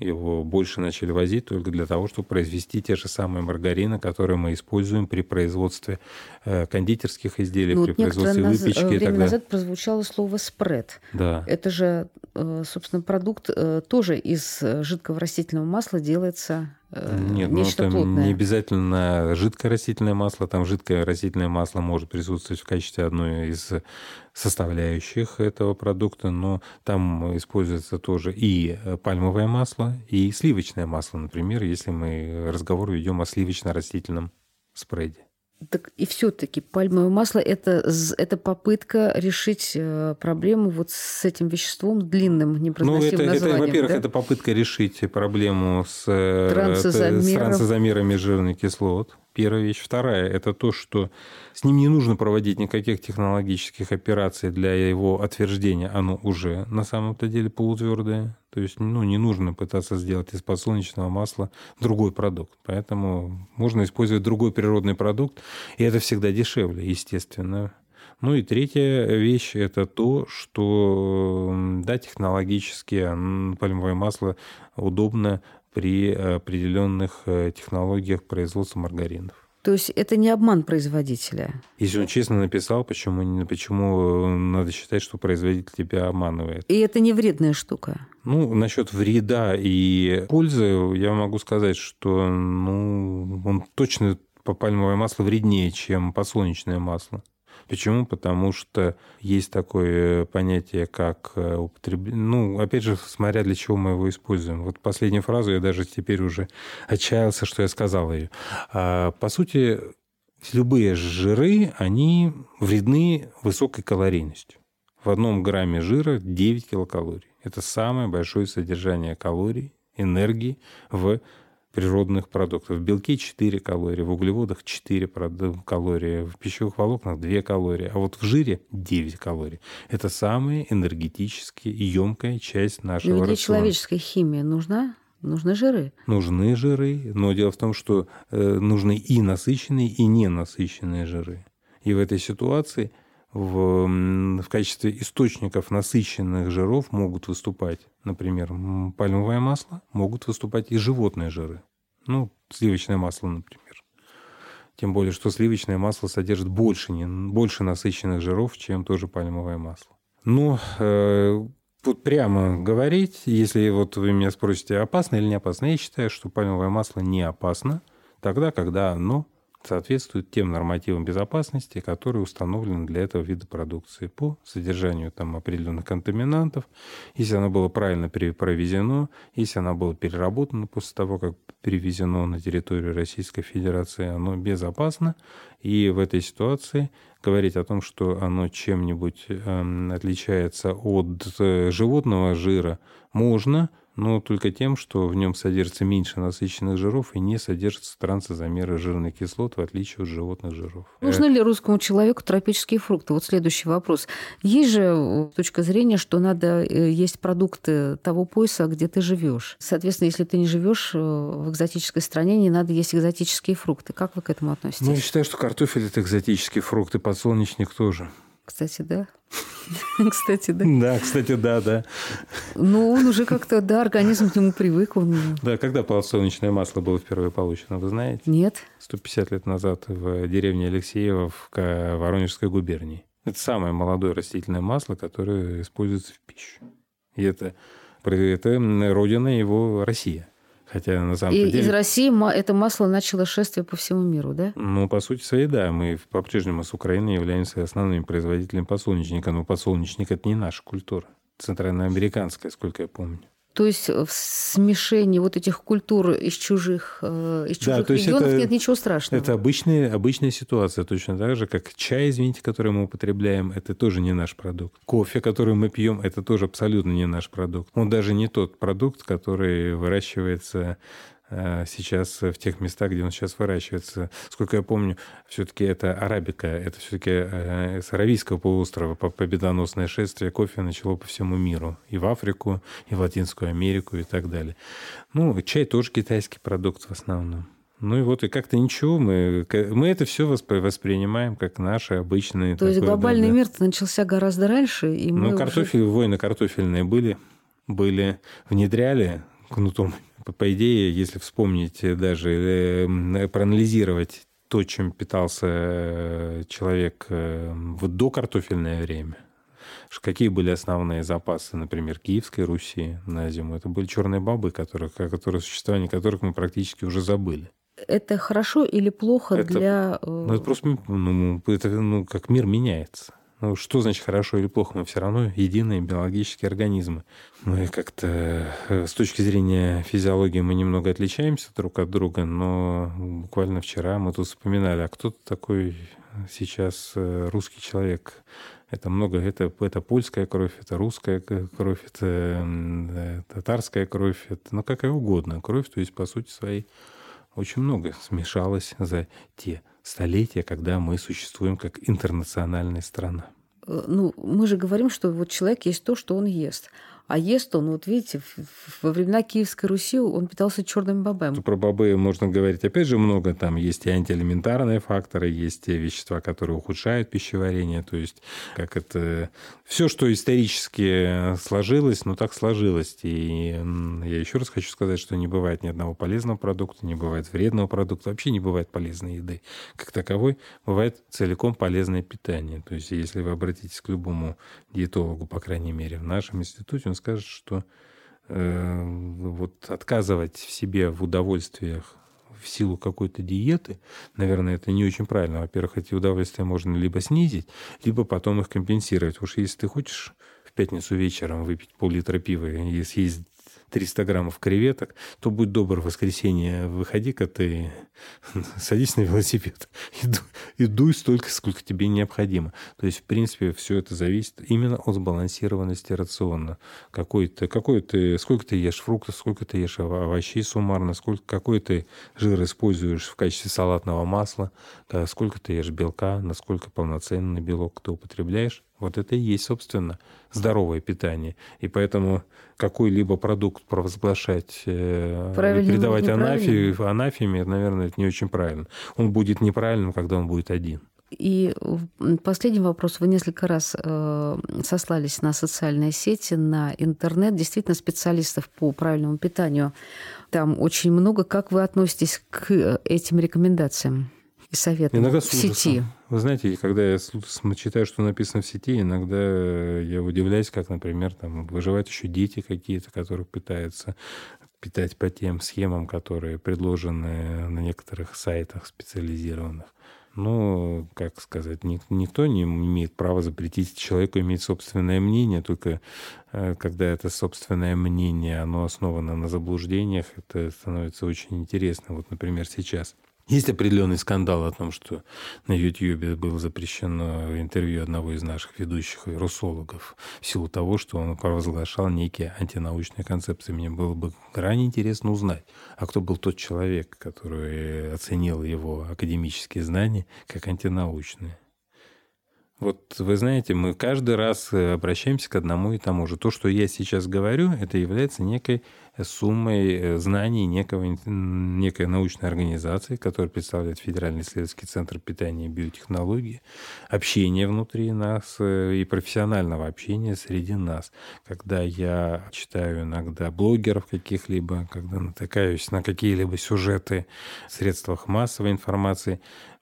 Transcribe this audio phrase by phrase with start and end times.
[0.02, 4.54] его больше начали возить только для того, чтобы произвести те же самые маргарины, которые мы
[4.54, 6.00] используем при производстве
[6.46, 9.20] э, кондитерских изделий, ну, при производстве выпечки время и так далее.
[9.20, 11.00] назад прозвучало слово спред.
[11.14, 11.44] Да.
[11.48, 17.60] Это же, э, собственно, продукт э, тоже из жидкого растительного масла делается Э, Нет, ну,
[17.60, 18.26] нечто там плотное.
[18.26, 20.48] не обязательно жидкое растительное масло.
[20.48, 23.72] Там жидкое растительное масло может присутствовать в качестве одной из
[24.34, 31.92] составляющих этого продукта, но там используется тоже и пальмовое масло, и сливочное масло, например, если
[31.92, 34.32] мы разговор ведем о сливочно-растительном
[34.74, 35.26] спреде.
[35.70, 37.88] Так и все-таки пальмовое масло это,
[38.18, 43.56] это попытка решить э, проблему вот с этим веществом длинным, непроизносимым ну, это, названием.
[43.56, 43.98] Это, во-первых, да?
[43.98, 49.16] это попытка решить проблему с, с трансозамерами жирных кислот.
[49.34, 49.80] Первая вещь.
[49.80, 51.10] Вторая– это то, что
[51.54, 55.90] с ним не нужно проводить никаких технологических операций для его отверждения.
[55.94, 58.38] Оно уже на самом-то деле полутвердое.
[58.50, 62.60] То есть ну, не нужно пытаться сделать из подсолнечного масла другой продукт.
[62.66, 65.42] Поэтому можно использовать другой природный продукт,
[65.78, 67.74] и это всегда дешевле, естественно.
[68.20, 73.10] Ну и третья вещь– это то, что да, технологически
[73.58, 74.36] пальмовое масло
[74.76, 75.42] удобно
[75.74, 79.36] при определенных э, технологиях производства маргаринов.
[79.62, 81.62] То есть это не обман производителя?
[81.78, 86.66] Если он честно написал, почему, почему надо считать, что производитель тебя обманывает?
[86.68, 88.08] И это не вредная штука?
[88.24, 95.24] Ну, насчет вреда и пользы я могу сказать, что ну, он точно по пальмовое масло
[95.24, 97.24] вреднее, чем подсолнечное масло.
[97.72, 98.06] Почему?
[98.06, 102.22] Потому что есть такое понятие, как э, употребление.
[102.22, 104.64] Ну, опять же, смотря для чего мы его используем.
[104.64, 106.50] Вот последнюю фразу я даже теперь уже
[106.90, 108.30] отчаялся, что я сказал ее.
[108.74, 109.80] А, по сути,
[110.52, 114.60] любые жиры, они вредны высокой калорийностью.
[115.02, 117.30] В одном грамме жира 9 килокалорий.
[117.42, 120.60] Это самое большое содержание калорий, энергии
[120.90, 121.22] в
[121.72, 122.78] природных продуктов.
[122.78, 125.08] В белке 4 калории, в углеводах 4
[125.66, 129.60] калории, в пищевых волокнах 2 калории, а вот в жире 9 калорий.
[129.90, 133.36] Это самая энергетически емкая часть нашего рациона.
[133.36, 135.94] человеческой химии нужна Нужны жиры.
[136.08, 141.46] Нужны жиры, но дело в том, что э, нужны и насыщенные, и ненасыщенные жиры.
[141.84, 142.92] И в этой ситуации
[143.34, 143.88] в,
[144.42, 148.48] в качестве источников насыщенных жиров могут выступать, например,
[148.98, 151.64] пальмовое масло, могут выступать и животные жиры.
[152.08, 153.82] Ну, сливочное масло, например.
[154.76, 159.96] Тем более, что сливочное масло содержит больше, не, больше насыщенных жиров, чем тоже пальмовое масло.
[160.24, 161.48] Но э,
[161.84, 166.30] вот прямо говорить, если вот вы меня спросите, опасно или не опасно, я считаю, что
[166.30, 167.82] пальмовое масло не опасно
[168.22, 169.26] тогда, когда оно
[169.64, 176.68] соответствует тем нормативам безопасности, которые установлены для этого вида продукции по содержанию там определенных контаминантов,
[177.16, 182.96] если оно было правильно провезено, если оно было переработано после того, как перевезено на территорию
[182.96, 185.16] Российской Федерации, оно безопасно.
[185.62, 186.90] И в этой ситуации
[187.22, 192.80] говорить о том, что оно чем-нибудь э, отличается от э, животного жира,
[193.14, 198.78] можно– но только тем, что в нем содержится меньше насыщенных жиров и не содержится трансозамера
[198.78, 200.86] жирных кислот, в отличие от животных жиров.
[201.02, 203.14] Нужны ли русскому человеку тропические фрукты?
[203.14, 204.08] Вот следующий вопрос.
[204.42, 209.58] Есть же э, точка зрения, что надо э, есть продукты того пояса, где ты живешь.
[209.60, 213.94] Соответственно, если ты не живешь э, в экзотической стране, не надо есть экзотические фрукты.
[213.94, 214.88] Как вы к этому относитесь?
[214.88, 218.10] Ну, я считаю, что картофель– это экзотический фрукт, и подсолнечник тоже.
[218.52, 219.08] Кстати, да.
[220.10, 220.66] Кстати, да.
[220.68, 221.86] Да, кстати, да, да.
[222.56, 224.98] Ну, он уже как-то, да, организм к нему привык.
[224.98, 225.16] Он...
[225.42, 228.24] Да, когда подсолнечное масло было впервые получено, вы знаете?
[228.26, 228.58] Нет.
[228.80, 233.06] 150 лет назад в деревне Алексеево в Воронежской губернии.
[233.24, 236.60] Это самое молодое растительное масло, которое используется в пищу.
[237.16, 237.56] И это,
[238.04, 238.50] это
[238.94, 240.28] родина его Россия.
[240.72, 241.60] Хотя на самом и деле...
[241.60, 244.54] из России это масло начало шествие по всему миру, да?
[244.56, 245.72] Ну, по сути своей, да.
[245.72, 249.32] Мы по-прежнему с Украиной являемся основными производителями подсолнечника.
[249.32, 251.06] Но подсолнечник– это не наша культура.
[251.40, 253.20] Центральноамериканская, сколько я помню.
[253.54, 258.38] То есть в смешении вот этих культур из чужих, э, из чужих да, регионов это,
[258.38, 259.22] нет ничего страшного.
[259.22, 264.00] Это обычная, обычная ситуация, точно так же, как чай, извините, который мы употребляем, это тоже
[264.00, 264.80] не наш продукт.
[264.86, 267.70] Кофе, который мы пьем, это тоже абсолютно не наш продукт.
[267.74, 270.78] Он даже не тот продукт, который выращивается Э,
[271.66, 274.10] сейчас в тех местах, где он сейчас выращивается.
[274.30, 280.62] Сколько я помню, все-таки это арабика, это все-таки э, с Аравийского полуострова победоносное шествие кофе
[280.62, 281.78] начало по всему миру.
[281.90, 284.56] И в Африку, и в Латинскую Америку, и так далее.
[285.14, 287.48] Ну, чай тоже китайский продукт в основном.
[287.80, 292.56] Ну и вот, и как-то ничего, мы, мы это все воспринимаем как наши обычные...
[292.56, 295.90] То есть глобальный да, мир начался гораздо раньше, и мы Ну, картофель, уже...
[295.90, 297.18] войны картофельные были,
[297.68, 298.20] были,
[298.50, 299.96] внедряли кнутом
[300.26, 308.84] по идее, если вспомнить даже, э, проанализировать то, чем питался э, человек э, в докартофельное
[308.84, 309.18] время,
[310.02, 313.56] какие были основные запасы, например, Киевской Руси на зиму?
[313.56, 317.50] Это были черные бабы, которые, которые существование которых мы практически уже забыли.
[317.88, 320.00] Это хорошо или плохо это, для...
[320.04, 323.14] Ну, это просто ну, это, ну, как мир меняется.
[323.42, 324.78] Ну, что значит хорошо или плохо?
[324.78, 327.04] Мы все равно единые биологические организмы.
[327.44, 333.62] Мы как-то э, с точки зрения физиологии мы немного отличаемся друг от друга, но буквально
[333.62, 335.76] вчера мы тут вспоминали, а кто такой
[336.30, 338.14] сейчас э, русский человек?
[338.70, 344.62] Это много, это, это польская кровь, это русская кровь, это э, татарская кровь, это ну
[344.62, 346.68] какая угодно кровь, то есть по сути своей
[347.34, 353.26] очень много смешалось за те столетия, когда мы существуем как интернациональная страна.
[353.68, 356.70] Э, ну, мы же говорим, что вот человек есть то, что он ест.
[357.12, 358.22] А ест он, вот видите,
[358.82, 361.42] во времена Киевской Руси он питался черными бобами.
[361.42, 363.36] Про бобы можно говорить опять же много.
[363.36, 367.84] Там есть и антиэлементарные факторы, есть те вещества, которые ухудшают пищеварение.
[367.84, 368.24] То есть
[368.56, 369.30] как это...
[369.66, 372.98] Все, что исторически сложилось, ну так сложилось.
[373.04, 373.48] И
[374.06, 377.68] я еще раз хочу сказать, что не бывает ни одного полезного продукта, не бывает вредного
[377.68, 379.42] продукта, вообще не бывает полезной еды.
[379.76, 382.62] Как таковой бывает целиком полезное питание.
[382.66, 384.38] То есть если вы обратитесь к любому
[384.74, 387.64] диетологу, по крайней мере, в нашем институте, он скажет, что
[388.28, 391.96] э, вот отказывать в себе в удовольствиях
[392.42, 393.80] в силу какой-то диеты,
[394.16, 395.42] наверное, это не очень правильно.
[395.42, 397.48] Во-первых, эти удовольствия можно либо снизить,
[397.84, 399.22] либо потом их компенсировать.
[399.22, 403.22] Уж если ты хочешь в пятницу вечером выпить пол-литра пива и съесть
[403.72, 407.72] 300 граммов креветок, то будь добр, в воскресенье выходи-ка ты,
[408.58, 409.70] садись на велосипед
[410.04, 412.54] и, и дуй столько, сколько тебе необходимо.
[412.78, 416.58] То есть, в принципе, все это зависит именно от сбалансированности рациона.
[416.92, 421.60] Какой ты, какой ты, сколько ты ешь фруктов, сколько ты ешь овощей суммарно, сколько, какой
[421.60, 424.52] ты жир используешь в качестве салатного масла,
[425.08, 428.64] сколько ты ешь белка, насколько полноценный белок ты употребляешь.
[428.82, 430.00] Вот это и есть, собственно,
[430.32, 431.36] здоровое питание.
[431.60, 432.24] И поэтому
[432.58, 438.68] какой-либо продукт провозглашать, э, правильно, передавать анафи, анафеме, наверное, это не очень правильно.
[438.98, 440.82] Он будет неправильным, когда он будет один.
[441.12, 441.54] И
[442.24, 443.00] последний вопрос.
[443.00, 447.36] Вы несколько раз э, сослались на социальные сети, на интернет.
[447.36, 449.74] Действительно, специалистов по правильному питанию
[450.30, 451.24] там очень много.
[451.24, 454.10] Как вы относитесь к этим рекомендациям?
[454.52, 455.84] и советов иногда в сети.
[456.12, 456.98] Вы знаете, когда я
[457.56, 462.92] читаю, что написано в сети, иногда я удивляюсь, как, например, там выживают еще дети какие-то,
[462.92, 463.96] которые пытаются
[464.60, 469.74] питать по тем схемам, которые предложены на некоторых сайтах специализированных.
[470.18, 475.80] Ну, как сказать, никто не имеет права запретить человеку иметь собственное мнение, только
[476.34, 481.96] э, когда это собственное мнение, оно основано на заблуждениях, это становится очень интересно.
[481.96, 482.98] Вот, например, сейчас–
[483.32, 485.04] есть определенный скандал о том, что
[485.48, 491.16] на YouTube было запрещено интервью одного из наших ведущих русологов в силу того, что он
[491.16, 493.54] провозглашал некие антинаучные концепции.
[493.54, 495.46] Мне было бы крайне интересно узнать,
[495.78, 501.38] а кто был тот человек, который оценил его академические знания как антинаучные.
[502.62, 506.16] Вот вы знаете, мы каждый раз обращаемся к одному и тому же.
[506.16, 508.62] То, что я сейчас говорю, это является некой
[509.04, 516.42] суммой э, знаний некого, некой научной организации, которая представляет Федеральный исследовательский центр питания и биотехнологии,
[516.90, 520.92] общение внутри нас э, и профессионального общения среди нас.
[521.26, 527.08] Когда я читаю иногда блогеров каких-либо, когда натыкаюсь на какие-либо сюжеты
[527.48, 529.22] в средствах массовой информации,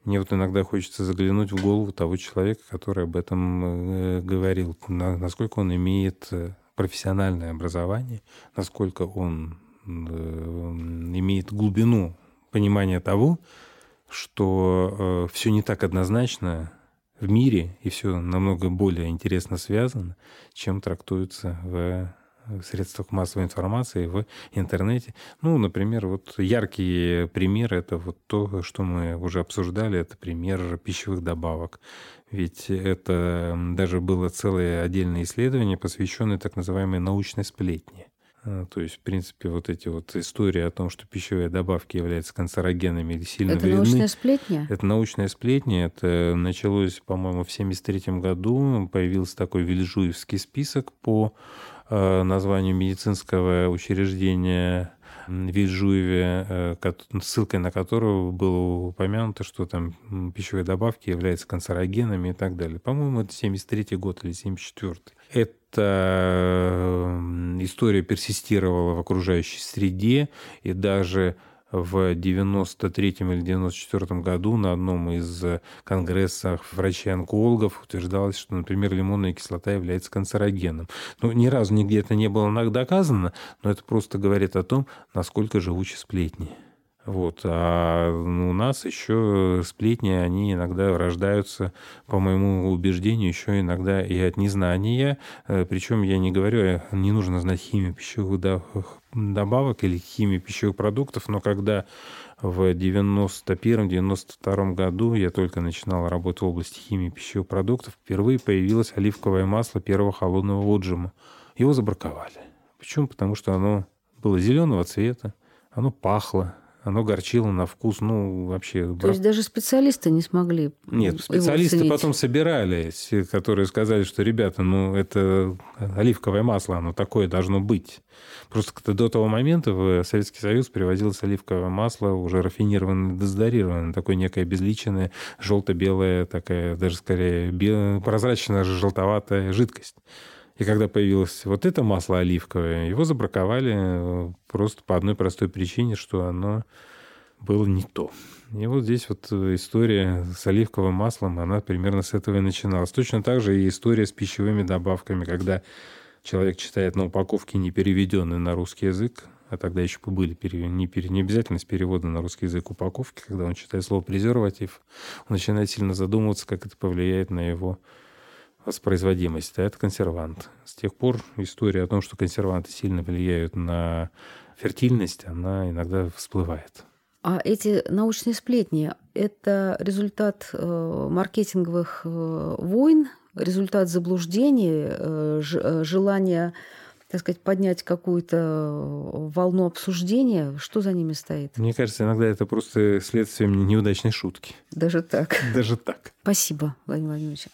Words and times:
мне 0.10 0.18
вот 0.18 0.34
иногда 0.34 0.64
хочется 0.64 1.05
заглянуть 1.05 1.51
в 1.51 1.62
голову 1.62 1.91
того 1.91 2.18
человека, 2.18 2.62
который 2.68 3.03
об 3.03 3.16
этом 3.16 3.64
э, 3.64 4.22
говорил, 4.22 4.76
насколько 4.88 5.60
он 5.60 5.76
имеет 5.76 6.28
профессиональное 6.74 7.51
образование, 7.51 8.24
насколько 8.55 9.03
он 9.03 9.60
э, 9.86 9.89
имеет 9.89 11.53
глубину 11.53 12.18
понимания 12.49 12.99
того, 12.99 13.38
что 14.10 14.95
э, 14.97 15.28
все 15.32 15.51
не 15.51 15.62
так 15.62 15.84
однозначно 15.84 16.72
в 17.20 17.30
мире 17.30 17.78
и 17.84 17.89
все 17.89 18.20
намного 18.20 18.72
более 18.72 19.10
интересно 19.10 19.57
связано, 19.57 20.16
чем 20.53 20.82
трактуется 20.82 21.60
в 21.64 22.12
средствах 22.63 23.11
массовой 23.11 23.45
информации, 23.45 24.07
в 24.07 24.25
интернете. 24.51 25.13
Ну, 25.41 25.57
например, 25.57 26.07
вот 26.07 26.35
яркие 26.37 27.27
примеры, 27.27 27.77
это 27.77 27.97
вот 27.97 28.17
то, 28.27 28.61
что 28.61 28.83
мы 28.83 29.15
уже 29.15 29.39
обсуждали, 29.39 29.99
это 29.99 30.17
пример 30.17 30.77
пищевых 30.77 31.23
добавок. 31.23 31.79
Ведь 32.31 32.69
это 32.69 33.57
даже 33.75 34.01
было 34.01 34.29
целое 34.29 34.83
отдельное 34.83 35.23
исследование, 35.23 35.77
посвященное 35.77 36.37
так 36.37 36.55
называемой 36.55 36.99
научной 36.99 37.43
сплетне. 37.43 38.07
А, 38.43 38.65
то 38.65 38.81
есть, 38.81 38.95
в 38.95 38.99
принципе, 38.99 39.49
вот 39.49 39.69
эти 39.69 39.87
вот 39.87 40.15
истории 40.15 40.61
о 40.61 40.71
том, 40.71 40.89
что 40.89 41.05
пищевые 41.05 41.49
добавки 41.49 41.97
являются 41.97 42.33
канцерогенами 42.33 43.15
или 43.15 43.23
сильно 43.23 43.51
это 43.51 43.61
вредны. 43.61 43.81
Это 43.81 43.89
научная 43.89 44.07
сплетня? 44.07 44.67
Это 44.69 44.85
научная 44.85 45.27
сплетня. 45.27 45.85
Это 45.85 46.33
началось, 46.35 47.01
по-моему, 47.05 47.43
в 47.43 47.51
1973 47.51 48.19
году. 48.19 48.89
Появился 48.91 49.35
такой 49.35 49.63
Вильжуевский 49.63 50.37
список 50.37 50.93
по 50.93 51.33
э, 51.33 51.78
названию 51.89 52.75
медицинского 52.75 53.67
учреждения 53.69 54.93
Вильжуеве, 55.29 56.45
э, 56.49 56.93
ссылкой 57.21 57.59
на 57.59 57.71
которого 57.71 58.31
было 58.31 58.87
упомянуто, 58.87 59.43
что 59.43 59.65
там 59.65 59.93
пищевые 60.33 60.63
добавки 60.63 61.09
являются 61.09 61.47
канцерогенами 61.47 62.29
и 62.29 62.33
так 62.33 62.55
далее. 62.55 62.79
По-моему, 62.79 63.21
это 63.21 63.33
73 63.33 63.95
год 63.97 64.23
или 64.23 64.31
74 64.31 64.95
Эта 65.31 67.19
история 67.59 68.01
персистировала 68.01 68.95
в 68.95 68.99
окружающей 68.99 69.59
среде, 69.59 70.29
и 70.63 70.73
даже 70.73 71.35
в 71.72 72.15
93 72.15 73.09
или 73.20 73.41
94 73.41 74.22
году 74.22 74.57
на 74.57 74.74
одном 74.74 75.11
из 75.11 75.43
конгрессов 75.84 76.61
врачей-онкологов 76.74 77.84
утверждалось, 77.84 78.38
что, 78.38 78.55
например, 78.55 78.93
лимонная 78.93 79.34
кислота 79.34 79.72
является 79.72 80.09
канцерогеном. 80.09 80.88
Ну, 81.22 81.32
ни 81.32 81.47
разу 81.47 81.74
нигде 81.74 81.99
это 81.99 82.15
не 82.15 82.28
было 82.28 82.49
доказано, 82.72 83.34
но 83.63 83.72
это 83.72 83.84
просто 83.84 84.17
говорит 84.17 84.55
о 84.55 84.63
том, 84.63 84.88
насколько 85.13 85.59
живучи 85.59 85.95
сплетни. 85.95 86.49
Вот. 87.10 87.39
А 87.43 88.12
у 88.12 88.53
нас 88.53 88.86
еще 88.86 89.64
сплетни, 89.66 90.12
они 90.12 90.53
иногда 90.53 90.95
рождаются, 90.95 91.74
по 92.05 92.20
моему 92.20 92.72
убеждению, 92.72 93.30
еще 93.30 93.62
иногда 93.62 94.05
и 94.05 94.16
от 94.20 94.38
незнания. 94.38 95.18
Э, 95.47 95.66
Причем 95.66 96.03
я 96.03 96.20
не 96.20 96.32
говорю, 96.32 96.84
не 96.91 97.12
нужно 97.12 97.39
знать 97.39 97.60
химию 97.62 97.95
пищевых 97.95 98.39
добавок 99.12 99.84
или 99.84 99.97
химию 99.97 100.39
пищевых 100.39 100.76
продуктов, 100.76 101.30
но 101.30 101.41
когда 101.41 101.86
в 102.43 102.62
91-92 102.76 104.74
году 104.76 105.16
я 105.16 105.32
только 105.32 105.62
начинал 105.62 106.10
работать 106.10 106.43
в 106.43 106.45
области 106.45 106.80
химии 106.80 107.10
пищевых 107.10 107.47
продуктов, 107.47 107.95
впервые 107.95 108.38
появилось 108.38 108.93
оливковое 108.95 109.47
масло 109.47 109.82
первого 109.82 110.12
холодного 110.12 110.62
отжима. 110.64 111.12
Его 111.57 111.74
забраковали. 111.74 112.38
Почему? 112.78 113.07
Потому 113.07 113.34
что 113.34 113.55
оно 113.55 113.88
было 114.22 114.39
зеленого 114.39 114.84
цвета, 114.84 115.34
оно 115.72 115.89
пахло, 115.89 116.53
оно 116.89 117.03
горчило 117.03 117.51
на 117.51 117.65
вкус, 117.65 118.01
ну, 118.01 118.47
вообще... 118.47 118.95
То 118.99 119.09
есть 119.09 119.21
даже 119.21 119.41
специалисты 119.43 120.11
не 120.11 120.21
смогли 120.21 120.71
Нет, 120.87 121.21
специалисты 121.21 121.87
потом 121.89 122.13
собирались, 122.13 123.09
которые 123.31 123.65
сказали, 123.65 124.03
что, 124.03 124.21
ребята, 124.23 124.61
ну, 124.61 124.95
это 124.95 125.57
оливковое 125.77 126.43
масло, 126.43 126.77
оно 126.77 126.93
такое 126.93 127.27
должно 127.27 127.59
быть. 127.59 128.01
Просто 128.49 128.93
до 128.93 129.09
того 129.09 129.27
момента 129.27 129.71
в 129.71 130.03
Советский 130.03 130.39
Союз 130.39 130.67
привозилось 130.67 131.23
оливковое 131.23 131.69
масло, 131.69 132.09
уже 132.09 132.41
рафинированное, 132.41 133.17
дезодорированное, 133.17 133.93
такое 133.93 134.15
некое 134.15 134.45
безличенное, 134.45 135.11
желто-белое, 135.39 136.25
такая 136.25 136.75
даже 136.75 136.97
скорее 136.97 138.01
прозрачная 138.01 138.63
желтоватая 138.63 139.53
жидкость. 139.53 139.95
И 140.60 140.66
когда 140.66 140.89
появилось 140.89 141.45
вот 141.45 141.66
это 141.66 141.84
масло 141.84 142.20
оливковое, 142.20 142.89
его 142.89 143.05
забраковали 143.05 143.74
э, 143.76 144.34
просто 144.47 144.84
по 144.84 144.97
одной 144.97 145.16
простой 145.16 145.47
причине, 145.47 145.95
что 145.95 146.26
оно 146.26 146.66
было 147.39 147.66
не 147.66 147.84
то. 147.84 148.12
И 148.53 148.68
вот 148.68 148.84
здесь 148.84 149.07
вот 149.07 149.32
история 149.32 150.26
с 150.38 150.45
оливковым 150.47 150.93
маслом, 150.93 151.39
она 151.39 151.62
примерно 151.62 152.01
с 152.01 152.14
этого 152.14 152.38
и 152.38 152.41
начиналась. 152.41 152.91
Точно 152.91 153.24
так 153.24 153.39
же 153.39 153.57
и 153.57 153.70
история 153.70 154.05
с 154.05 154.12
пищевыми 154.12 154.64
добавками, 154.64 155.24
когда 155.24 155.62
человек 156.24 156.57
читает 156.57 156.97
на 156.97 157.05
упаковке 157.05 157.57
не 157.57 157.72
переведенный 157.72 158.38
на 158.38 158.53
русский 158.53 158.88
язык, 158.88 159.28
а 159.49 159.55
тогда 159.55 159.82
еще 159.82 159.99
были 160.07 160.38
не, 160.68 160.88
пере, 160.88 161.07
не 161.07 161.22
обязательно 161.22 161.60
с 161.60 161.64
перевода 161.64 162.07
на 162.07 162.22
русский 162.22 162.47
язык 162.47 162.70
упаковки, 162.70 163.24
когда 163.26 163.45
он 163.45 163.53
читает 163.53 163.86
слово 163.86 164.01
презерватив, 164.01 164.82
он 165.30 165.36
начинает 165.36 165.70
сильно 165.70 165.93
задумываться, 165.93 166.45
как 166.45 166.66
это 166.66 166.76
повлияет 166.76 167.30
на 167.30 167.47
его 167.47 167.80
воспроизводимость, 168.70 169.57
а 169.57 169.63
это 169.63 169.78
консервант. 169.78 170.49
С 170.63 170.76
тех 170.76 170.95
пор 170.95 171.17
история 171.38 171.84
о 171.84 171.88
том, 171.88 172.01
что 172.01 172.15
консерванты 172.15 172.72
сильно 172.72 173.01
влияют 173.01 173.55
на 173.55 174.11
фертильность, 174.57 175.26
она 175.26 175.70
иногда 175.70 176.07
всплывает. 176.15 176.86
А 177.22 177.41
эти 177.43 177.84
научные 177.89 178.34
сплетни– 178.34 178.93
это 179.13 179.76
результат 179.80 180.49
э, 180.53 181.07
маркетинговых 181.09 182.01
э, 182.05 182.55
войн, 182.59 183.09
результат 183.36 183.89
заблуждений, 183.89 184.86
э, 184.88 185.41
желания 185.41 186.53
так 187.09 187.22
сказать, 187.22 187.41
поднять 187.41 187.82
какую-то 187.82 189.32
волну 189.34 189.65
обсуждения, 189.65 190.55
что 190.59 190.82
за 190.82 190.93
ними 190.93 191.13
стоит? 191.13 191.57
Мне 191.57 191.74
кажется, 191.74 192.03
иногда 192.03 192.28
это 192.28 192.45
просто 192.45 193.01
следствие 193.01 193.49
неудачной 193.49 194.11
шутки. 194.11 194.53
Даже 194.72 195.01
так? 195.01 195.36
Даже 195.55 195.76
так. 195.76 196.13
Спасибо, 196.22 196.76
Владимир 196.86 197.09
Владимирович. 197.09 197.47